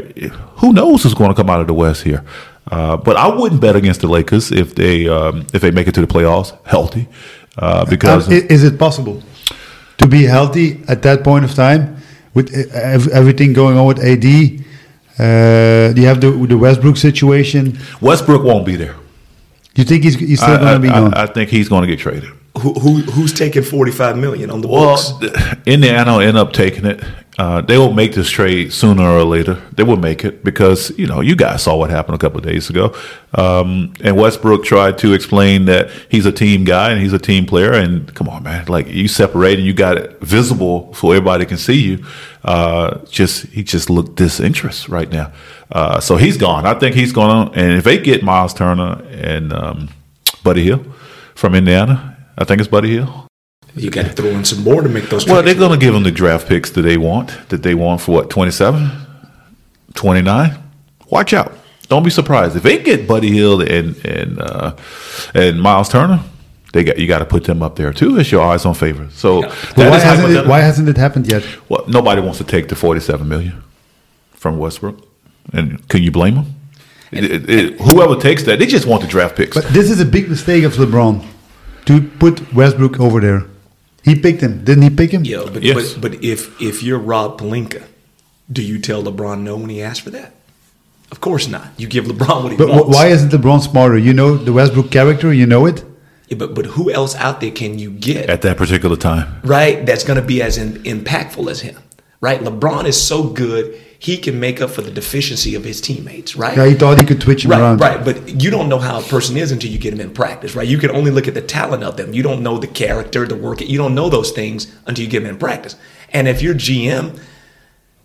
Who 0.58 0.74
knows 0.74 1.04
who's 1.04 1.14
going 1.14 1.30
to 1.30 1.36
come 1.36 1.50
out 1.50 1.62
of 1.62 1.68
the 1.68 1.74
West 1.74 2.04
here? 2.04 2.24
Uh, 2.72 2.98
but 2.98 3.18
I 3.18 3.28
wouldn't 3.28 3.60
bet 3.60 3.76
against 3.76 4.02
the 4.02 4.08
Lakers 4.08 4.52
if 4.52 4.74
they 4.74 5.08
um, 5.08 5.46
if 5.54 5.62
they 5.62 5.70
make 5.70 5.88
it 5.88 5.94
to 5.96 6.02
the 6.02 6.08
playoffs 6.08 6.58
healthy 6.66 7.08
uh, 7.58 7.86
because 7.86 8.28
Um, 8.28 8.34
is 8.50 8.64
it 8.64 8.78
possible 8.78 9.22
to 9.98 10.08
be 10.08 10.24
healthy 10.24 10.80
at 10.88 11.02
that 11.04 11.24
point 11.24 11.46
of 11.46 11.54
time 11.54 11.98
with 12.34 12.50
uh, 12.54 13.12
everything 13.14 13.54
going 13.54 13.78
on 13.78 13.86
with 13.88 14.00
AD? 14.00 14.26
Uh, 15.20 15.94
you 15.96 16.08
have 16.08 16.20
the 16.22 16.32
the 16.48 16.58
Westbrook 16.58 16.98
situation. 16.98 17.78
Westbrook 18.02 18.44
won't 18.44 18.66
be 18.66 18.76
there. 18.76 18.96
You 19.76 19.84
think 19.84 20.04
he's, 20.04 20.16
he's 20.16 20.40
still 20.42 20.56
I, 20.56 20.60
going 20.60 20.74
to 20.82 20.88
be 20.88 20.90
I- 20.90 21.00
gone? 21.00 21.14
I- 21.14 21.24
I 21.24 21.28
think 21.28 21.50
he's 21.50 21.70
going 21.70 21.82
to 21.82 21.88
get 21.88 22.00
traded. 22.00 22.30
Who, 22.62 22.74
who 22.74 23.02
who's 23.14 23.34
taking 23.34 23.64
45 23.64 24.16
million 24.18 24.52
on 24.52 24.62
the 24.62 24.68
Well, 24.68 24.86
books? 24.96 25.12
th- 25.20 25.34
Indiana 25.66 26.12
will 26.14 26.22
end 26.22 26.38
up 26.38 26.54
taking 26.54 26.86
it. 26.86 27.04
Uh, 27.38 27.62
they 27.62 27.80
will 27.80 27.94
make 27.94 28.14
this 28.14 28.30
trade 28.30 28.72
sooner 28.72 29.04
or 29.04 29.24
later. 29.24 29.56
They 29.72 29.82
will 29.82 29.98
make 29.98 30.24
it 30.24 30.44
because 30.44 30.92
you 31.00 31.08
know 31.08 31.20
you 31.20 31.36
guys 31.36 31.64
saw 31.64 31.76
what 31.76 31.90
happened 31.90 32.16
a 32.16 32.20
couple 32.20 32.38
of 32.38 32.46
days 32.46 32.70
ago. 32.70 32.96
Um, 33.34 33.94
and 34.02 34.16
Westbrook 34.16 34.64
tried 34.64 35.00
to 35.00 35.14
explain 35.14 35.66
that 35.66 35.90
he's 36.10 36.28
a 36.28 36.32
team 36.32 36.64
guy 36.64 36.92
and 36.92 37.02
he's 37.02 37.14
a 37.14 37.18
team 37.18 37.48
player. 37.48 37.74
And 37.74 38.14
come 38.14 38.30
on, 38.30 38.44
man, 38.44 38.66
like 38.68 38.88
you 38.88 39.08
separate 39.08 39.58
and 39.58 39.66
you 39.66 39.74
got 39.74 39.98
it 39.98 40.20
visible 40.22 40.94
so 40.94 41.12
everybody 41.12 41.46
can 41.46 41.58
see 41.58 41.82
you. 41.82 42.06
Uh, 42.44 43.00
just 43.06 43.48
he 43.48 43.64
just 43.64 43.90
looked 43.90 44.16
disinterest 44.16 44.88
right 44.88 45.10
now. 45.10 45.32
Uh, 45.72 46.00
so 46.00 46.18
he's 46.18 46.38
gone. 46.38 46.68
I 46.68 46.76
think 46.76 46.96
he's 46.96 47.14
gone. 47.14 47.52
And 47.56 47.74
if 47.74 47.84
they 47.84 47.98
get 47.98 48.22
Miles 48.22 48.54
Turner 48.54 49.04
and 49.10 49.52
um, 49.52 49.90
Buddy 50.44 50.64
Hield 50.64 50.86
from 51.34 51.56
Indiana, 51.56 52.16
I 52.38 52.44
think 52.44 52.60
it's 52.62 52.70
Buddy 52.70 52.90
Hield. 52.90 53.23
You 53.76 53.90
got 53.90 54.04
to 54.06 54.10
throw 54.12 54.30
in 54.30 54.46
some 54.46 54.64
more 54.64 54.82
to 54.84 54.90
make 54.90 55.10
those. 55.10 55.26
Well, 55.26 55.42
they're 55.42 55.56
going 55.56 55.72
to 55.78 55.84
give 55.84 55.94
them 55.94 56.04
the 56.04 56.12
draft 56.12 56.48
picks 56.48 56.70
that 56.72 56.84
they 56.84 56.98
want, 56.98 57.32
that 57.50 57.64
they 57.64 57.74
want 57.76 58.02
for 58.02 58.12
what, 58.14 58.30
27, 58.30 58.90
29? 59.96 60.58
Watch 61.10 61.34
out. 61.34 61.54
Don't 61.88 62.04
be 62.04 62.10
surprised. 62.10 62.56
If 62.56 62.64
they 62.64 62.82
get 62.82 63.08
Buddy 63.08 63.30
Hield 63.32 63.64
and 63.64 63.96
and 64.06 64.40
uh, 64.40 64.76
and 65.36 65.62
Miles 65.62 65.90
Turner, 65.90 66.24
they 66.72 66.84
got 66.84 66.98
you 66.98 67.08
got 67.08 67.20
to 67.20 67.26
put 67.26 67.44
them 67.44 67.62
up 67.62 67.76
there 67.76 67.92
too 67.94 68.18
It's 68.20 68.32
your 68.32 68.42
eyes 68.42 68.66
on 68.66 68.74
favor. 68.74 69.10
So 69.12 69.42
that 69.42 69.78
why 69.78 70.00
hasn't 70.00 70.32
it, 70.34 70.48
why 70.48 70.60
hasn't 70.62 70.90
it 70.90 70.98
happened 70.98 71.28
yet? 71.32 71.44
Well, 71.70 71.84
nobody 71.88 72.22
wants 72.22 72.38
to 72.40 72.44
take 72.46 72.70
the 72.70 72.76
47 72.76 73.28
million 73.28 73.62
from 74.32 74.58
Westbrook. 74.58 74.98
And 75.52 75.88
can 75.90 76.02
you 76.02 76.10
blame 76.12 76.36
them? 76.36 76.46
It- 77.12 77.26
it- 77.26 77.50
it- 77.50 77.82
whoever 77.82 78.16
takes 78.16 78.44
that, 78.44 78.58
they 78.60 78.66
just 78.66 78.88
want 78.88 79.02
the 79.02 79.08
draft 79.08 79.36
picks. 79.36 79.56
But 79.56 79.66
this 79.74 79.92
is 79.92 80.00
a 80.00 80.06
big 80.06 80.30
mistake 80.30 80.64
of 80.64 80.74
LeBron 80.76 81.24
to 81.86 82.02
put 82.18 82.54
Westbrook 82.54 83.00
over 83.00 83.20
there. 83.20 83.44
He 84.04 84.16
picked 84.16 84.42
him, 84.42 84.64
didn't 84.64 84.84
he? 84.84 84.90
Pick 84.90 85.12
him. 85.12 85.24
Yeah, 85.26 85.46
but, 85.54 85.64
Yes. 85.64 85.94
but 85.94 86.02
but 86.14 86.24
if 86.24 86.62
if 86.62 86.84
you're 86.84 87.00
Rob 87.00 87.40
Pelinka, 87.40 87.84
do 88.52 88.62
you 88.62 88.78
tell 88.80 89.02
LeBron 89.04 89.42
no 89.42 89.56
when 89.58 89.70
he 89.70 89.82
asks 89.82 90.00
for 90.00 90.10
that? 90.12 90.34
Of 91.12 91.22
course 91.22 91.48
not. 91.48 91.68
You 91.78 91.88
give 91.88 92.06
LeBron 92.06 92.44
what 92.44 92.52
he 92.52 92.58
But 92.58 92.70
wants. 92.70 92.86
wh- 92.86 92.90
why 92.90 93.08
isn't 93.08 93.32
LeBron 93.32 93.62
smarter? 93.62 93.98
You 93.98 94.14
know 94.14 94.36
the 94.36 94.52
Westbrook 94.52 94.90
character. 94.92 95.32
You 95.34 95.46
know 95.46 95.66
it. 95.66 95.84
Yeah, 96.28 96.38
but 96.38 96.54
but 96.56 96.66
who 96.76 96.92
else 96.92 97.16
out 97.16 97.40
there 97.42 97.52
can 97.52 97.80
you 97.80 97.92
get? 97.92 98.30
at 98.30 98.42
that 98.42 98.58
particular 98.58 98.96
time. 98.98 99.28
right? 99.44 99.86
That's 99.86 100.04
going 100.04 100.20
to 100.20 100.26
be 100.26 100.42
as 100.42 100.58
in, 100.58 100.82
impactful 100.84 101.50
as 101.52 101.62
him, 101.62 101.78
right? 102.22 102.40
LeBron 102.42 102.86
is 102.86 102.98
so 103.02 103.24
good, 103.24 103.76
he 104.04 104.18
can 104.18 104.38
make 104.38 104.60
up 104.60 104.70
for 104.70 104.82
the 104.82 104.92
deficiency 104.92 105.56
of 105.56 105.64
his 105.64 105.80
teammates, 105.80 106.36
right? 106.36 106.58
Yeah, 106.58 106.66
he 106.66 106.74
thought 106.74 107.00
he 107.00 107.06
could 107.06 107.22
twitch 107.22 107.46
him 107.46 107.52
Right, 107.52 107.62
around. 107.62 107.80
right. 107.80 108.04
But 108.04 108.42
you 108.44 108.50
don't 108.52 108.68
know 108.68 108.78
how 108.80 109.00
a 109.00 109.04
person 109.04 109.38
is 109.38 109.50
until 109.54 109.72
you 109.72 109.78
get 109.80 109.92
them 109.92 110.02
in 110.02 110.12
practice, 110.14 110.56
right? 110.56 110.68
You 110.68 110.78
can 110.78 110.92
only 110.92 111.10
look 111.10 111.26
at 111.30 111.36
the 111.36 111.42
talent 111.42 111.84
of 111.84 111.96
them. 111.96 112.14
You 112.14 112.22
don't 112.22 112.44
know 112.44 112.58
the 112.58 112.68
character, 112.68 113.26
the 113.26 113.36
work. 113.36 113.62
You 113.62 113.78
don't 113.78 113.96
know 113.96 114.10
those 114.10 114.32
things 114.32 114.68
until 114.88 115.06
you 115.06 115.10
get 115.10 115.22
them 115.22 115.30
in 115.30 115.38
practice. 115.38 115.78
And 116.12 116.28
if 116.28 116.42
you're 116.42 116.54
GM 116.54 117.18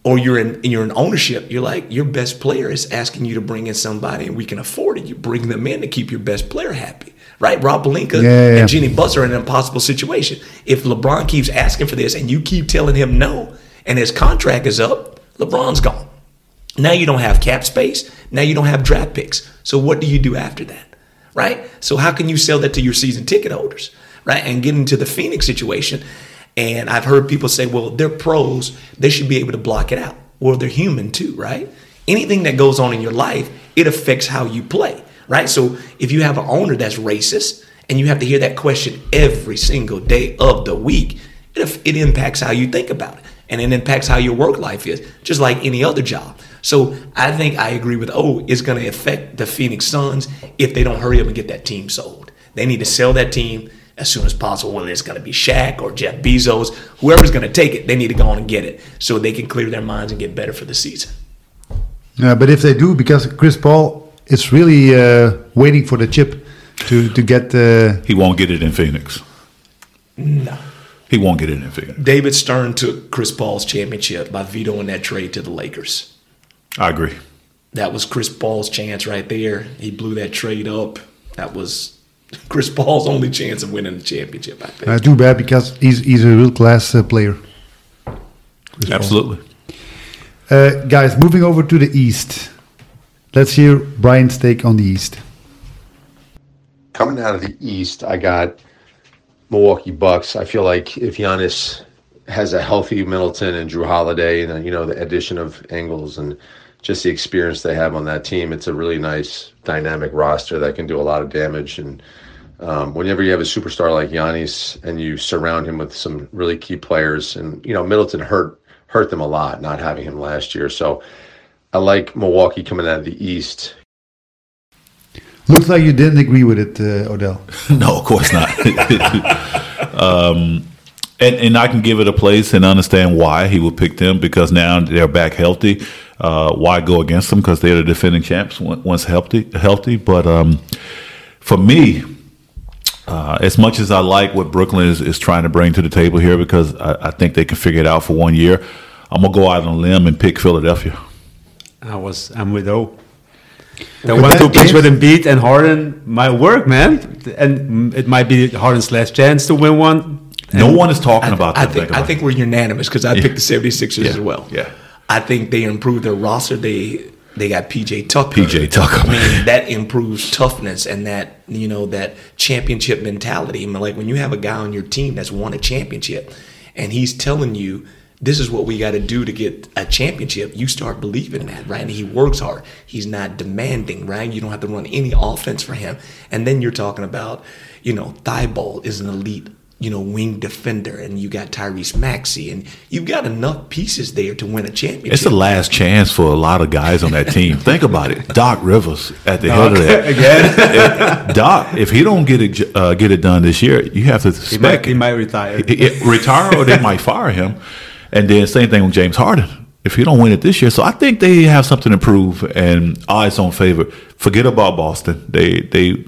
or 0.05 0.19
you're 0.19 0.39
in 0.39 0.61
you're 0.63 0.85
in 0.85 0.93
ownership, 0.95 1.51
you're 1.51 1.63
like 1.63 1.87
your 1.91 2.05
best 2.05 2.39
player 2.39 2.71
is 2.71 2.89
asking 2.93 3.25
you 3.25 3.35
to 3.35 3.41
bring 3.41 3.67
in 3.67 3.75
somebody, 3.75 4.27
and 4.27 4.37
we 4.37 4.45
can 4.45 4.61
afford 4.61 4.99
it. 4.99 5.05
You 5.07 5.17
bring 5.17 5.49
them 5.49 5.67
in 5.67 5.81
to 5.81 5.89
keep 5.89 6.13
your 6.13 6.21
best 6.21 6.49
player 6.49 6.73
happy, 6.75 7.13
right? 7.41 7.61
Rob 7.61 7.83
Pelinka 7.85 8.13
Yeah, 8.15 8.21
yeah, 8.23 8.49
yeah. 8.55 8.61
and 8.61 8.69
Jeanie 8.69 8.95
Buss 8.95 9.17
are 9.17 9.25
in 9.25 9.33
an 9.33 9.41
impossible 9.41 9.81
situation. 9.81 10.39
If 10.65 10.85
LeBron 10.85 11.27
keeps 11.27 11.49
asking 11.49 11.89
for 11.89 11.97
this 11.97 12.15
and 12.15 12.31
you 12.31 12.41
keep 12.41 12.69
telling 12.69 12.95
him 12.95 13.19
no, 13.19 13.57
and 13.85 13.99
his 13.99 14.13
contract 14.13 14.65
is 14.67 14.79
up, 14.79 15.08
LeBron's 15.39 15.81
gone. 15.81 16.09
Now 16.77 16.93
you 16.93 17.07
don't 17.07 17.21
have 17.21 17.41
cap 17.41 17.65
space. 17.65 18.11
Now 18.31 18.43
you 18.43 18.55
don't 18.55 18.67
have 18.67 18.83
draft 18.83 19.15
picks. 19.15 19.51
So 19.63 19.79
what 19.79 20.01
do 20.01 20.07
you 20.07 20.19
do 20.19 20.37
after 20.37 20.65
that? 20.67 20.87
Right? 21.35 21.69
So 21.81 21.97
how 21.97 22.13
can 22.13 22.29
you 22.29 22.37
sell 22.37 22.59
that 22.61 22.75
to 22.75 22.81
your 22.81 22.95
season 22.95 23.27
ticket 23.27 23.53
holders? 23.53 23.91
Right? 24.25 24.45
And 24.45 24.63
get 24.63 24.75
into 24.75 24.97
the 24.97 25.07
Phoenix 25.07 25.47
situation. 25.47 26.03
And 26.57 26.91
I've 26.91 27.05
heard 27.05 27.29
people 27.29 27.49
say, 27.49 27.67
well, 27.67 27.91
they're 27.91 28.09
pros. 28.09 28.77
They 28.99 29.11
should 29.11 29.29
be 29.29 29.39
able 29.39 29.53
to 29.53 29.59
block 29.59 29.93
it 29.93 29.99
out. 29.99 30.17
Well, 30.41 30.57
they're 30.57 30.69
human 30.69 31.13
too, 31.13 31.35
right? 31.35 31.69
Anything 32.07 32.45
that 32.45 32.57
goes 32.57 32.81
on 32.81 32.93
in 32.93 33.01
your 33.01 33.13
life, 33.13 33.51
it 33.77 33.87
affects 33.87 34.27
how 34.27 34.45
you 34.45 34.63
play. 34.63 35.03
Right? 35.29 35.49
So 35.49 35.77
if 35.99 36.11
you 36.11 36.23
have 36.23 36.39
an 36.39 36.47
owner 36.49 36.75
that's 36.75 36.97
racist 36.97 37.65
and 37.89 37.99
you 37.99 38.07
have 38.07 38.21
to 38.21 38.27
hear 38.27 38.39
that 38.41 38.57
question 38.57 39.01
every 39.13 39.57
single 39.57 40.01
day 40.01 40.37
of 40.39 40.65
the 40.65 40.75
week, 40.75 41.19
it, 41.55 41.81
it 41.85 41.97
impacts 41.97 42.41
how 42.41 42.51
you 42.51 42.69
think 42.69 42.91
about 42.91 43.19
it 43.19 43.25
and 43.51 43.61
it 43.61 43.73
impacts 43.73 44.07
how 44.07 44.19
your 44.19 44.35
work 44.35 44.59
life 44.59 44.87
is, 44.87 45.07
just 45.23 45.41
like 45.41 45.65
any 45.65 45.83
other 45.83 46.03
job. 46.03 46.39
So 46.63 46.97
I 47.15 47.33
think 47.33 47.59
I 47.59 47.71
agree 47.71 47.97
with 47.97 48.11
O. 48.13 48.45
It's 48.47 48.61
going 48.61 48.81
to 48.81 48.89
affect 48.89 49.37
the 49.37 49.47
Phoenix 49.47 49.87
Suns 49.87 50.29
if 50.59 50.75
they 50.75 50.85
don't 50.85 51.01
hurry 51.01 51.21
up 51.21 51.27
and 51.27 51.35
get 51.35 51.49
that 51.49 51.65
team 51.65 51.89
sold. 51.89 52.33
They 52.55 52.67
need 52.67 52.81
to 52.81 52.85
sell 52.85 53.13
that 53.15 53.33
team 53.33 53.71
as 53.97 54.11
soon 54.11 54.27
as 54.27 54.35
possible. 54.35 54.73
Whether 54.73 54.91
it's 54.91 55.03
going 55.03 55.19
to 55.19 55.25
be 55.25 55.33
Shaq 55.33 55.81
or 55.81 55.93
Jeff 55.93 56.17
Bezos, 56.23 56.75
whoever's 57.01 57.31
going 57.31 57.47
to 57.47 57.53
take 57.53 57.75
it, 57.75 57.87
they 57.87 57.97
need 57.97 58.09
to 58.09 58.15
go 58.15 58.29
on 58.29 58.39
and 58.39 58.49
get 58.49 58.65
it 58.65 58.81
so 58.99 59.19
they 59.19 59.33
can 59.33 59.47
clear 59.47 59.71
their 59.71 59.83
minds 59.83 60.13
and 60.13 60.19
get 60.19 60.35
better 60.35 60.53
for 60.53 60.65
the 60.65 60.75
season. 60.75 61.13
Yeah, 62.17 62.35
but 62.35 62.51
if 62.51 62.63
they 62.63 62.75
do, 62.75 62.95
because 62.95 63.27
Chris 63.27 63.57
Paul 63.57 64.13
is 64.27 64.53
really 64.53 64.95
uh, 64.95 65.37
waiting 65.55 65.87
for 65.87 65.97
the 65.97 66.07
chip 66.07 66.45
to 66.89 67.09
to 67.11 67.23
get. 67.23 67.55
Uh, 67.55 68.01
He 68.07 68.15
won't 68.15 68.37
get 68.39 68.51
it 68.51 68.63
in 68.63 68.73
Phoenix. 68.73 69.23
No. 70.17 70.57
He 71.09 71.17
won't 71.17 71.39
get 71.39 71.49
it 71.49 71.63
in 71.63 72.03
David 72.03 72.35
Stern 72.35 72.75
took 72.75 73.11
Chris 73.11 73.33
Paul's 73.33 73.65
championship 73.65 74.31
by 74.31 74.43
vetoing 74.43 74.89
that 74.89 75.03
trade 75.03 75.33
to 75.33 75.43
the 75.43 75.51
Lakers. 75.51 76.15
I 76.79 76.91
agree. 76.91 77.17
That 77.73 77.93
was 77.93 78.05
Chris 78.05 78.29
Paul's 78.29 78.69
chance 78.69 79.07
right 79.07 79.29
there. 79.29 79.61
He 79.79 79.91
blew 79.91 80.15
that 80.17 80.33
trade 80.33 80.69
up. 80.69 80.99
That 81.37 81.55
was 81.55 81.99
Chris 82.49 82.69
Paul's 82.69 83.09
only 83.09 83.31
chance 83.31 83.63
of 83.63 83.73
winning 83.73 83.97
the 83.97 84.05
championship, 84.05 84.63
I 84.63 84.69
think. 84.69 84.89
uh, 84.89 84.99
too 84.99 85.17
bad 85.17 85.39
because 85.39 85.77
he's 85.79 86.01
he's 86.01 86.25
a 86.25 86.29
real 86.29 86.51
class 86.51 86.95
uh, 86.95 87.03
player. 87.03 87.37
Chris 88.05 88.91
Absolutely. 88.91 89.39
Uh, 90.51 90.85
guys, 90.87 91.17
moving 91.19 91.43
over 91.43 91.63
to 91.63 91.79
the 91.79 91.91
East. 91.99 92.51
Let's 93.35 93.53
hear 93.53 93.79
Brian's 93.79 94.39
take 94.39 94.65
on 94.65 94.77
the 94.77 94.85
East. 94.85 95.19
coming 96.95 97.23
out 97.23 97.35
of 97.35 97.43
the 97.43 97.57
East, 97.61 98.03
I 98.03 98.17
got 98.17 98.61
Milwaukee 99.51 99.91
Bucks. 99.91 100.37
I 100.37 100.45
feel 100.45 100.63
like 100.63 100.99
if 100.99 101.17
Giannis 101.17 101.85
has 102.29 102.53
a 102.53 102.63
healthy 102.63 103.05
Middleton 103.05 103.55
and 103.55 103.71
Jrue 103.71 103.87
Holiday, 103.87 104.43
and 104.43 104.65
you 104.65 104.71
know 104.71 104.85
the 104.85 105.01
addition 105.01 105.39
of 105.39 105.65
Ingles 105.71 106.19
and 106.19 106.37
just 106.83 107.03
the 107.03 107.11
experience 107.11 107.63
they 107.63 107.75
have 107.75 107.95
on 107.95 108.05
that 108.05 108.25
team, 108.25 108.53
it's 108.53 108.67
a 108.67 108.75
really 108.75 108.99
nice 108.99 109.53
dynamic 109.65 110.11
roster 110.13 110.59
that 110.59 110.75
can 110.75 110.87
do 110.87 111.01
a 111.01 111.03
lot 111.03 111.23
of 111.23 111.31
damage. 111.31 111.79
And 111.79 112.03
um, 112.61 112.95
whenever 112.95 113.23
you 113.23 113.31
have 113.31 113.41
a 113.41 113.45
superstar 113.45 113.93
like 113.93 114.11
Giannis 114.11 114.83
and 114.85 115.01
you 115.01 115.17
surround 115.17 115.67
him 115.67 115.79
with 115.79 115.95
some 115.95 116.29
really 116.33 116.59
key 116.59 116.77
players, 116.77 117.37
and 117.37 117.65
you 117.65 117.73
know 117.73 117.85
Middleton 117.85 118.21
hurt 118.21 118.61
hurt 118.89 119.11
them 119.11 119.21
a 119.21 119.27
lot 119.27 119.61
not 119.61 119.79
having 119.79 120.05
him 120.05 120.19
last 120.19 120.55
year. 120.55 120.69
So 120.69 121.03
I 121.73 121.79
like 121.79 122.17
Milwaukee 122.17 122.63
coming 122.63 122.87
out 122.87 123.01
of 123.01 123.05
the 123.05 123.25
East. 123.25 123.75
Looks 125.49 125.69
like 125.69 125.83
you 125.83 125.93
didn't 125.93 126.19
agree 126.19 126.45
with 126.45 126.59
it, 126.59 126.81
uh, 126.81 127.11
Odell. 127.13 127.41
No, 127.71 127.99
of 127.99 128.05
course 128.05 128.33
not. 128.33 128.49
um, 129.95 130.67
and 131.21 131.35
and 131.37 131.57
I 131.57 131.69
can 131.69 131.81
give 131.81 132.01
it 132.01 132.09
a 132.09 132.13
place 132.13 132.55
and 132.55 132.65
understand 132.65 133.17
why 133.17 133.49
he 133.49 133.59
would 133.59 133.77
pick 133.77 133.97
them 133.97 134.21
because 134.21 134.53
now 134.53 134.81
they're 134.81 135.09
back 135.09 135.35
healthy. 135.35 135.83
Uh, 136.21 136.55
why 136.55 136.81
go 136.81 137.01
against 137.01 137.31
them? 137.31 137.41
Because 137.41 137.61
they're 137.61 137.77
the 137.77 137.83
defending 137.83 138.23
champs 138.23 138.61
once 138.61 139.05
healthy. 139.05 139.51
Healthy, 139.55 139.97
but 139.97 140.27
um, 140.27 140.59
for 141.41 141.57
me, 141.57 142.03
uh, 143.07 143.39
as 143.41 143.57
much 143.57 143.79
as 143.79 143.91
I 143.91 144.01
like 144.01 144.35
what 144.35 144.53
Brooklyn 144.53 144.89
is, 144.89 145.01
is 145.01 145.19
trying 145.19 145.45
to 145.45 145.49
bring 145.49 145.73
to 145.73 145.83
the 145.83 145.89
table 145.89 146.19
here, 146.19 146.37
because 146.37 146.75
I, 146.77 147.09
I 147.09 147.11
think 147.11 147.35
they 147.35 147.45
can 147.45 147.57
figure 147.57 147.81
it 147.81 147.87
out 147.87 148.05
for 148.05 148.15
one 148.15 148.35
year, 148.35 148.63
I'm 149.11 149.23
gonna 149.23 149.33
go 149.33 149.49
out 149.49 149.63
on 149.63 149.69
a 149.69 149.77
limb 149.77 150.07
and 150.07 150.19
pick 150.21 150.39
Philadelphia. 150.39 150.99
I 151.81 151.97
was 151.97 152.31
I'm 152.37 152.53
with 152.53 152.69
O. 152.69 152.99
The 154.03 154.09
But 154.15 154.21
one 154.21 154.31
that 154.31 154.39
two 154.41 154.49
pitch 154.49 154.67
is- 154.67 154.73
with 154.73 154.85
Embiid 154.87 155.27
and 155.27 155.41
Harden 155.41 156.03
might 156.07 156.31
work, 156.31 156.67
man, 156.67 157.21
and 157.37 157.95
it 157.95 158.07
might 158.09 158.29
be 158.29 158.49
Harden's 158.49 158.91
last 158.93 159.15
chance 159.15 159.47
to 159.47 159.55
win 159.55 159.77
one. 159.79 160.21
No 160.53 160.73
one 160.73 160.89
is 160.91 160.99
talking 161.01 161.33
about 161.33 161.59
I 161.59 161.67
that. 161.67 161.73
think 161.75 161.93
I 161.97 162.03
think 162.03 162.23
we're 162.23 162.31
unanimous 162.31 162.89
because 162.89 163.05
I 163.05 163.21
picked 163.21 163.35
the 163.35 163.41
76ers 163.41 164.05
Yeah. 164.05 164.11
as 164.11 164.19
well. 164.21 164.49
Yeah. 164.51 164.69
I 165.09 165.21
think 165.21 165.51
they 165.51 165.63
improved 165.65 166.05
their 166.05 166.15
roster. 166.15 166.57
They 166.57 167.01
they 167.37 167.49
got 167.49 167.71
PJ 167.71 168.03
Tucker. 168.09 168.41
PJ 168.41 168.67
Tucker. 168.71 169.07
I 169.07 169.11
mean, 169.13 169.45
that 169.47 169.69
improves 169.69 170.31
toughness 170.31 170.87
and 170.87 171.07
that 171.07 171.41
you 171.47 171.69
know 171.69 171.87
that 171.87 172.15
championship 172.37 173.03
mentality. 173.03 173.63
I 173.63 173.67
mean, 173.67 173.81
like 173.81 173.97
when 173.97 174.09
you 174.09 174.17
have 174.17 174.33
a 174.33 174.37
guy 174.37 174.57
on 174.57 174.73
your 174.73 174.83
team 174.83 175.15
that's 175.17 175.31
won 175.31 175.53
a 175.55 175.59
championship, 175.59 176.33
and 176.75 176.93
he's 176.93 177.13
telling 177.13 177.55
you 177.55 177.85
this 178.21 178.41
is 178.41 178.51
what 178.51 178.65
we 178.65 178.79
got 178.79 178.93
to 178.93 179.01
do 179.01 179.25
to 179.25 179.33
get 179.33 179.69
a 179.77 179.85
championship, 179.85 180.53
you 180.57 180.67
start 180.67 181.01
believing 181.01 181.47
that, 181.47 181.67
right? 181.69 181.83
And 181.83 181.91
he 181.91 182.03
works 182.03 182.41
hard. 182.41 182.65
He's 182.85 183.07
not 183.07 183.37
demanding, 183.37 184.07
right? 184.07 184.31
You 184.33 184.41
don't 184.41 184.51
have 184.51 184.61
to 184.61 184.67
run 184.67 184.87
any 184.87 185.13
offense 185.17 185.63
for 185.63 185.75
him. 185.75 185.99
And 186.31 186.47
then 186.47 186.61
you're 186.61 186.73
talking 186.73 187.05
about, 187.05 187.45
you 187.83 187.93
know, 187.93 188.15
Thybulle 188.25 188.85
is 188.85 189.01
an 189.01 189.09
elite 189.09 189.49
you 189.81 189.91
know, 189.91 190.01
wing 190.01 190.41
defender, 190.41 190.99
and 190.99 191.21
you 191.21 191.29
got 191.29 191.53
Tyrese 191.53 191.97
Maxey, 191.97 192.51
and 192.51 192.67
you've 192.89 193.05
got 193.05 193.25
enough 193.25 193.69
pieces 193.69 194.15
there 194.15 194.35
to 194.35 194.45
win 194.45 194.67
a 194.67 194.71
championship. 194.71 195.13
It's 195.13 195.23
the 195.23 195.31
last 195.31 195.71
chance 195.71 196.11
for 196.11 196.23
a 196.25 196.35
lot 196.35 196.61
of 196.61 196.71
guys 196.71 197.05
on 197.05 197.13
that 197.13 197.31
team. 197.31 197.57
Think 197.59 197.85
about 197.85 198.11
it. 198.11 198.27
Doc 198.29 198.59
Rivers 198.63 199.13
at 199.25 199.41
the 199.41 199.53
head 199.53 199.73
of 199.73 199.79
that. 199.79 200.09
Again, 201.29 201.35
Doc, 201.35 201.77
if 201.77 201.91
he 201.91 202.03
don't 202.03 202.25
get 202.25 202.43
it 202.43 202.77
uh, 202.77 202.95
get 202.95 203.13
it 203.13 203.21
done 203.21 203.43
this 203.43 203.63
year, 203.63 203.83
you 203.93 204.03
have 204.05 204.23
to 204.23 204.33
he 204.33 204.59
might, 204.59 204.71
expect 204.75 204.87
he 204.87 204.95
might 204.95 205.11
retire. 205.11 205.59
it- 205.59 205.71
it- 205.71 206.05
retire 206.05 206.57
or 206.57 206.65
they 206.65 206.81
might 206.81 207.01
fire 207.01 207.31
him. 207.31 207.55
And 208.13 208.29
then 208.29 208.47
same 208.47 208.71
thing 208.71 208.85
with 208.85 208.93
James 208.95 209.17
Harden. 209.17 209.67
If 209.85 209.95
he 209.97 210.05
don't 210.05 210.19
win 210.19 210.33
it 210.33 210.41
this 210.43 210.61
year, 210.61 210.71
so 210.71 210.83
I 210.83 210.91
think 210.91 211.21
they 211.21 211.43
have 211.45 211.65
something 211.65 211.93
to 211.93 211.99
prove 211.99 212.43
and 212.57 213.03
odds 213.09 213.39
on 213.39 213.53
favor. 213.53 213.85
Forget 214.17 214.45
about 214.47 214.77
Boston. 214.77 215.25
They 215.29 215.61
they 215.63 216.05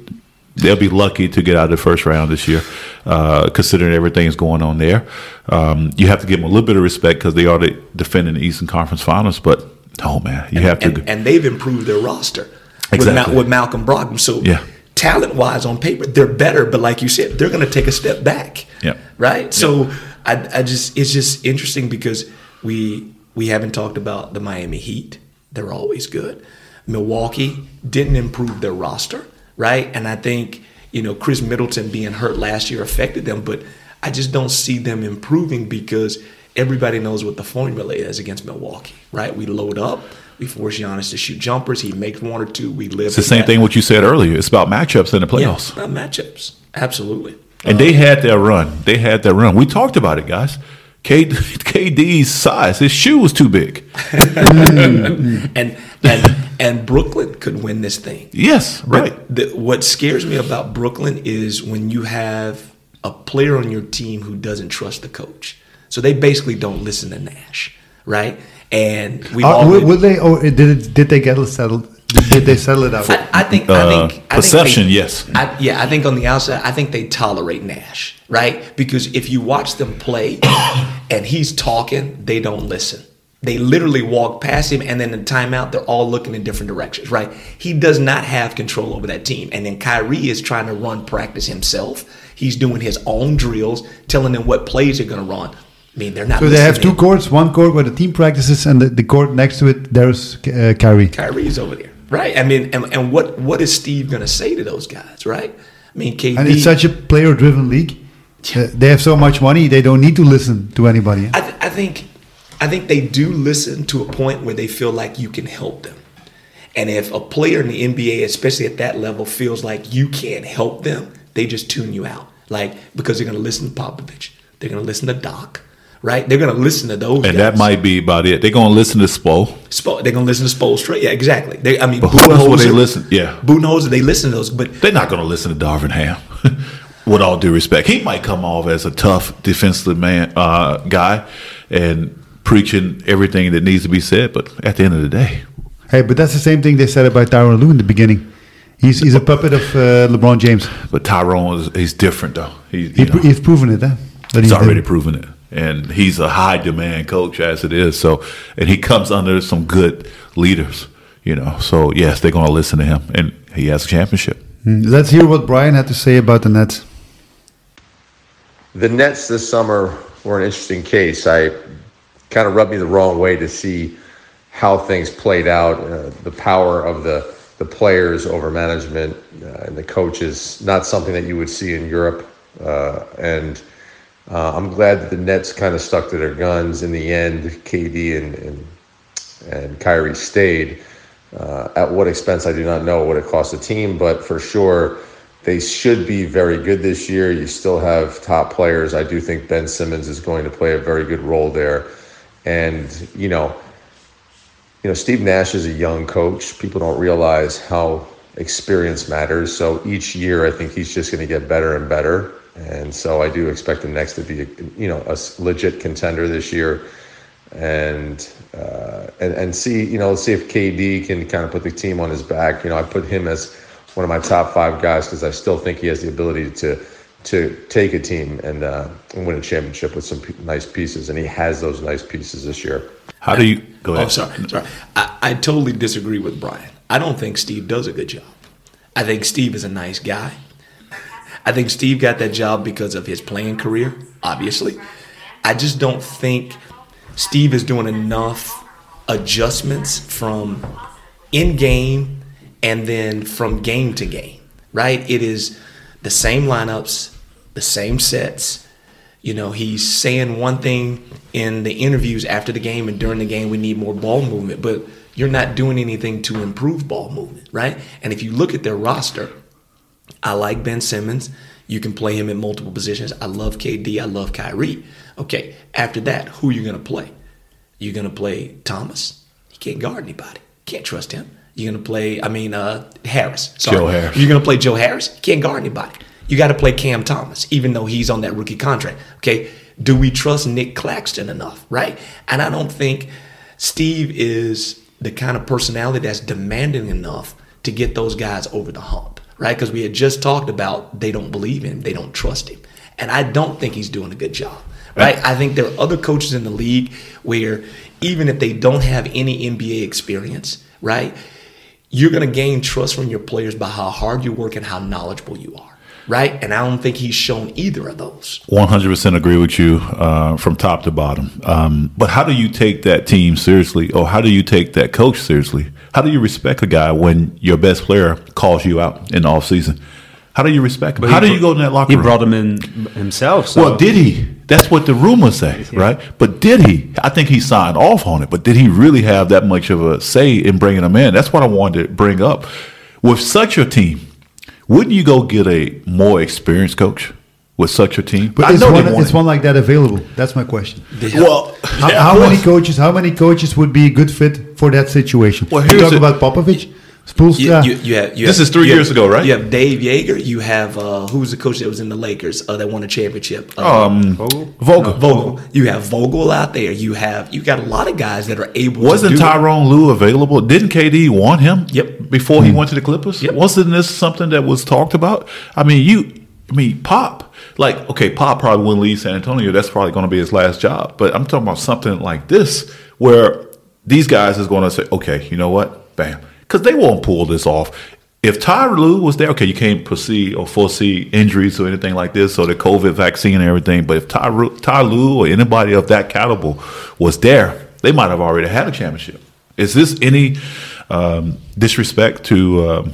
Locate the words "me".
60.25-60.37, 172.71-172.79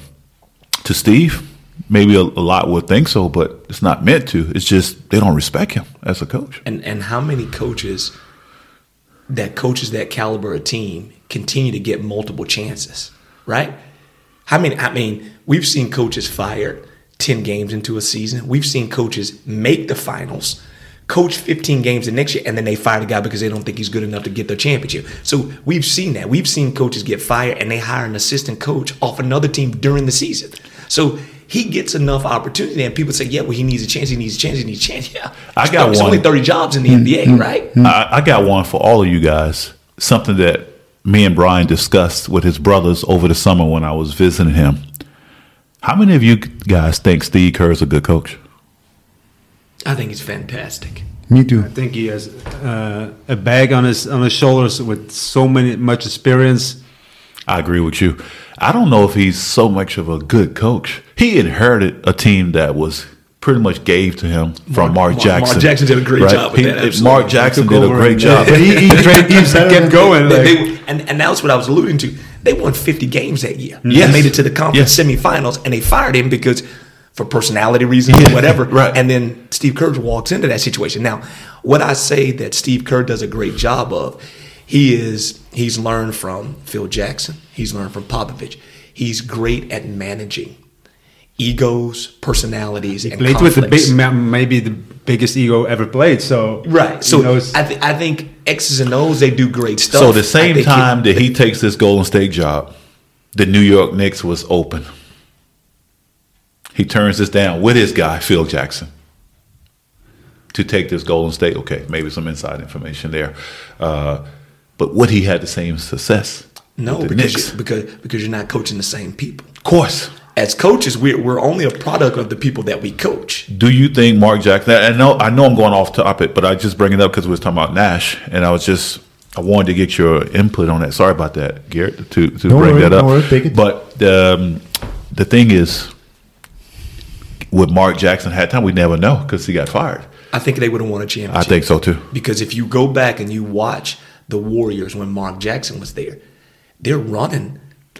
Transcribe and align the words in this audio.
to 0.84 0.94
Steve? 0.94 1.55
Maybe 1.88 2.16
a, 2.16 2.20
a 2.20 2.42
lot 2.42 2.68
would 2.68 2.88
think 2.88 3.06
so, 3.06 3.28
but 3.28 3.64
it's 3.68 3.82
not 3.82 4.04
meant 4.04 4.28
to. 4.28 4.50
It's 4.54 4.64
just 4.64 5.10
they 5.10 5.20
don't 5.20 5.34
respect 5.34 5.72
him 5.72 5.84
as 6.02 6.22
a 6.22 6.26
coach. 6.26 6.62
And 6.64 6.84
and 6.84 7.04
how 7.04 7.20
many 7.20 7.46
coaches 7.46 8.16
that 9.28 9.54
coaches 9.56 9.90
that 9.90 10.10
caliber 10.10 10.54
of 10.54 10.64
team 10.64 11.12
continue 11.28 11.72
to 11.72 11.78
get 11.78 12.02
multiple 12.02 12.44
chances, 12.44 13.10
right? 13.44 13.74
I 14.50 14.58
mean, 14.58 14.78
I 14.78 14.92
mean, 14.92 15.32
we've 15.44 15.66
seen 15.66 15.90
coaches 15.90 16.28
fired 16.28 16.88
ten 17.18 17.42
games 17.42 17.72
into 17.72 17.96
a 17.96 18.00
season. 18.00 18.48
We've 18.48 18.66
seen 18.66 18.88
coaches 18.88 19.44
make 19.46 19.88
the 19.88 19.94
finals, 19.94 20.62
coach 21.08 21.36
fifteen 21.36 21.82
games 21.82 22.06
the 22.06 22.12
next 22.12 22.34
year, 22.34 22.44
and 22.46 22.56
then 22.56 22.64
they 22.64 22.76
fire 22.76 23.00
the 23.00 23.06
guy 23.06 23.20
because 23.20 23.40
they 23.40 23.48
don't 23.48 23.64
think 23.64 23.78
he's 23.78 23.88
good 23.88 24.02
enough 24.02 24.22
to 24.24 24.30
get 24.30 24.48
their 24.48 24.56
championship. 24.56 25.06
So 25.22 25.52
we've 25.64 25.84
seen 25.84 26.14
that. 26.14 26.28
We've 26.28 26.48
seen 26.48 26.74
coaches 26.74 27.02
get 27.02 27.20
fired 27.20 27.58
and 27.58 27.70
they 27.70 27.78
hire 27.78 28.06
an 28.06 28.16
assistant 28.16 28.60
coach 28.60 28.94
off 29.02 29.18
another 29.18 29.48
team 29.48 29.72
during 29.72 30.06
the 30.06 30.12
season. 30.12 30.52
So 30.88 31.18
he 31.48 31.64
gets 31.64 31.94
enough 31.94 32.24
opportunity, 32.24 32.82
and 32.82 32.94
people 32.94 33.12
say, 33.12 33.24
"Yeah, 33.24 33.42
well, 33.42 33.52
he 33.52 33.62
needs 33.62 33.82
a 33.82 33.86
chance. 33.86 34.08
He 34.08 34.16
needs 34.16 34.36
a 34.36 34.38
chance. 34.38 34.58
He 34.58 34.64
needs 34.64 34.84
a 34.84 34.88
chance." 34.88 35.14
Yeah, 35.14 35.32
I 35.56 35.70
got 35.70 35.86
There's 35.86 35.98
one. 35.98 36.06
only 36.06 36.18
thirty 36.18 36.42
jobs 36.42 36.76
in 36.76 36.82
the 36.82 36.90
NBA, 36.90 37.04
mm-hmm. 37.04 37.32
mm-hmm. 37.32 37.40
right? 37.40 37.70
Mm-hmm. 37.70 37.86
I, 37.86 38.16
I 38.16 38.20
got 38.20 38.44
one 38.44 38.64
for 38.64 38.82
all 38.82 39.02
of 39.02 39.08
you 39.08 39.20
guys. 39.20 39.72
Something 39.98 40.36
that 40.38 40.66
me 41.04 41.24
and 41.24 41.34
Brian 41.34 41.66
discussed 41.66 42.28
with 42.28 42.44
his 42.44 42.58
brothers 42.58 43.04
over 43.04 43.28
the 43.28 43.34
summer 43.34 43.64
when 43.64 43.84
I 43.84 43.92
was 43.92 44.12
visiting 44.14 44.54
him. 44.54 44.78
How 45.82 45.94
many 45.94 46.16
of 46.16 46.22
you 46.22 46.36
guys 46.36 46.98
think 46.98 47.22
Steve 47.22 47.54
Kerr 47.54 47.70
is 47.70 47.80
a 47.80 47.86
good 47.86 48.02
coach? 48.02 48.38
I 49.86 49.94
think 49.94 50.10
he's 50.10 50.20
fantastic. 50.20 51.04
Me 51.30 51.44
too. 51.44 51.64
I 51.64 51.68
think 51.68 51.94
he 51.94 52.06
has 52.06 52.28
uh, 52.56 53.12
a 53.28 53.36
bag 53.36 53.72
on 53.72 53.84
his 53.84 54.06
on 54.06 54.22
his 54.22 54.32
shoulders 54.32 54.82
with 54.82 55.10
so 55.12 55.46
many 55.46 55.76
much 55.76 56.06
experience. 56.06 56.82
I 57.46 57.60
agree 57.60 57.80
with 57.80 58.00
you. 58.00 58.18
I 58.58 58.72
don't 58.72 58.90
know 58.90 59.04
if 59.08 59.14
he's 59.14 59.38
so 59.38 59.68
much 59.68 59.98
of 59.98 60.08
a 60.08 60.18
good 60.18 60.54
coach. 60.54 61.02
He 61.16 61.38
inherited 61.38 62.06
a 62.08 62.12
team 62.12 62.52
that 62.52 62.74
was 62.74 63.06
pretty 63.40 63.60
much 63.60 63.84
gave 63.84 64.16
to 64.16 64.26
him 64.26 64.54
from 64.54 64.74
Mark, 64.74 64.92
Mark- 64.94 64.94
Mark 65.12 65.18
Jackson. 65.22 65.60
Jackson 65.60 65.86
did 65.86 65.98
a 65.98 66.04
great 66.04 66.28
job 66.28 66.52
with 66.52 66.60
He- 66.62 66.66
that, 66.66 67.00
Mark. 67.02 67.28
Jackson 67.28 67.66
did 67.66 67.82
a 67.82 67.86
great 67.88 68.18
job. 68.18 68.46
But 68.48 68.58
he, 68.60 68.74
he 68.76 68.88
trained 68.88 69.28
Kept 69.28 69.92
going. 69.92 70.28
They- 70.28 70.36
like- 70.56 70.76
they- 70.76 70.80
and, 70.88 71.08
and 71.08 71.20
that's 71.20 71.42
what 71.42 71.50
I 71.50 71.56
was 71.56 71.68
alluding 71.68 71.98
to. 71.98 72.14
They 72.42 72.52
won 72.54 72.72
50 72.72 73.06
games 73.06 73.42
that 73.42 73.56
year. 73.56 73.80
Yes. 73.84 74.04
And 74.04 74.12
made 74.12 74.24
it 74.24 74.34
to 74.34 74.42
the 74.42 74.50
conference 74.50 74.96
Yes. 74.96 75.06
semifinals, 75.06 75.62
and 75.64 75.72
they 75.72 75.80
fired 75.80 76.14
him 76.16 76.28
because 76.28 76.62
for 77.12 77.24
personality 77.24 77.84
reasons 77.84 78.20
or 78.20 78.34
whatever. 78.34 78.64
right. 78.64 78.96
And 78.96 79.08
then 79.10 79.48
Steve 79.50 79.74
Kerr 79.74 79.98
walks 79.98 80.30
into 80.32 80.46
that 80.48 80.60
situation. 80.60 81.02
Now, 81.02 81.22
what 81.62 81.82
I 81.82 81.94
say 81.94 82.30
that 82.32 82.54
Steve 82.54 82.84
Kerr 82.84 83.02
does 83.02 83.22
a 83.22 83.26
great 83.26 83.56
job 83.56 83.92
of, 83.92 84.22
he 84.66 84.94
is 84.94 85.40
he's 85.52 85.78
learned 85.78 86.14
from 86.16 86.54
Phil 86.64 86.86
Jackson. 86.88 87.36
He's 87.54 87.72
learned 87.72 87.92
from 87.92 88.04
Popovich. 88.04 88.58
He's 88.92 89.20
great 89.20 89.70
at 89.72 89.86
managing 89.86 90.56
egos, 91.38 92.06
personalities, 92.06 93.04
and 93.04 93.18
played 93.18 93.40
with 93.40 93.54
the 93.56 93.68
big, 93.68 93.94
maybe 94.14 94.58
the 94.60 94.70
biggest 94.70 95.36
ego 95.36 95.64
ever 95.64 95.86
played. 95.86 96.20
So 96.22 96.62
Right. 96.66 97.04
So 97.04 97.20
knows- 97.20 97.54
I, 97.54 97.62
th- 97.62 97.80
I 97.82 97.92
think 97.94 98.30
X's 98.46 98.80
and 98.80 98.92
O's 98.94 99.20
they 99.20 99.30
do 99.30 99.48
great 99.48 99.78
stuff. 99.78 100.00
So 100.00 100.12
the 100.12 100.24
same 100.24 100.62
time 100.64 101.00
it- 101.00 101.02
that 101.14 101.18
he 101.20 101.32
takes 101.32 101.60
this 101.60 101.76
Golden 101.76 102.04
State 102.04 102.32
job, 102.32 102.74
the 103.32 103.44
New 103.46 103.60
York 103.60 103.92
Knicks 103.92 104.24
was 104.24 104.44
open. 104.48 104.86
He 106.74 106.84
turns 106.84 107.18
this 107.18 107.28
down 107.28 107.60
with 107.62 107.76
his 107.76 107.92
guy 107.92 108.18
Phil 108.18 108.44
Jackson 108.44 108.88
to 110.54 110.64
take 110.64 110.88
this 110.88 111.02
Golden 111.02 111.32
State. 111.32 111.56
Okay, 111.56 111.84
maybe 111.88 112.08
some 112.10 112.26
inside 112.28 112.60
information 112.60 113.10
there, 113.10 113.34
uh, 113.78 114.24
but 114.78 114.94
would 114.94 115.10
he 115.10 115.22
had 115.22 115.40
the 115.40 115.46
same 115.46 115.78
success? 115.78 116.46
no 116.78 117.06
because 117.08 117.52
you, 117.52 117.56
because 117.56 117.84
because 118.02 118.20
you're 118.22 118.30
not 118.30 118.48
coaching 118.50 118.76
the 118.76 118.82
same 118.82 119.12
people. 119.12 119.46
of 119.48 119.62
course. 119.64 120.10
As 120.36 120.54
coaches, 120.54 120.98
we're 120.98 121.18
we're 121.18 121.40
only 121.40 121.64
a 121.64 121.70
product 121.70 122.18
of 122.18 122.28
the 122.28 122.36
people 122.36 122.62
that 122.64 122.82
we 122.82 122.92
coach. 122.92 123.46
Do 123.56 123.70
you 123.70 123.88
think 123.88 124.18
Mark 124.18 124.42
Jackson? 124.42 124.74
I 124.74 124.90
know 124.94 125.16
I 125.18 125.30
know 125.30 125.46
I'm 125.46 125.54
going 125.54 125.72
off 125.72 125.94
topic, 125.94 126.34
but 126.34 126.44
I 126.44 126.54
just 126.54 126.76
bring 126.76 126.92
it 126.92 127.00
up 127.00 127.10
because 127.10 127.26
we 127.26 127.30
was 127.30 127.40
talking 127.40 127.56
about 127.56 127.72
Nash, 127.72 128.18
and 128.30 128.44
I 128.44 128.50
was 128.50 128.66
just 128.66 129.00
I 129.34 129.40
wanted 129.40 129.68
to 129.68 129.74
get 129.74 129.96
your 129.96 130.26
input 130.36 130.68
on 130.68 130.82
that. 130.82 130.92
Sorry 130.92 131.12
about 131.12 131.32
that, 131.34 131.70
Garrett, 131.70 132.10
to 132.10 132.28
to 132.28 132.48
Don't 132.50 132.60
bring 132.60 132.72
worry, 132.74 132.82
that 132.82 132.92
up. 132.92 133.00
don't 133.00 133.10
worry, 133.10 133.22
take 133.30 133.46
it. 133.46 133.56
But 133.56 133.76
um, 134.02 134.60
the 135.10 135.24
thing 135.24 135.50
is, 135.52 135.88
would 137.50 137.70
Mark 137.70 137.96
Jackson 137.96 138.32
had 138.32 138.50
time, 138.50 138.62
we 138.62 138.72
never 138.72 138.98
know 138.98 139.16
because 139.22 139.46
he 139.46 139.54
got 139.54 139.68
fired. 139.70 140.04
I 140.34 140.38
think 140.38 140.58
they 140.58 140.68
would 140.68 140.80
have 140.82 140.90
won 140.90 141.00
a 141.00 141.06
championship. 141.06 141.46
I 141.46 141.48
think 141.48 141.64
so 141.64 141.78
too. 141.78 141.96
because 142.12 142.42
if 142.42 142.54
you 142.54 142.66
go 142.66 142.86
back 142.86 143.20
and 143.20 143.32
you 143.32 143.42
watch 143.42 143.96
the 144.28 144.38
Warriors 144.38 144.94
when 144.96 145.10
Mark 145.10 145.38
Jackson 145.38 145.78
was 145.80 145.94
there, 145.94 146.18
they're 146.80 146.98
running 146.98 147.58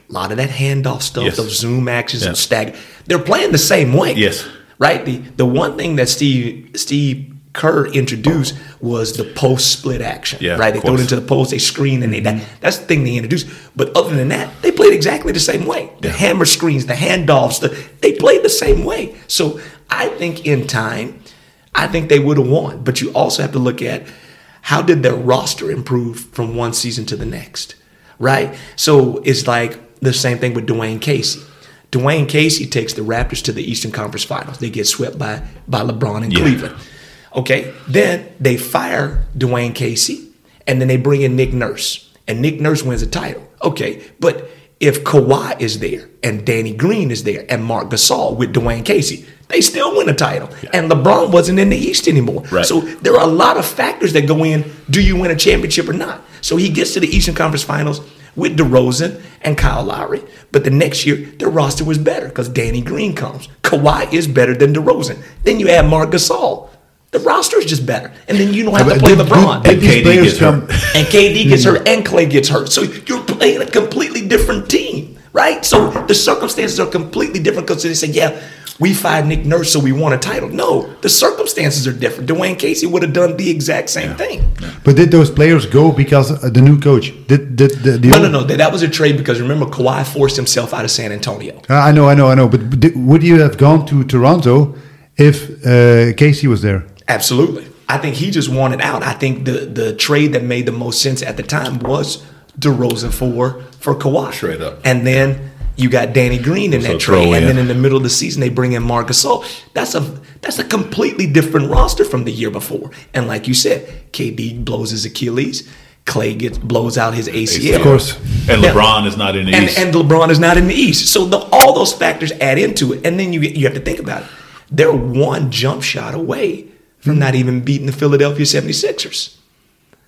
a 0.09 0.13
lot 0.13 0.31
of 0.31 0.37
that 0.39 0.51
handoff 0.51 1.03
stuff, 1.03 1.25
Yes. 1.25 1.37
those 1.37 1.59
zoom 1.59 1.89
actions 1.89 2.23
Yeah. 2.23 2.29
and 2.31 2.37
stag. 2.37 2.75
They're 3.07 3.19
playing 3.19 3.53
the 3.53 3.59
same 3.59 3.93
way. 3.93 4.15
Yes. 4.15 4.45
Right? 4.79 5.05
The 5.05 5.17
the 5.37 5.47
one 5.47 5.77
thing 5.77 5.97
that 5.97 6.09
Steve 6.09 6.71
Steve 6.75 7.33
Kerr 7.55 7.87
introduced 7.87 8.55
was 8.81 9.15
the 9.17 9.25
post 9.25 9.71
split 9.73 10.03
action. 10.03 10.39
Yeah, 10.43 10.57
right? 10.59 10.75
They 10.75 10.81
throw 10.81 10.91
it. 10.91 10.95
Mm-hmm. 10.97 11.03
into 11.05 11.17
the 11.17 11.23
post, 11.27 11.51
they 11.53 11.59
screen, 11.59 12.03
and 12.03 12.13
they 12.13 12.21
that, 12.21 12.43
that's 12.61 12.77
the 12.79 12.85
thing 12.85 13.05
they 13.05 13.15
introduced. 13.17 13.47
But 13.75 13.97
other 13.97 14.15
than 14.15 14.29
that, 14.29 14.51
they 14.61 14.71
played 14.71 14.93
exactly 14.93 15.33
the 15.33 15.41
same 15.41 15.65
way. 15.65 15.89
The 16.03 16.11
hammer 16.11 16.45
screens, 16.45 16.85
the 16.85 16.93
handoffs, 16.93 17.59
the, 17.61 17.75
they 18.03 18.13
played 18.13 18.43
the 18.43 18.51
same 18.51 18.85
way. 18.85 19.15
So 19.27 19.59
I 19.89 20.09
think 20.19 20.45
in 20.47 20.67
time, 20.67 21.21
I 21.75 21.87
think 21.87 22.11
they 22.11 22.19
would 22.19 22.37
have 22.37 22.47
won. 22.49 22.85
But 22.85 23.01
you 23.01 23.11
also 23.13 23.41
have 23.41 23.53
to 23.53 23.59
look 23.59 23.81
at 23.81 24.03
how 24.67 24.83
did 24.83 25.03
their 25.05 25.15
roster 25.15 25.71
improve 25.71 26.19
from 26.33 26.57
one 26.57 26.73
season 26.73 27.07
to 27.07 27.15
the 27.17 27.25
next, 27.25 27.77
right? 28.19 28.53
So 28.75 29.19
it's 29.19 29.47
like 29.47 29.79
the 30.01 30.13
same 30.13 30.39
thing 30.39 30.55
with 30.55 30.67
Dwane 30.67 31.01
Casey. 31.01 31.41
Dwane 31.93 32.29
Casey 32.29 32.67
takes 32.67 32.93
the 32.95 33.03
Raptors 33.03 33.43
to 33.45 33.53
the 33.53 33.63
Eastern 33.63 33.93
Conference 33.93 34.25
Finals. 34.25 34.59
They 34.59 34.71
get 34.71 34.89
swept 34.89 35.19
by 35.19 35.43
by 35.69 35.83
LeBron 35.83 36.25
in 36.25 36.31
Yeah. 36.33 36.41
Cleveland. 36.41 36.75
Okay, 37.37 37.73
then 37.87 38.27
they 38.41 38.57
fire 38.57 39.25
Dwane 39.39 39.73
Casey, 39.73 40.31
and 40.67 40.81
then 40.81 40.89
they 40.89 40.97
bring 40.97 41.23
in 41.23 41.37
Nick 41.37 41.53
Nurse, 41.53 42.11
and 42.27 42.41
Nick 42.43 42.61
Nurse 42.61 42.83
wins 42.83 43.03
a 43.03 43.07
title. 43.07 43.45
Okay, 43.63 44.03
but 44.19 44.51
if 44.81 45.05
Kawhi 45.05 45.61
is 45.61 45.79
there, 45.79 46.09
and 46.25 46.45
Danny 46.45 46.75
Green 46.75 47.13
is 47.13 47.23
there, 47.23 47.45
and 47.49 47.63
Marc 47.65 47.91
Gasol 47.91 48.37
with 48.37 48.53
Dwayne 48.53 48.85
Casey, 48.85 49.27
they 49.49 49.61
still 49.61 49.97
win 49.97 50.09
a 50.09 50.15
title. 50.15 50.49
And 50.73 50.91
LeBron 50.91 51.31
wasn't 51.33 51.59
in 51.59 51.69
the 51.71 51.77
East 51.77 52.09
anymore. 52.09 52.43
Right. 52.51 52.67
So 52.67 52.81
there 52.81 53.15
are 53.17 53.23
a 53.25 53.33
lot 53.33 53.57
of 53.57 53.65
factors 53.67 54.13
that 54.15 54.27
go 54.27 54.45
in. 54.45 54.65
Do 54.91 55.01
you 55.03 55.17
win 55.17 55.31
a 55.31 55.37
championship 55.37 55.89
or 55.89 55.93
not? 55.93 56.23
So 56.41 56.57
he 56.57 56.69
gets 56.69 56.95
to 56.95 57.01
the 57.01 57.07
Eastern 57.09 57.35
Conference 57.35 57.63
Finals 57.63 58.01
with 58.35 58.57
DeRozan 58.59 59.23
and 59.43 59.57
Kyle 59.57 59.83
Lowry, 59.85 60.23
but 60.53 60.65
the 60.65 60.71
next 60.71 61.07
year 61.07 61.17
their 61.39 61.49
roster 61.49 61.85
was 61.85 61.97
better 61.99 62.29
because 62.29 62.49
Danny 62.49 62.83
Green 62.83 63.15
comes. 63.15 63.49
Kawhi 63.63 64.13
is 64.13 64.27
better 64.29 64.55
than 64.55 64.75
DeRozan. 64.75 65.23
Then 65.45 65.59
you 65.61 65.69
add 65.71 65.87
Marc 65.87 66.11
Gasol. 66.11 66.69
The 67.13 67.21
roster 67.21 67.57
is 67.59 67.65
just 67.65 67.87
better, 67.87 68.13
and 68.29 68.37
then 68.37 68.53
you 68.53 68.65
don't 68.65 68.75
have 68.77 68.93
to 68.93 68.99
play 68.99 69.15
did- 69.15 69.27
LeBron. 69.27 69.63
did 69.63 69.75
And 69.75 69.83
KD 69.83 70.23
gets 70.25 70.39
come? 70.39 70.61
hurt. 70.63 70.71
and 70.97 71.07
KD 71.07 71.49
gets 71.49 71.65
hurt 71.69 71.89
and 71.89 72.05
Klay 72.05 72.29
gets 72.29 72.49
hurt. 72.49 72.71
So 72.71 72.83
you're 72.83 73.23
playing 73.23 73.63
a 73.63 73.67
completely 73.67 74.27
different 74.29 74.69
team, 74.69 75.17
right? 75.33 75.65
So 75.65 75.91
the 76.07 76.15
circumstances 76.15 76.79
are 76.79 76.87
completely 76.89 77.41
different 77.41 77.69
because 77.69 77.85
they 77.85 77.95
say, 77.95 78.09
yeah, 78.09 78.39
we 78.79 78.93
fired 78.93 79.27
Nick 79.27 79.47
Nurse, 79.47 79.73
so 79.73 79.81
we 79.81 79.93
won 79.93 80.13
a 80.13 80.19
title. 80.19 80.49
No, 80.49 80.93
the 81.01 81.09
circumstances 81.09 81.87
are 81.87 81.93
different. 81.93 82.29
Dwane 82.29 82.59
Casey 82.59 82.87
would 82.87 83.03
have 83.03 83.13
done 83.13 83.37
the 83.37 83.49
exact 83.51 83.91
same 83.91 84.15
thing. 84.17 84.53
But 84.85 84.97
did 84.97 85.11
those 85.11 85.31
players 85.31 85.65
go 85.67 85.93
because 85.93 86.31
of 86.45 86.53
the 86.53 86.61
new 86.61 86.79
coach? 86.79 87.13
Did 87.27 87.57
did 87.57 87.71
the, 87.83 87.93
the 87.93 88.09
No, 88.09 88.19
no, 88.19 88.29
no. 88.29 88.45
That, 88.45 88.59
that 88.59 88.73
was 88.73 88.83
a 88.83 88.89
trade 88.89 89.17
because 89.17 89.41
remember, 89.41 89.67
Kawhi 89.67 90.07
forced 90.07 90.37
himself 90.37 90.75
out 90.75 90.85
of 90.85 90.91
San 90.91 91.11
Antonio. 91.13 91.61
Uh, 91.71 91.75
I 91.75 91.93
know, 91.93 92.09
I 92.09 92.15
know, 92.15 92.29
I 92.29 92.35
know. 92.35 92.49
But 92.49 92.81
did, 92.81 92.95
would 92.97 93.23
you 93.23 93.41
have 93.41 93.57
gone 93.57 93.87
to 93.87 94.05
Toronto 94.05 94.75
if 95.17 95.65
uh, 95.67 96.13
Casey 96.15 96.47
was 96.47 96.61
there? 96.63 96.85
Absolutely. 97.09 97.67
I 97.89 97.99
think 97.99 98.17
he 98.17 98.31
just 98.31 98.49
wanted 98.49 98.81
out. 98.81 99.03
I 99.03 99.13
think 99.13 99.45
the 99.47 99.65
the 99.67 99.95
trade 99.95 100.33
that 100.35 100.43
made 100.43 100.67
the 100.67 100.73
most 100.73 101.01
sense 101.01 101.23
at 101.23 101.37
the 101.37 101.43
time 101.43 101.79
was 101.79 102.23
DeRozan 102.59 103.13
for 103.13 103.63
for 103.81 103.95
Kawhi. 103.95 104.33
Straight 104.33 104.61
up. 104.61 104.81
And 104.85 105.07
then 105.07 105.53
you 105.77 105.91
got 105.91 106.13
Danny 106.13 106.39
Green 106.39 106.73
in 106.73 106.83
that 106.83 107.01
throw 107.03 107.23
trade, 107.23 107.35
and 107.35 107.47
then 107.47 107.59
in 107.59 107.69
the 107.69 107.75
middle 107.75 107.97
of 107.97 108.03
the 108.03 108.11
season 108.11 108.41
they 108.41 108.49
bring 108.49 108.73
in 108.73 108.83
Marc 108.83 109.13
So 109.13 109.45
That's 109.75 109.95
a 109.95 110.01
that's 110.41 110.59
a 110.59 110.65
completely 110.65 111.27
different 111.27 111.71
roster 111.71 112.05
from 112.05 112.25
the 112.25 112.33
year 112.33 112.51
before. 112.51 112.91
And 113.15 113.27
like 113.27 113.49
you 113.49 113.55
said, 113.55 114.13
KD 114.13 114.65
blows 114.65 114.91
his 114.91 115.05
Achilles, 115.05 115.69
Klay 116.07 116.39
gets 116.39 116.57
blows 116.57 116.97
out 116.97 117.15
his 117.15 117.29
ACL. 117.29 117.77
Of 117.77 117.83
course. 117.83 118.17
And 118.49 118.63
Yeah. 118.63 118.73
LeBron 118.73 119.07
is 119.07 119.17
not 119.17 119.37
in 119.37 119.47
the 119.47 119.55
and, 119.55 119.65
East. 119.65 119.79
and 119.79 119.93
LeBron 119.93 120.31
is 120.31 120.39
not 120.39 120.57
in 120.57 120.69
the 120.69 120.75
East. 120.75 121.13
So 121.13 121.25
the, 121.27 121.39
all 121.53 121.75
those 121.75 121.93
factors 121.93 122.31
add 122.41 122.59
into 122.59 122.93
it. 122.93 123.05
And 123.05 123.19
then 123.19 123.33
you 123.33 123.41
you 123.41 123.67
have 123.67 123.75
to 123.75 123.81
think 123.81 123.99
about 123.99 124.23
it. 124.23 124.29
They're 124.71 124.93
one 124.93 125.51
jump 125.51 125.83
shot 125.83 126.15
away 126.15 126.67
from 126.99 127.15
hmm. 127.15 127.21
not 127.21 127.35
even 127.35 127.61
beating 127.61 127.87
the 127.87 127.93
Philadelphia 127.93 128.47
76ers. 128.47 129.37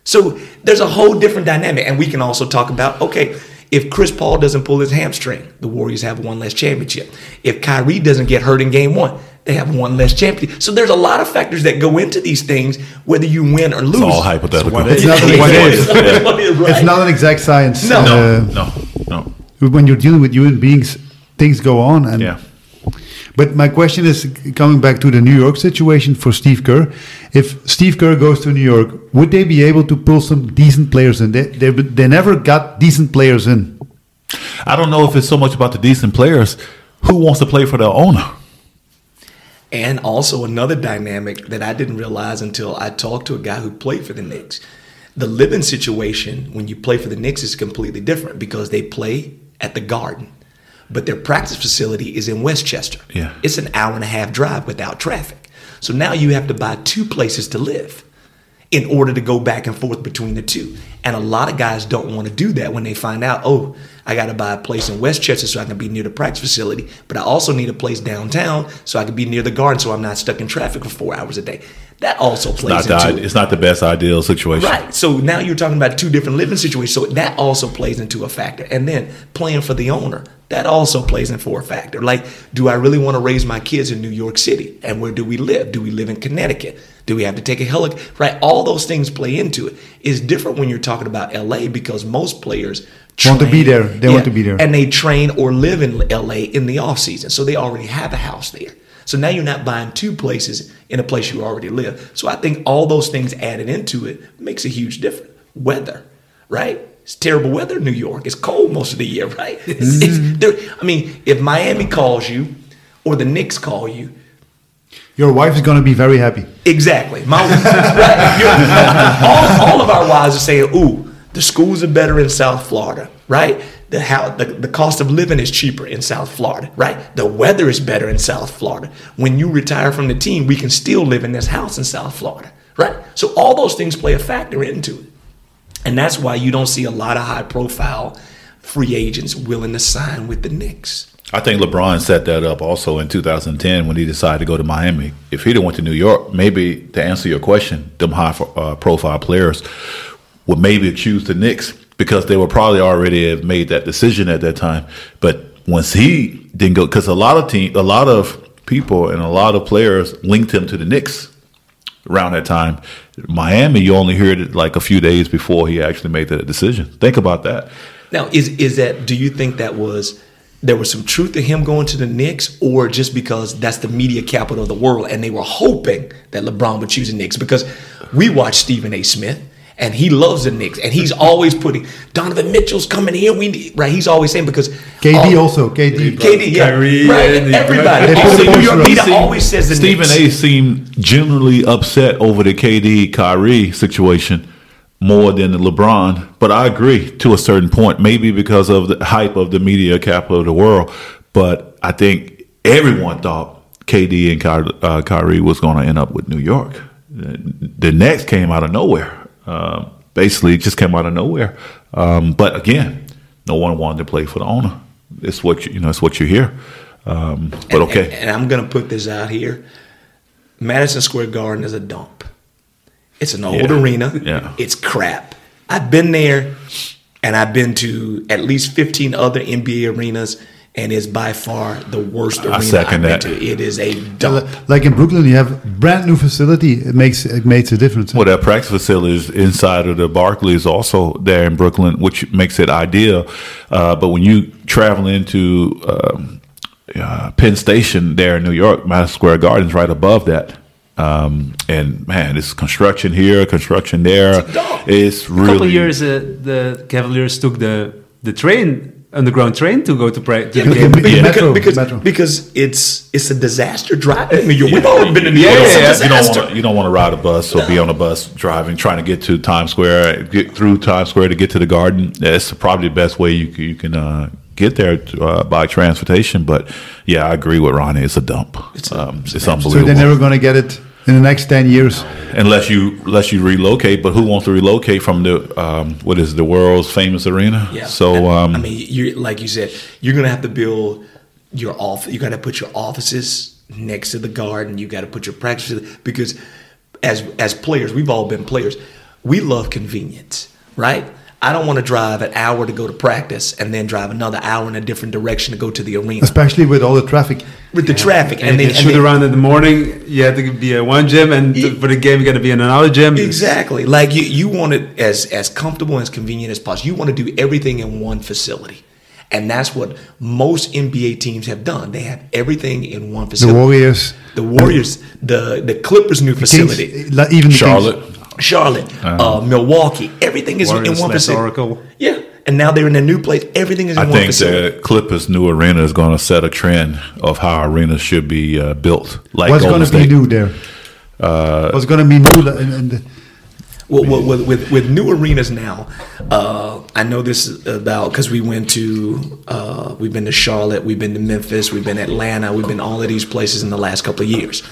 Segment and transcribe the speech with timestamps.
[0.04, 1.86] So there's a whole different dynamic.
[1.86, 3.38] And we can also talk about okay,
[3.70, 7.12] if Chris Paul doesn't pull his hamstring, the Warriors have one less championship.
[7.44, 10.62] If Kyrie doesn't get hurt in game one, they have one less championship.
[10.62, 13.82] So there's a lot of factors that go into these things, whether you win or
[13.82, 13.96] lose.
[13.96, 14.72] it's all hypothetical.
[14.72, 16.24] what It's not an What exact- is?
[16.24, 16.70] What is, right?
[16.70, 17.88] It's not an exact science.
[17.88, 18.00] No.
[18.00, 18.72] uh, no,
[19.08, 19.68] no.
[19.68, 20.98] when you're dealing with human beings,
[21.38, 22.04] things go on.
[22.06, 22.38] And Yeah.
[23.36, 26.92] But my question is coming back to the New York situation for Steve Kerr.
[27.32, 30.90] If Steve Kerr goes to New York, would they be able to pull some decent
[30.90, 31.32] players in?
[31.32, 33.78] They they, they never got decent players in.
[34.66, 36.56] I don't know if it's so much about the decent players.
[37.06, 38.24] Who wants to play for their owner?
[39.70, 43.70] And also another dynamic that I didn't realize until I talked to a guy who
[43.70, 44.60] played for the Knicks.
[45.16, 49.34] The living situation when you play for the Knicks is completely different because they play
[49.60, 50.32] at the Garden.
[50.90, 53.00] but their practice facility is in Westchester.
[53.12, 53.34] Yeah.
[53.42, 55.37] It's an hour and a half drive without traffic.
[55.80, 58.04] So now you have to buy two places to live
[58.70, 60.76] in order to go back and forth between the two.
[61.02, 63.74] And a lot of guys don't want to do that when they find out, oh,
[64.04, 66.40] I got to buy a place in Westchester so I can be near the practice
[66.40, 69.78] facility, but I also need a place downtown so I can be near the garden
[69.78, 71.62] so I'm not stuck in traffic for four hours a day.
[72.00, 73.24] That also plays Not the, into it.
[73.24, 74.68] it's not the best ideal situation.
[74.68, 74.94] Right.
[74.94, 76.94] So now you're talking about two different living situations.
[76.94, 78.66] So that also plays into a factor.
[78.70, 82.00] And then playing for the owner, that also plays in for a factor.
[82.00, 82.24] Like,
[82.54, 84.78] do I really want to raise my kids in New York City?
[84.82, 85.72] And where do we live?
[85.72, 86.78] Do we live in Connecticut?
[87.06, 88.12] Do we have to take a helicopter?
[88.18, 88.38] Right.
[88.40, 89.76] All those things play into it.
[90.00, 92.86] It's different when you're talking about LA because most players
[93.24, 93.82] Want to be there.
[93.82, 94.60] They want to be there.
[94.60, 97.30] And they train or live in LA in the off season.
[97.30, 98.70] So they already have a house there.
[99.06, 102.12] So now you're not buying two places in a place you already live.
[102.14, 105.32] So I think all those things added into it makes a huge difference.
[105.54, 106.04] Weather,
[106.48, 106.80] right?
[107.08, 108.26] It's terrible weather in New York.
[108.26, 109.58] It's cold most of the year, right?
[109.66, 110.78] It's, it's, mm-hmm.
[110.78, 112.54] I mean, if Miami calls you
[113.02, 114.12] or the Knicks call you,
[115.16, 116.44] Your wife is going to be very happy.
[116.66, 117.24] Exactly.
[117.24, 119.22] My, right.
[119.24, 123.08] All, all of our wives are saying, "Ooh, the schools are better in South Florida,
[123.26, 123.64] right?
[123.88, 126.98] The how the, the cost of living is cheaper in South Florida, right?
[127.16, 128.92] The weather is better in South Florida.
[129.16, 132.14] When you retire from the team, we can still live in this house in South
[132.18, 132.96] Florida, right?
[133.14, 135.06] So all those things play a factor into it,
[135.84, 138.18] and that's why you don't see a lot of high profile
[138.60, 141.14] free agents willing to sign with the Knicks.
[141.32, 144.64] I think LeBron set that up also in 2010 when he decided to go to
[144.64, 145.12] Miami.
[145.30, 148.76] If he'd have went to New York, maybe to answer your question, them high uh,
[148.76, 149.62] profile players
[150.46, 154.40] would maybe choose the Knicks because they would probably already have made that decision at
[154.40, 154.86] that time.
[155.20, 159.20] But once he didn't go, because a lot of team, a lot of people and
[159.20, 161.34] a lot of players linked him to the Knicks
[162.08, 162.80] around that time.
[163.28, 166.86] Miami, you only heard it like a few days before he actually made that decision.
[166.86, 167.70] Think about that.
[168.12, 169.06] Now, is is that?
[169.06, 170.22] Do you think that was
[170.62, 173.88] there was some truth to him going to the Knicks, or just because that's the
[173.88, 177.36] media capital of the world, and they were hoping that LeBron would choose the Knicks?
[177.36, 177.64] Because
[178.12, 179.02] we watched Stephen A.
[179.02, 179.40] Smith,
[179.78, 183.32] and he loves the Knicks, and he's always putting Donovan Mitchell's coming here.
[183.32, 183.92] We need, right?
[183.92, 184.68] He's always saying because
[185.00, 185.70] KD all- also.
[185.70, 186.16] KD.
[186.18, 187.30] KD, yeah, Kyrie, right?
[187.36, 188.88] and- Everybody, They put all a the New York up.
[188.88, 190.16] media always says the Stephen Knicks.
[190.18, 190.30] A.
[190.30, 194.46] seemed generally upset over the KD Kyrie situation
[195.00, 196.26] more than the LeBron.
[196.40, 199.98] But I agree to a certain point, maybe because of the hype of the media
[200.00, 200.90] capital of the world.
[201.32, 206.10] But I think everyone thought KD and Ky- uh, Kyrie was going to end up
[206.10, 206.82] with New York.
[207.10, 209.16] The next came out of nowhere.
[209.48, 211.56] Um, basically, it just came out of nowhere.
[211.94, 213.06] Um, but again,
[213.46, 214.78] no one wanted to play for the owner.
[215.22, 215.88] It's what you, you know.
[215.88, 216.52] It's what you hear.
[217.06, 218.04] Um, but And- okay.
[218.04, 219.64] And, and I'm going to put this out here.
[220.60, 222.24] Madison Square Garden is a dump.
[223.20, 223.72] It's an old Yeah.
[223.80, 224.12] arena.
[224.22, 224.52] Yeah.
[224.58, 225.34] It's crap.
[225.68, 226.54] I've been there
[227.22, 230.40] and I've been to at least 15 other NBA arenas
[230.74, 233.20] and it's by far the worst arena second I've that.
[233.22, 233.44] to.
[233.44, 234.68] It is a dump.
[234.68, 236.74] Like in Brooklyn, you have brand new facility.
[236.74, 238.14] It makes it makes a difference.
[238.14, 242.58] Well, that practice facility is inside of the Barclays, also there in Brooklyn, which makes
[242.58, 243.26] it ideal.
[243.70, 246.40] Uh, but when you travel into um,
[246.94, 250.56] uh, Penn Station there in New York, Madison Square Garden's right above that.
[250.96, 254.40] Um, and man, it's construction here, construction there.
[254.40, 254.88] It's a dump.
[254.88, 259.96] It's A couple of years, uh, the Cavaliers took the the train, underground train, to
[259.96, 260.92] go to, pra- to Yeah, the game.
[260.92, 261.22] because, Yeah.
[261.22, 261.98] because, Metro, because, Metro.
[261.98, 264.40] because it's it's a disaster driving.
[264.40, 265.68] I mean, we've already been in New Yeah, York.
[265.68, 267.88] yeah, you don't want to you don't want to ride a bus or be on
[267.88, 271.50] a bus driving trying to get to Times Square, get through Times Square to get
[271.50, 272.12] to the Garden.
[272.20, 276.44] It's probably the best way you you can uh, get there uh, by transportation.
[276.44, 276.70] But
[277.06, 278.02] yeah, I agree with Ronnie.
[278.02, 278.56] It's a dump.
[278.74, 282.04] It's, um, it's so they're never going to get it in the next ten years.
[282.34, 284.02] unless you unless you relocate.
[284.02, 287.68] But who wants to relocate from the um, what is it, the world's famous arena?
[287.72, 287.86] Yeah.
[287.86, 291.06] So And, um, I mean, you like you said, you're gonna have to build
[291.52, 292.12] your office.
[292.12, 294.78] You got to put your offices next to the garden.
[294.78, 296.38] You got to put your practice because
[297.02, 298.76] as as players, we've all been players.
[299.24, 301.04] We love convenience, right?
[301.40, 304.40] I don't want to drive an hour to go to practice and then drive another
[304.42, 307.44] hour in a different direction to go to the arena Especially with all the traffic.
[307.72, 308.40] with the traffic.
[308.40, 310.02] And, And, then then and shoot then- around in the morning.
[310.08, 312.40] You have to be at one gym, and to- for the game, you got to
[312.40, 313.16] be in another gym.
[313.16, 313.84] Exactly.
[313.84, 316.88] Like you, you want it as as comfortable and as convenient as possible.
[316.88, 318.82] You want to do everything in one facility.
[319.30, 321.92] And that's what most NBA teams have done.
[321.92, 323.52] They have everything in one facility.
[323.54, 323.62] The.
[323.62, 327.98] Warriors, The Warriors, the the Clippers' new facility, like, even the Charlotte.
[328.38, 328.44] Kings.
[328.44, 331.40] Charlotte, uh, Milwaukee, everything is Warriors in one slash facility.
[331.40, 331.82] Oracle.
[331.98, 333.44] Yeah, and now they're in a new place.
[333.54, 334.76] Everything is in I one think facility.
[334.76, 338.58] the Clippers' new arena is going to set a trend of how arenas should be
[338.60, 339.18] uh, built.
[339.32, 340.52] Like What's Golden going to be new there?
[341.20, 342.48] Uh, What's going to be new?
[342.58, 343.02] in- in the-
[343.90, 345.88] Well, well, with, with with new arenas now,
[346.30, 350.98] uh, I know this about because we went to uh, we've been to Charlotte, we've
[350.98, 353.78] been to Memphis, we've been to Atlanta, we've been all of these places in the
[353.78, 354.62] last couple of years.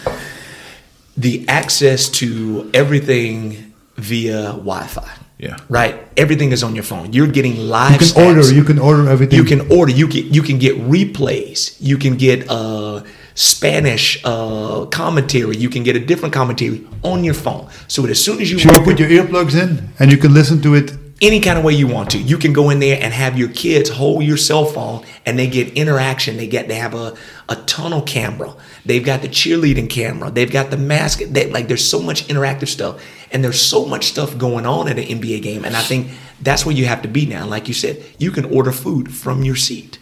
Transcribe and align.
The 1.17 1.49
access 1.49 2.09
to 2.21 2.71
everything 2.75 3.75
via 3.97 4.53
Wi-Fi. 4.53 5.11
Yeah. 5.39 5.57
Right. 5.69 5.97
Everything 6.17 6.53
is 6.53 6.63
on 6.63 6.75
your 6.75 6.85
phone. 6.85 7.13
You're 7.13 7.27
getting 7.27 7.59
live. 7.59 7.93
You 7.93 7.99
can 7.99 8.09
stats. 8.09 8.27
order. 8.27 8.55
You 8.55 8.65
can 8.65 8.79
order 8.79 9.09
everything. 9.09 9.39
You 9.39 9.45
can 9.45 9.71
order. 9.71 9.93
You 9.93 10.09
can 10.09 10.33
you 10.33 10.43
can 10.43 10.59
get 10.59 10.77
replays. 10.77 11.77
You 11.79 11.99
can 11.99 12.17
get 12.17 12.49
uh, 12.49 13.03
Spanish 13.35 14.19
uh, 14.25 14.87
commentary. 14.87 15.57
You 15.59 15.69
can 15.69 15.83
get 15.83 15.95
a 15.95 16.01
different 16.01 16.33
commentary 16.33 16.87
on 17.03 17.23
your 17.23 17.35
phone. 17.35 17.69
So 17.87 18.07
as 18.07 18.23
soon 18.23 18.41
as 18.41 18.51
you 18.51 18.59
So 18.59 18.73
you 18.73 18.81
put 18.81 18.99
your 18.99 19.11
earplugs 19.11 19.55
in 19.55 19.91
and 19.99 20.11
you 20.11 20.17
can 20.17 20.33
listen 20.33 20.63
to 20.63 20.75
it. 20.75 20.93
Any 21.21 21.41
kind 21.41 21.59
of 21.59 21.65
way 21.65 21.73
you 21.73 21.87
want 21.87 22.11
to. 22.11 22.19
You 22.19 22.37
can 22.37 22.53
go 22.53 22.69
in 22.71 22.79
there 22.79 22.99
and 23.01 23.13
have 23.13 23.39
your 23.39 23.49
kids 23.49 23.89
hold 23.89 24.25
your 24.25 24.37
cell 24.37 24.67
phone 24.67 25.05
and 25.25 25.39
they 25.39 25.47
get 25.47 25.73
interaction. 25.73 26.37
They 26.37 26.47
get 26.47 26.69
they 26.69 26.75
have 26.75 26.95
a, 26.95 27.17
a 27.49 27.57
tunnel 27.57 28.03
camera. 28.03 28.55
They've 28.85 29.05
got 29.05 29.23
the 29.23 29.29
cheerleading 29.29 29.89
camera. 29.89 30.31
They've 30.31 30.51
got 30.51 30.71
the 30.71 30.77
mask. 30.77 31.21
They, 31.21 31.51
like 31.51 31.69
there's 31.69 31.89
so 31.89 32.03
much 32.03 32.27
interactive 32.29 32.69
stuff. 32.69 33.03
And 33.33 33.43
there's 33.43 33.61
so 33.61 33.87
much 33.87 34.07
stuff 34.07 34.37
going 34.37 34.67
on 34.67 34.89
at 34.89 34.99
an 34.99 35.05
NBA 35.05 35.43
game. 35.43 35.65
And 35.65 35.75
I 35.75 35.83
think 35.83 36.13
that's 36.41 36.67
where 36.67 36.75
you 36.75 36.85
have 36.85 37.03
to 37.03 37.09
be 37.09 37.27
now. 37.27 37.47
Like 37.47 37.67
you 37.67 37.75
said, 37.75 38.05
you 38.19 38.31
can 38.31 38.45
order 38.45 38.73
food 38.73 39.15
from 39.15 39.43
your 39.43 39.57
seat. 39.57 39.99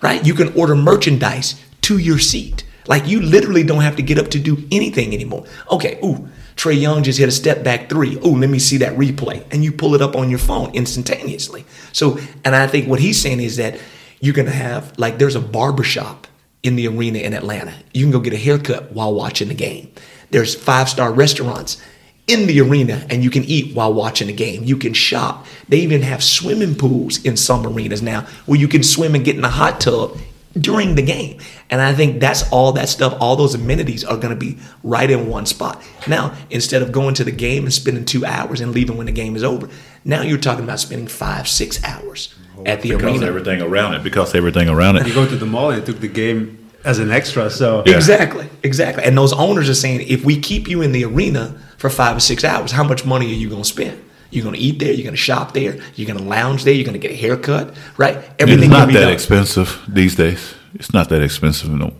Right? 0.00 0.24
You 0.24 0.34
can 0.34 0.52
order 0.54 0.74
merchandise 0.74 1.62
to 1.82 1.98
your 1.98 2.18
seat. 2.18 2.64
Like 2.86 3.06
you 3.06 3.20
literally 3.20 3.62
don't 3.62 3.82
have 3.82 3.96
to 3.96 4.02
get 4.02 4.18
up 4.18 4.28
to 4.30 4.38
do 4.38 4.66
anything 4.70 5.12
anymore. 5.12 5.44
Okay, 5.70 5.98
ooh, 6.02 6.28
Trae 6.60 6.78
Young 6.78 7.02
just 7.02 7.18
hit 7.18 7.26
a 7.26 7.32
step 7.32 7.64
back 7.64 7.88
three. 7.88 8.16
Ooh, 8.18 8.36
let 8.36 8.50
me 8.50 8.58
see 8.58 8.76
that 8.78 8.92
replay. 8.98 9.42
And 9.50 9.64
you 9.64 9.72
pull 9.72 9.94
it 9.94 10.02
up 10.02 10.14
on 10.14 10.28
your 10.28 10.38
phone 10.38 10.74
instantaneously. 10.74 11.64
So, 11.92 12.18
and 12.44 12.54
I 12.54 12.66
think 12.66 12.86
what 12.86 13.00
he's 13.00 13.18
saying 13.18 13.40
is 13.40 13.56
that 13.56 13.80
you're 14.20 14.34
going 14.34 14.44
to 14.44 14.52
have, 14.52 14.92
like, 14.98 15.16
there's 15.16 15.36
a 15.36 15.40
barbershop 15.40 16.26
in 16.62 16.76
the 16.76 16.86
arena 16.86 17.20
in 17.20 17.32
Atlanta. 17.32 17.72
You 17.94 18.04
can 18.04 18.12
go 18.12 18.20
get 18.20 18.34
a 18.34 18.36
haircut 18.36 18.92
while 18.92 19.14
watching 19.14 19.48
the 19.48 19.54
game. 19.54 19.90
There's 20.32 20.54
five 20.54 20.90
star 20.90 21.10
restaurants 21.10 21.82
in 22.26 22.46
the 22.46 22.60
arena 22.60 23.06
and 23.08 23.24
you 23.24 23.30
can 23.30 23.44
eat 23.44 23.74
while 23.74 23.94
watching 23.94 24.26
the 24.26 24.34
game. 24.34 24.62
You 24.64 24.76
can 24.76 24.92
shop. 24.92 25.46
They 25.70 25.78
even 25.78 26.02
have 26.02 26.22
swimming 26.22 26.74
pools 26.74 27.24
in 27.24 27.38
some 27.38 27.66
arenas 27.66 28.02
now 28.02 28.26
where 28.44 28.60
you 28.60 28.68
can 28.68 28.82
swim 28.82 29.14
and 29.14 29.24
get 29.24 29.36
in 29.36 29.44
a 29.44 29.48
hot 29.48 29.80
tub 29.80 30.18
during 30.58 30.94
the 30.96 31.02
game. 31.02 31.38
And 31.70 31.80
I 31.80 31.94
think 31.94 32.20
that's 32.20 32.50
all 32.50 32.72
that 32.72 32.88
stuff, 32.88 33.16
all 33.20 33.36
those 33.36 33.54
amenities 33.54 34.04
are 34.04 34.16
going 34.16 34.30
to 34.30 34.36
be 34.36 34.58
right 34.82 35.10
in 35.10 35.28
one 35.28 35.46
spot. 35.46 35.82
Now, 36.08 36.34
instead 36.50 36.82
of 36.82 36.92
going 36.92 37.14
to 37.14 37.24
the 37.24 37.30
game 37.30 37.64
and 37.64 37.72
spending 37.72 38.04
two 38.04 38.24
hours 38.26 38.60
and 38.60 38.72
leaving 38.72 38.96
when 38.96 39.06
the 39.06 39.12
game 39.12 39.36
is 39.36 39.44
over, 39.44 39.68
now 40.04 40.22
you're 40.22 40.38
talking 40.38 40.64
about 40.64 40.80
spending 40.80 41.06
five, 41.06 41.46
six 41.48 41.82
hours 41.84 42.34
at 42.66 42.82
the 42.82 42.90
because 42.90 43.04
arena. 43.04 43.26
everything 43.26 43.62
around 43.62 43.94
it. 43.94 44.02
Because 44.02 44.34
everything 44.34 44.68
around 44.68 44.96
it. 44.96 45.06
You 45.06 45.14
go 45.14 45.26
to 45.26 45.36
the 45.36 45.46
mall, 45.46 45.70
they 45.70 45.80
took 45.80 46.00
the 46.00 46.08
game 46.08 46.68
as 46.84 46.98
an 46.98 47.10
extra. 47.10 47.50
So 47.50 47.84
Yeah. 47.86 47.96
Exactly, 47.96 48.48
exactly. 48.62 49.04
And 49.04 49.16
those 49.16 49.32
owners 49.32 49.68
are 49.68 49.74
saying, 49.74 50.06
if 50.08 50.24
we 50.24 50.38
keep 50.40 50.68
you 50.68 50.82
in 50.82 50.92
the 50.92 51.04
arena 51.04 51.58
for 51.78 51.90
five 51.90 52.16
or 52.16 52.20
six 52.20 52.44
hours, 52.44 52.72
how 52.72 52.84
much 52.84 53.04
money 53.04 53.26
are 53.26 53.36
you 53.36 53.48
going 53.48 53.62
to 53.62 53.68
spend? 53.68 54.02
You're 54.30 54.44
going 54.44 54.54
to 54.54 54.60
eat 54.60 54.78
there. 54.78 54.92
You're 54.92 55.04
going 55.04 55.14
to 55.14 55.16
shop 55.16 55.54
there. 55.54 55.78
You're 55.94 56.06
going 56.06 56.18
to 56.18 56.24
lounge 56.24 56.64
there. 56.64 56.74
You're 56.74 56.84
going 56.84 57.00
to 57.00 57.06
get 57.08 57.12
a 57.12 57.16
haircut, 57.16 57.74
right? 57.96 58.16
Everything. 58.38 58.64
It's 58.64 58.70
not 58.70 58.88
be 58.88 58.94
that 58.94 59.00
done. 59.00 59.12
expensive 59.12 59.82
these 59.88 60.14
days. 60.14 60.54
It's 60.74 60.92
not 60.92 61.08
that 61.08 61.20
expensive, 61.20 61.68
no, 61.70 61.92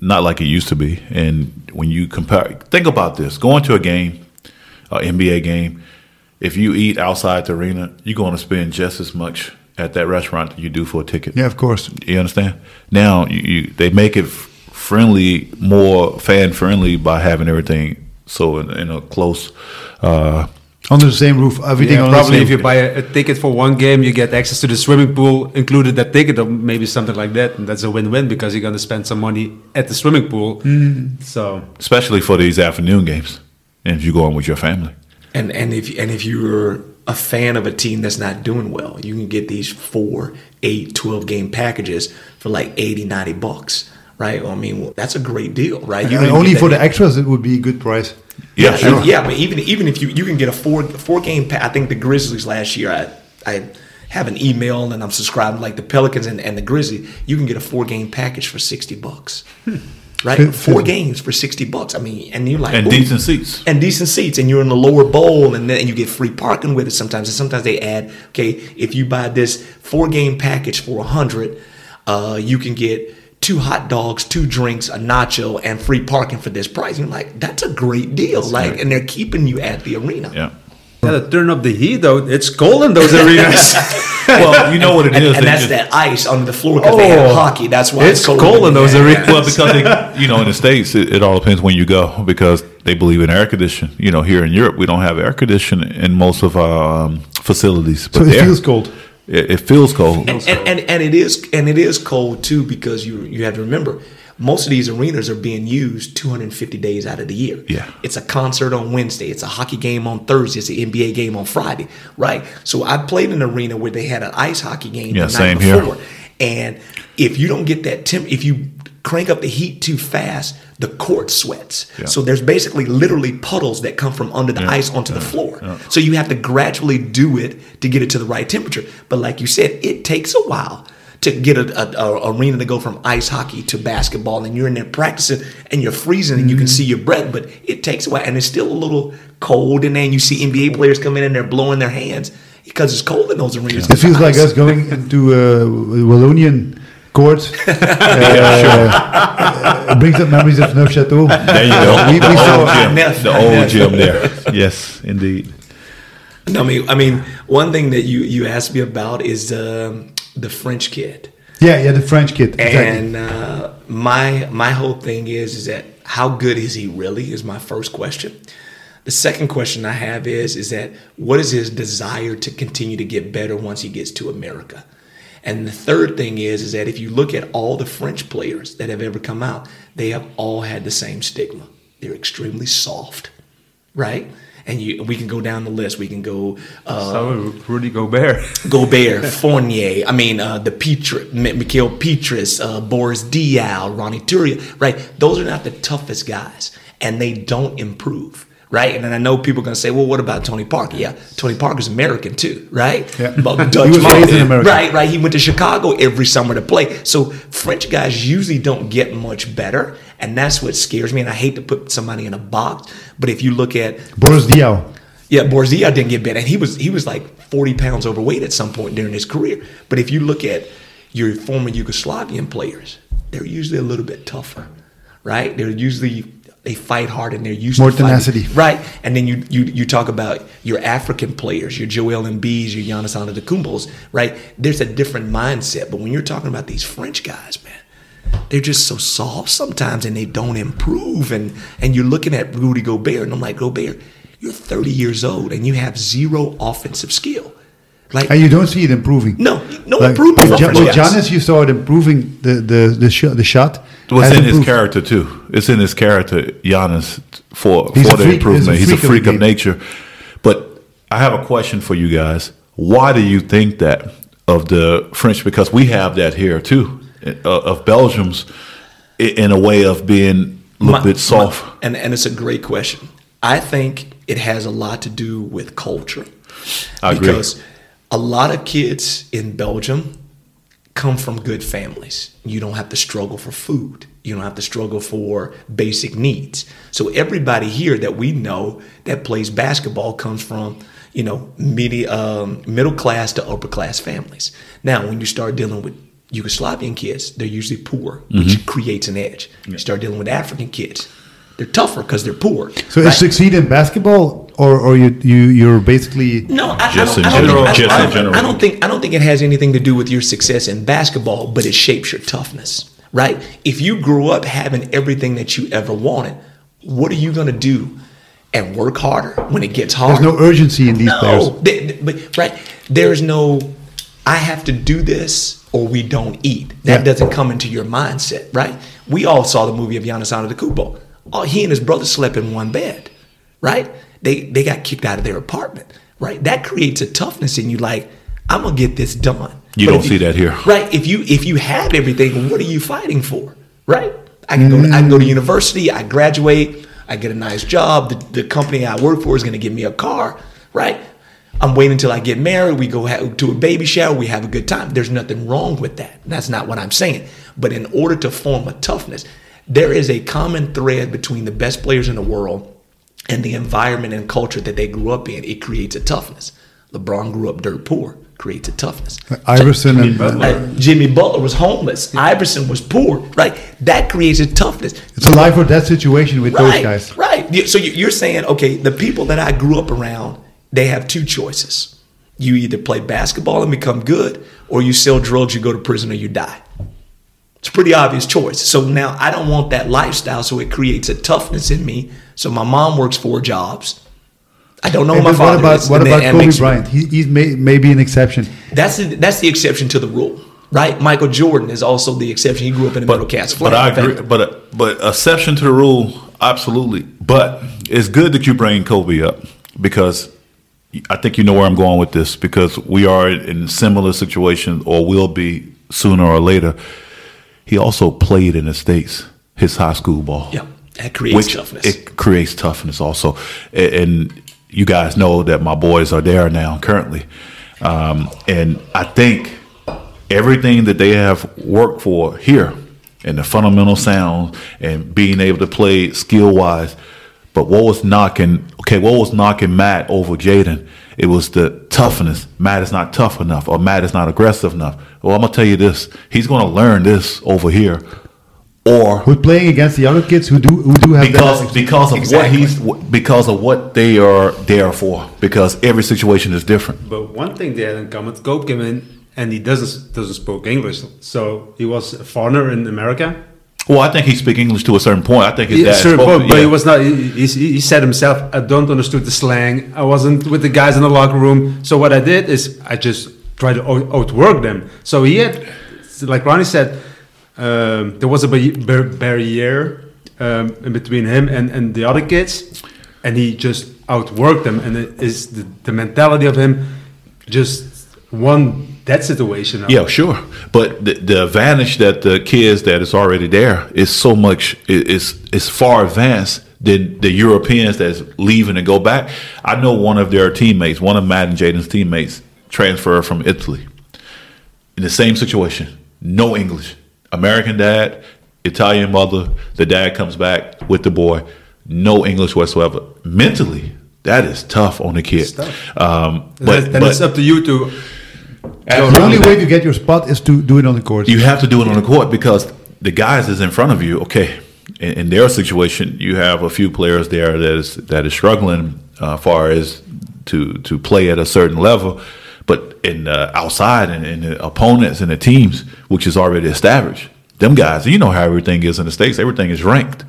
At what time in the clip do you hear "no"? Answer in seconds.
249.38-249.58, 249.86-249.98, 306.42-306.70, 320.32-320.38, 321.48-321.58, 323.22-323.60, 506.20-506.56, 511.86-512.26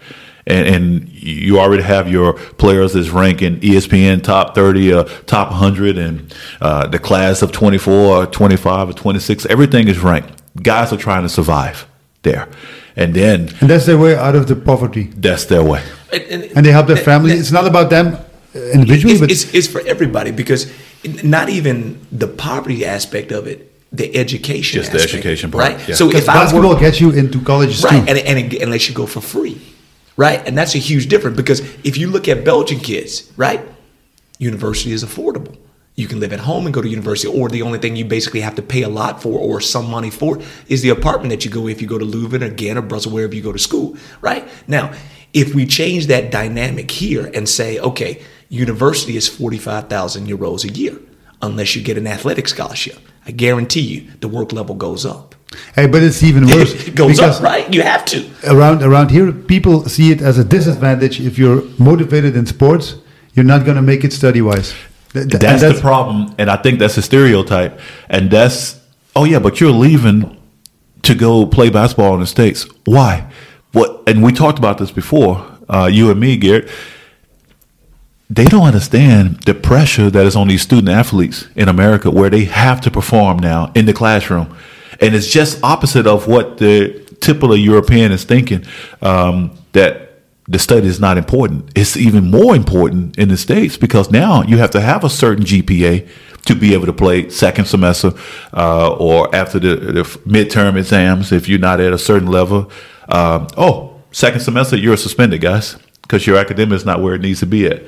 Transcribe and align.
And, 0.48 0.68
and 0.76 1.10
you 1.10 1.60
already 1.60 1.84
have 1.84 2.10
your 2.10 2.34
players 2.34 2.94
that's 2.94 3.10
ranking 3.10 3.60
ESPN 3.60 4.24
top 4.24 4.56
30, 4.56 4.94
uh, 4.94 5.04
top 5.26 5.52
100, 5.52 5.98
and 5.98 6.34
uh, 6.62 6.88
the 6.88 7.00
class 7.00 7.42
of 7.42 7.52
24, 7.52 7.94
or 7.94 8.26
25, 8.26 8.90
or 8.90 8.94
26. 8.94 9.46
Everything 9.48 9.88
is 9.90 10.00
ranked. 10.00 10.32
Guys 10.64 10.94
are 10.94 10.98
trying 10.98 11.24
to 11.24 11.30
survive 11.30 11.86
there. 12.24 12.48
And 12.96 13.14
then 13.14 13.50
and 13.62 13.70
that's 13.70 13.86
their 13.86 13.98
way 13.98 14.16
out 14.16 14.36
of 14.36 14.48
the 14.48 14.56
poverty. 14.56 15.04
that's 15.18 15.46
their 15.46 15.64
way. 15.64 15.84
And, 16.12 16.24
and- 16.24 16.44
And 16.56 16.66
they 16.66 16.72
help 16.72 16.88
their 16.88 16.96
that- 16.96 17.06
family. 17.06 17.32
It's 17.34 17.52
not 17.52 17.68
about 17.68 17.90
them 17.90 18.16
uh, 18.56 18.60
individually, 18.72 19.14
it's, 19.14 19.20
but 19.22 19.32
it's, 19.32 19.54
it's 19.54 19.68
for 19.68 19.82
everybody 19.86 20.32
because 20.32 20.72
not 21.24 21.50
even 21.50 22.00
the 22.12 22.28
poverty 22.28 22.86
aspect 22.86 23.32
of 23.32 23.46
it, 23.48 23.72
the 23.92 24.16
education, 24.18 24.82
Just 24.82 24.94
the 24.94 25.00
education 25.02 25.52
part, 25.52 25.64
right? 25.64 25.90
yeah. 25.90 25.96
So 25.96 26.08
because 26.08 26.24
if 26.24 26.30
I 26.30 26.34
basketball 26.36 26.72
work, 26.72 26.80
gets 26.80 27.00
you 27.02 27.12
into 27.12 27.40
colleges 27.44 27.84
right, 27.84 27.92
too. 27.92 28.10
and, 28.10 28.18
and 28.18 28.54
it, 28.54 28.62
unless 28.62 28.90
you 28.90 28.96
go 28.96 29.06
for 29.06 29.22
free, 29.22 29.62
right, 30.18 30.46
and 30.46 30.58
that's 30.58 30.76
a 30.76 30.80
huge 30.80 31.08
difference 31.08 31.38
because 31.38 31.62
if 31.86 31.98
you 31.98 32.10
look 32.10 32.28
at 32.28 32.44
Belgian 32.44 32.80
kids, 32.80 33.32
right, 33.38 33.62
university 34.40 34.92
is 34.92 35.04
affordable. 35.04 35.56
You 35.96 36.08
can 36.08 36.20
live 36.20 36.32
at 36.32 36.42
home 36.42 36.66
and 36.66 36.74
go 36.74 36.82
to 36.82 36.88
university, 36.88 37.28
or 37.28 37.50
the 37.50 37.64
only 37.64 37.80
thing 37.80 37.96
you 37.96 38.06
basically 38.06 38.42
have 38.42 38.54
to 38.56 38.62
pay 38.62 38.84
a 38.84 38.90
lot 38.90 39.22
for 39.22 39.40
or 39.40 39.60
some 39.60 39.90
money 39.90 40.12
for 40.12 40.40
is 40.68 40.84
the 40.84 40.90
apartment 40.90 41.32
that 41.32 41.44
you 41.44 41.50
go 41.50 41.68
if 41.68 41.82
you 41.82 41.88
go 41.88 41.98
to 41.98 42.06
Leuven 42.06 42.44
or 42.44 42.78
or 42.78 42.82
Brussels, 42.84 43.14
wherever 43.14 43.34
you 43.34 43.42
go 43.42 43.52
to 43.52 43.58
school, 43.58 43.98
right? 44.22 44.48
Now, 44.68 44.94
if 45.34 45.56
we 45.56 45.66
change 45.66 46.06
that 46.08 46.32
dynamic 46.32 46.92
here 46.92 47.32
and 47.34 47.50
say, 47.50 47.80
okay, 47.80 48.22
university 48.50 49.18
is 49.18 49.28
45,000 49.28 50.28
euros 50.28 50.64
a 50.64 50.72
year, 50.72 51.00
unless 51.42 51.76
you 51.76 51.82
get 51.82 51.98
an 51.98 52.06
athletic 52.06 52.48
scholarship, 52.48 53.00
I 53.28 53.32
guarantee 53.32 53.82
you 53.82 54.12
the 54.22 54.28
work 54.28 54.54
level 54.54 54.76
goes 54.76 55.06
up. 55.06 55.36
Hey, 55.76 55.88
but 55.88 56.02
it's 56.02 56.24
even 56.24 56.48
worse 56.56 56.88
It 56.88 56.96
goes 57.04 57.20
up, 57.20 57.42
right? 57.42 57.72
You 57.74 57.82
have 57.84 58.06
to. 58.06 58.30
around 58.46 58.82
around 58.82 59.12
here, 59.12 59.32
people 59.32 59.88
see 59.88 60.12
it 60.12 60.22
as 60.22 60.38
a 60.38 60.44
disadvantage. 60.44 61.20
If 61.20 61.38
you're 61.38 61.64
motivated 61.78 62.36
in 62.36 62.46
sports, 62.46 62.96
you're 63.34 63.46
not 63.46 63.66
going 63.66 63.76
to 63.76 63.82
make 63.82 64.04
it 64.04 64.14
study 64.14 64.42
wise. 64.42 64.74
That's, 65.14 65.62
the 65.64 65.78
problem, 65.82 66.36
and 66.38 66.50
I 66.50 66.58
think 66.58 66.80
that's 66.80 66.98
a 66.98 67.02
stereotype. 67.02 67.80
And 68.10 68.30
that's 68.30 68.80
oh 69.16 69.24
yeah, 69.24 69.40
but 69.40 69.60
you're 69.60 69.72
leaving 69.72 70.38
to 71.04 71.16
go 71.16 71.46
play 71.46 71.70
basketball 71.70 72.14
in 72.14 72.20
the 72.20 72.28
states. 72.28 72.68
Why? 72.86 73.32
What? 73.72 74.04
And 74.08 74.24
we 74.24 74.32
talked 74.32 74.60
about 74.60 74.78
this 74.78 74.92
before, 74.92 75.46
uh, 75.70 75.90
you 75.92 76.12
and 76.12 76.20
me, 76.20 76.38
Geert. 76.38 76.70
They 78.30 78.46
don't 78.46 78.66
understand 78.66 79.42
the 79.44 79.54
pressure 79.54 80.10
that 80.10 80.26
is 80.26 80.36
on 80.36 80.50
these 80.50 80.62
student 80.62 80.90
athletes 80.90 81.48
in 81.56 81.70
America, 81.70 82.12
where 82.12 82.30
they 82.30 82.46
have 82.46 82.82
to 82.82 82.92
perform 82.92 83.38
now 83.40 83.72
in 83.74 83.86
the 83.86 83.94
classroom, 83.94 84.56
and 85.00 85.16
it's 85.16 85.28
just 85.28 85.64
opposite 85.64 86.08
of 86.08 86.28
what 86.28 86.58
the 86.58 87.06
typical 87.22 87.56
European 87.56 88.12
is 88.12 88.24
thinking. 88.24 88.66
Um, 89.02 89.58
that 89.74 90.08
the 90.48 90.60
study 90.60 90.88
is 90.88 91.00
not 91.00 91.18
important. 91.18 91.70
It's 91.76 91.98
even 91.98 92.32
more 92.32 92.56
important 92.56 93.18
in 93.18 93.28
the 93.28 93.38
States 93.38 93.78
because 93.78 94.10
now 94.10 94.44
you 94.44 94.58
have 94.58 94.72
to 94.72 94.82
have 94.82 95.04
a 95.04 95.10
certain 95.10 95.44
GPA 95.44 96.08
to 96.46 96.56
be 96.56 96.74
able 96.74 96.86
to 96.86 96.94
play 96.94 97.30
second 97.30 97.66
semester 97.66 98.14
uh, 98.54 98.94
or 98.94 99.34
after 99.36 99.60
the, 99.60 99.76
the 99.76 100.04
midterm 100.26 100.78
exams 100.78 101.34
if 101.34 101.50
you're 101.50 101.60
not 101.60 101.82
at 101.82 101.92
a 101.92 101.98
certain 101.98 102.30
level. 102.30 102.72
Um, 103.10 103.48
oh, 103.58 104.02
second 104.12 104.40
semester, 104.40 104.78
you're 104.78 104.96
suspended, 104.96 105.42
guys, 105.42 105.78
because 106.04 106.26
your 106.26 106.38
academic 106.38 106.78
is 106.78 106.86
not 106.86 107.02
where 107.02 107.16
it 107.16 107.22
needs 107.22 107.42
to 107.42 107.46
be 107.46 107.68
at. 107.68 107.84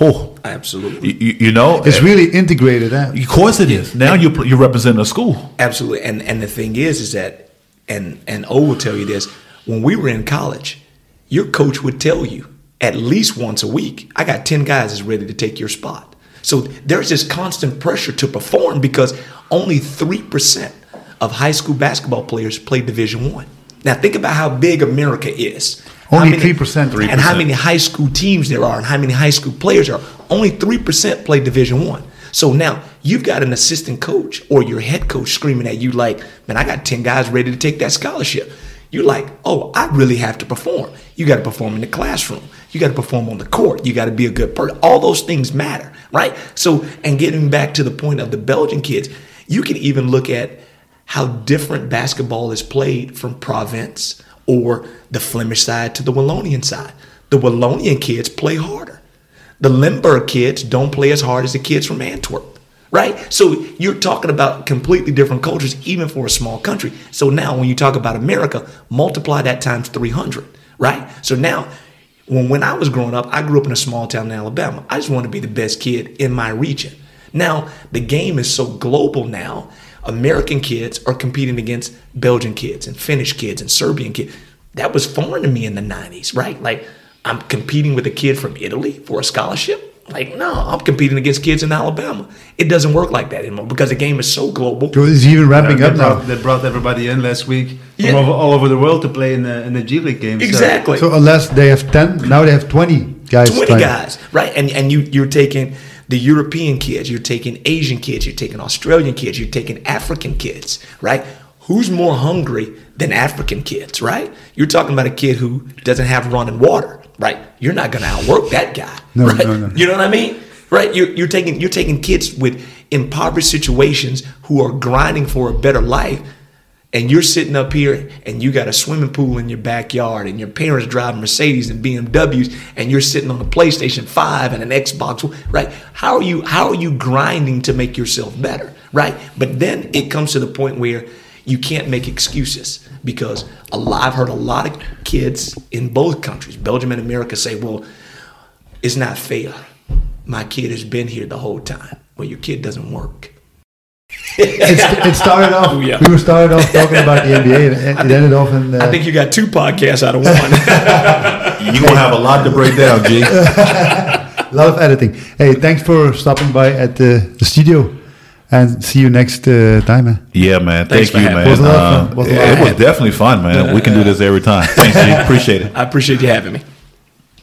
Oh, 0.00 0.34
Absolutely. 0.44 1.12
you, 1.12 1.18
you- 1.32 1.36
you 1.46 1.52
know, 1.52 1.82
It's 1.84 2.00
really 2.02 2.30
integrated. 2.30 2.92
Eh? 2.92 3.12
of 3.22 3.28
course 3.28 3.60
it 3.60 3.70
is. 3.70 3.94
Now 3.94 4.14
you're, 4.14 4.44
you're 4.46 4.58
representing 4.58 5.00
a 5.00 5.04
school. 5.04 5.52
Absolutely. 5.58 6.02
And 6.02 6.22
and 6.22 6.42
the 6.42 6.46
thing 6.46 6.76
is, 6.76 7.00
is 7.00 7.12
that, 7.12 7.50
and 7.88 8.18
and 8.26 8.44
O 8.48 8.60
will 8.62 8.76
tell 8.76 8.96
you 8.96 9.04
this: 9.04 9.26
when 9.66 9.82
we 9.82 9.96
were 9.96 10.08
in 10.08 10.24
college, 10.24 10.80
your 11.28 11.46
coach 11.46 11.82
would 11.82 12.00
tell 12.00 12.24
you 12.26 12.46
at 12.80 12.96
least 12.96 13.36
once 13.36 13.62
a 13.62 13.66
week, 13.68 14.10
"I 14.16 14.24
got 14.24 14.46
ten 14.46 14.64
guys 14.64 14.90
that's 14.90 15.02
ready 15.02 15.26
to 15.26 15.34
take 15.34 15.60
your 15.60 15.68
spot." 15.68 16.16
So 16.42 16.62
there's 16.86 17.08
this 17.08 17.22
constant 17.24 17.78
pressure 17.78 18.12
to 18.12 18.26
perform 18.26 18.80
because 18.80 19.12
only 19.50 19.78
three 19.78 20.22
percent 20.22 20.74
of 21.20 21.32
high 21.32 21.52
school 21.52 21.74
basketball 21.74 22.24
players 22.24 22.58
play 22.58 22.80
Division 22.80 23.32
One. 23.32 23.46
Now 23.84 23.94
think 23.94 24.14
about 24.16 24.34
how 24.34 24.48
big 24.48 24.82
America 24.82 25.28
is. 25.28 25.82
Only 26.12 26.30
many- 26.30 26.42
3%. 26.42 26.92
and 27.10 27.20
how 27.20 27.36
many 27.36 27.52
high 27.52 27.78
school 27.78 28.08
teams 28.08 28.48
there 28.48 28.64
are, 28.64 28.76
and 28.76 28.86
how 28.86 28.98
many 28.98 29.12
high 29.12 29.30
school 29.30 29.52
players 29.52 29.88
are. 29.88 30.00
Only 30.30 30.50
three 30.50 30.78
percent 30.78 31.24
play 31.24 31.40
Division 31.40 31.86
One. 31.86 32.02
So 32.32 32.52
now 32.52 32.82
you've 33.02 33.22
got 33.22 33.42
an 33.42 33.52
assistant 33.52 34.00
coach 34.00 34.42
or 34.48 34.62
your 34.62 34.80
head 34.80 35.08
coach 35.08 35.30
screaming 35.32 35.66
at 35.66 35.78
you 35.78 35.90
like, 35.92 36.20
"Man, 36.46 36.56
I 36.56 36.64
got 36.64 36.84
ten 36.84 37.02
guys 37.02 37.28
ready 37.28 37.50
to 37.50 37.56
take 37.56 37.78
that 37.80 37.92
scholarship." 37.92 38.50
You're 38.90 39.04
like, 39.04 39.26
"Oh, 39.44 39.70
I 39.74 39.86
really 39.86 40.16
have 40.16 40.38
to 40.38 40.46
perform." 40.46 40.90
You 41.16 41.26
got 41.26 41.36
to 41.36 41.42
perform 41.42 41.74
in 41.74 41.80
the 41.82 41.86
classroom. 41.86 42.42
You 42.72 42.80
got 42.80 42.88
to 42.88 42.94
perform 42.94 43.28
on 43.28 43.38
the 43.38 43.44
court. 43.44 43.84
You 43.86 43.92
got 43.92 44.06
to 44.06 44.10
be 44.10 44.26
a 44.26 44.30
good 44.30 44.54
person. 44.54 44.78
All 44.82 44.98
those 44.98 45.20
things 45.22 45.52
matter, 45.52 45.92
right? 46.12 46.34
So, 46.54 46.84
and 47.04 47.18
getting 47.18 47.50
back 47.50 47.74
to 47.74 47.82
the 47.82 47.90
point 47.90 48.20
of 48.20 48.30
the 48.30 48.38
Belgian 48.38 48.80
kids, 48.80 49.08
you 49.46 49.62
can 49.62 49.76
even 49.76 50.08
look 50.10 50.30
at 50.30 50.60
how 51.06 51.26
different 51.26 51.90
basketball 51.90 52.52
is 52.52 52.62
played 52.62 53.18
from 53.18 53.34
Provence 53.34 54.22
or 54.46 54.86
the 55.10 55.20
Flemish 55.20 55.62
side 55.62 55.94
to 55.94 56.02
the 56.02 56.12
Wallonian 56.12 56.64
side. 56.64 56.92
The 57.30 57.38
Wallonian 57.38 58.00
kids 58.00 58.28
play 58.28 58.56
harder. 58.56 59.00
The 59.60 59.68
Limburg 59.68 60.26
kids 60.26 60.64
don't 60.64 60.90
play 60.90 61.12
as 61.12 61.20
hard 61.20 61.44
as 61.44 61.52
the 61.52 61.58
kids 61.58 61.86
from 61.86 62.02
Antwerp, 62.02 62.58
right? 62.90 63.32
So 63.32 63.52
you're 63.78 63.94
talking 63.94 64.30
about 64.30 64.66
completely 64.66 65.12
different 65.12 65.42
cultures, 65.42 65.76
even 65.86 66.08
for 66.08 66.26
a 66.26 66.30
small 66.30 66.58
country. 66.58 66.92
So 67.12 67.30
now 67.30 67.56
when 67.56 67.68
you 67.68 67.76
talk 67.76 67.94
about 67.94 68.16
America, 68.16 68.68
multiply 68.90 69.40
that 69.42 69.60
times 69.60 69.88
300, 69.88 70.44
right? 70.78 71.08
So 71.24 71.36
now 71.36 71.68
when, 72.26 72.48
when 72.48 72.62
I 72.64 72.72
was 72.72 72.88
growing 72.88 73.14
up, 73.14 73.26
I 73.28 73.42
grew 73.42 73.60
up 73.60 73.66
in 73.66 73.72
a 73.72 73.76
small 73.76 74.08
town 74.08 74.26
in 74.26 74.32
Alabama. 74.32 74.84
I 74.90 74.96
just 74.96 75.10
wanted 75.10 75.28
to 75.28 75.32
be 75.32 75.40
the 75.40 75.48
best 75.48 75.80
kid 75.80 76.08
in 76.20 76.32
my 76.32 76.48
region. 76.48 76.94
Now 77.32 77.68
the 77.92 78.00
game 78.00 78.38
is 78.38 78.52
so 78.52 78.66
global 78.66 79.26
now. 79.26 79.70
American 80.04 80.60
kids 80.60 81.02
are 81.04 81.14
competing 81.14 81.58
against 81.58 81.94
Belgian 82.14 82.54
kids 82.54 82.86
and 82.86 82.96
Finnish 82.96 83.34
kids 83.34 83.60
and 83.60 83.70
Serbian 83.70 84.12
kids. 84.12 84.34
That 84.74 84.92
was 84.92 85.06
foreign 85.06 85.42
to 85.42 85.48
me 85.48 85.66
in 85.66 85.74
the 85.74 85.82
90s, 85.82 86.34
right? 86.36 86.60
Like 86.62 86.86
I'm 87.24 87.40
competing 87.42 87.94
with 87.94 88.06
a 88.06 88.10
kid 88.10 88.38
from 88.38 88.56
Italy 88.56 88.92
for 88.92 89.20
a 89.20 89.24
scholarship. 89.24 89.88
Like, 90.08 90.36
no, 90.36 90.52
I'm 90.52 90.80
competing 90.80 91.16
against 91.16 91.44
kids 91.44 91.62
in 91.62 91.70
Alabama. 91.70 92.28
It 92.58 92.64
doesn't 92.64 92.92
work 92.92 93.12
like 93.12 93.30
that 93.30 93.44
anymore 93.44 93.66
because 93.66 93.90
the 93.90 93.94
game 93.94 94.18
is 94.18 94.30
so 94.30 94.50
global. 94.50 94.92
So 94.92 95.04
it's 95.04 95.24
even 95.24 95.48
ramping 95.48 95.76
they, 95.76 95.84
up 95.86 95.94
now. 95.96 96.14
brought, 96.14 96.26
they 96.26 96.42
brought 96.42 96.64
everybody 96.64 97.06
in 97.08 97.22
last 97.22 97.46
week 97.46 97.78
Yeah. 97.98 98.10
from 98.10 98.16
over, 98.24 98.32
all 98.32 98.52
over 98.52 98.68
the 98.68 98.76
world 98.76 99.02
to 99.02 99.08
play 99.08 99.32
in 99.32 99.44
the 99.44 99.62
in 99.62 99.74
the 99.74 99.82
G 99.82 100.00
League 100.00 100.20
games. 100.20 100.42
Exactly. 100.42 100.98
So 100.98 101.14
unless 101.14 101.48
they 101.50 101.68
have 101.68 101.90
ten, 101.92 102.16
now 102.28 102.44
they 102.44 102.50
have 102.50 102.68
twenty 102.68 103.14
guys. 103.30 103.50
20 103.50 103.66
trying- 103.66 103.80
guys, 103.80 104.18
right? 104.32 104.52
And 104.56 104.70
and 104.70 104.90
you 104.90 105.00
you're 105.12 105.28
taking 105.42 105.74
the 106.08 106.18
European 106.18 106.78
kids, 106.78 107.10
you're 107.10 107.20
taking 107.20 107.60
Asian 107.64 107.98
kids, 107.98 108.26
you're 108.26 108.34
taking 108.34 108.60
Australian 108.60 109.14
kids, 109.14 109.38
you're 109.38 109.48
taking 109.48 109.86
African 109.86 110.36
kids, 110.36 110.78
right? 111.00 111.24
Who's 111.60 111.90
more 111.90 112.14
hungry 112.14 112.74
than 112.96 113.12
African 113.12 113.62
kids, 113.62 114.02
right? 114.02 114.32
You're 114.54 114.66
talking 114.66 114.92
about 114.92 115.06
a 115.06 115.10
kid 115.10 115.36
who 115.36 115.60
doesn't 115.84 116.06
have 116.06 116.32
running 116.32 116.58
water, 116.58 117.02
right? 117.18 117.38
You're 117.60 117.72
not 117.72 117.92
going 117.92 118.02
to 118.02 118.08
outwork 118.08 118.50
that 118.50 118.74
guy, 118.74 118.98
No, 119.14 119.26
right? 119.26 119.46
no, 119.46 119.56
no. 119.56 119.74
You 119.74 119.86
know 119.86 119.92
what 119.92 120.00
I 120.00 120.08
mean? 120.10 120.40
Right? 120.70 120.94
You're, 120.94 121.10
you're 121.10 121.28
taking 121.28 121.60
you're 121.60 121.68
taking 121.70 122.00
kids 122.00 122.34
with 122.34 122.66
impoverished 122.90 123.50
situations 123.50 124.22
who 124.44 124.62
are 124.62 124.72
grinding 124.72 125.26
for 125.26 125.50
a 125.50 125.54
better 125.58 125.82
life 125.82 126.20
and 126.92 127.10
you're 127.10 127.22
sitting 127.22 127.56
up 127.56 127.72
here 127.72 128.10
and 128.26 128.42
you 128.42 128.52
got 128.52 128.68
a 128.68 128.72
swimming 128.72 129.12
pool 129.12 129.38
in 129.38 129.48
your 129.48 129.58
backyard 129.58 130.26
and 130.26 130.38
your 130.38 130.48
parents 130.48 130.86
drive 130.86 131.16
Mercedes 131.16 131.70
and 131.70 131.82
BMWs 131.82 132.54
and 132.76 132.90
you're 132.90 133.00
sitting 133.00 133.30
on 133.30 133.40
a 133.40 133.44
PlayStation 133.44 134.04
5 134.04 134.52
and 134.52 134.62
an 134.62 134.68
Xbox, 134.70 135.34
right? 135.50 135.72
How 135.94 136.16
are 136.16 136.22
you 136.22 136.42
how 136.42 136.68
are 136.68 136.74
you 136.74 136.96
grinding 136.96 137.62
to 137.62 137.72
make 137.72 137.96
yourself 137.96 138.40
better, 138.40 138.74
right? 138.92 139.14
But 139.38 139.58
then 139.58 139.90
it 139.94 140.10
comes 140.10 140.32
to 140.32 140.40
the 140.40 140.46
point 140.46 140.78
where 140.78 141.06
you 141.44 141.58
can't 141.58 141.88
make 141.88 142.06
excuses 142.06 142.88
because 143.04 143.48
a 143.72 143.78
lot, 143.78 144.02
I've 144.02 144.14
heard 144.14 144.28
a 144.28 144.34
lot 144.34 144.68
of 144.68 144.80
kids 145.04 145.58
in 145.70 145.92
both 145.92 146.20
countries, 146.20 146.56
Belgium 146.56 146.92
and 146.92 147.00
America, 147.00 147.34
say, 147.34 147.56
"Well, 147.56 147.84
it's 148.80 148.96
not 148.96 149.18
fair. 149.18 149.52
My 150.24 150.44
kid 150.44 150.70
has 150.70 150.84
been 150.84 151.08
here 151.08 151.26
the 151.26 151.38
whole 151.38 151.58
time." 151.58 151.96
Well, 152.16 152.28
your 152.28 152.38
kid 152.38 152.62
doesn't 152.62 152.92
work. 152.92 153.31
It, 154.38 155.06
it 155.06 155.14
started 155.14 155.54
off. 155.54 155.68
Oh, 155.70 155.80
yeah. 155.80 155.98
We 156.00 156.10
were 156.10 156.18
started 156.18 156.54
off 156.54 156.70
talking 156.72 156.96
about 156.96 157.24
the 157.26 157.34
NBA. 157.34 157.74
and 157.74 157.98
It, 157.98 158.06
it 158.06 158.12
ended 158.12 158.32
off 158.32 158.50
in. 158.50 158.74
Uh, 158.74 158.84
I 158.84 158.90
think 158.90 159.04
you 159.04 159.12
got 159.12 159.32
two 159.32 159.46
podcasts 159.46 160.02
out 160.02 160.14
of 160.14 160.22
one. 160.22 160.34
You're 161.62 161.86
gonna 161.86 161.98
have 161.98 162.12
a 162.12 162.18
lot 162.18 162.42
to 162.44 162.50
break 162.50 162.76
down, 162.76 163.04
G. 163.04 163.22
a 163.22 164.48
lot 164.52 164.68
of 164.68 164.78
editing. 164.78 165.14
Hey, 165.38 165.54
thanks 165.54 165.82
for 165.82 166.12
stopping 166.12 166.52
by 166.52 166.72
at 166.72 166.96
the, 166.96 167.34
the 167.38 167.44
studio, 167.44 167.94
and 168.50 168.82
see 168.82 169.00
you 169.00 169.10
next 169.10 169.46
uh, 169.46 169.80
time. 169.86 170.06
Man. 170.06 170.26
Yeah, 170.32 170.58
man. 170.58 170.88
Thanks 170.88 171.10
Thank 171.10 171.28
you, 171.28 171.36
man. 171.36 171.48
Was 171.48 171.60
a 171.60 171.62
lot 171.62 171.76
of 171.76 172.12
Uh. 172.12 172.14
Was 172.14 172.28
it, 172.28 172.38
lot 172.38 172.60
was 172.60 172.78
definitely 172.78 173.12
fun, 173.12 173.42
man. 173.42 173.74
We 173.74 173.80
can 173.80 173.94
do 173.94 174.02
this 174.04 174.20
every 174.20 174.40
time. 174.40 174.66
Thanks, 174.66 174.96
G. 174.96 175.10
Appreciate 175.24 175.62
it. 175.62 175.76
I 175.76 175.82
appreciate 175.82 176.20
you 176.20 176.28
having 176.28 176.54
me. 176.54 176.62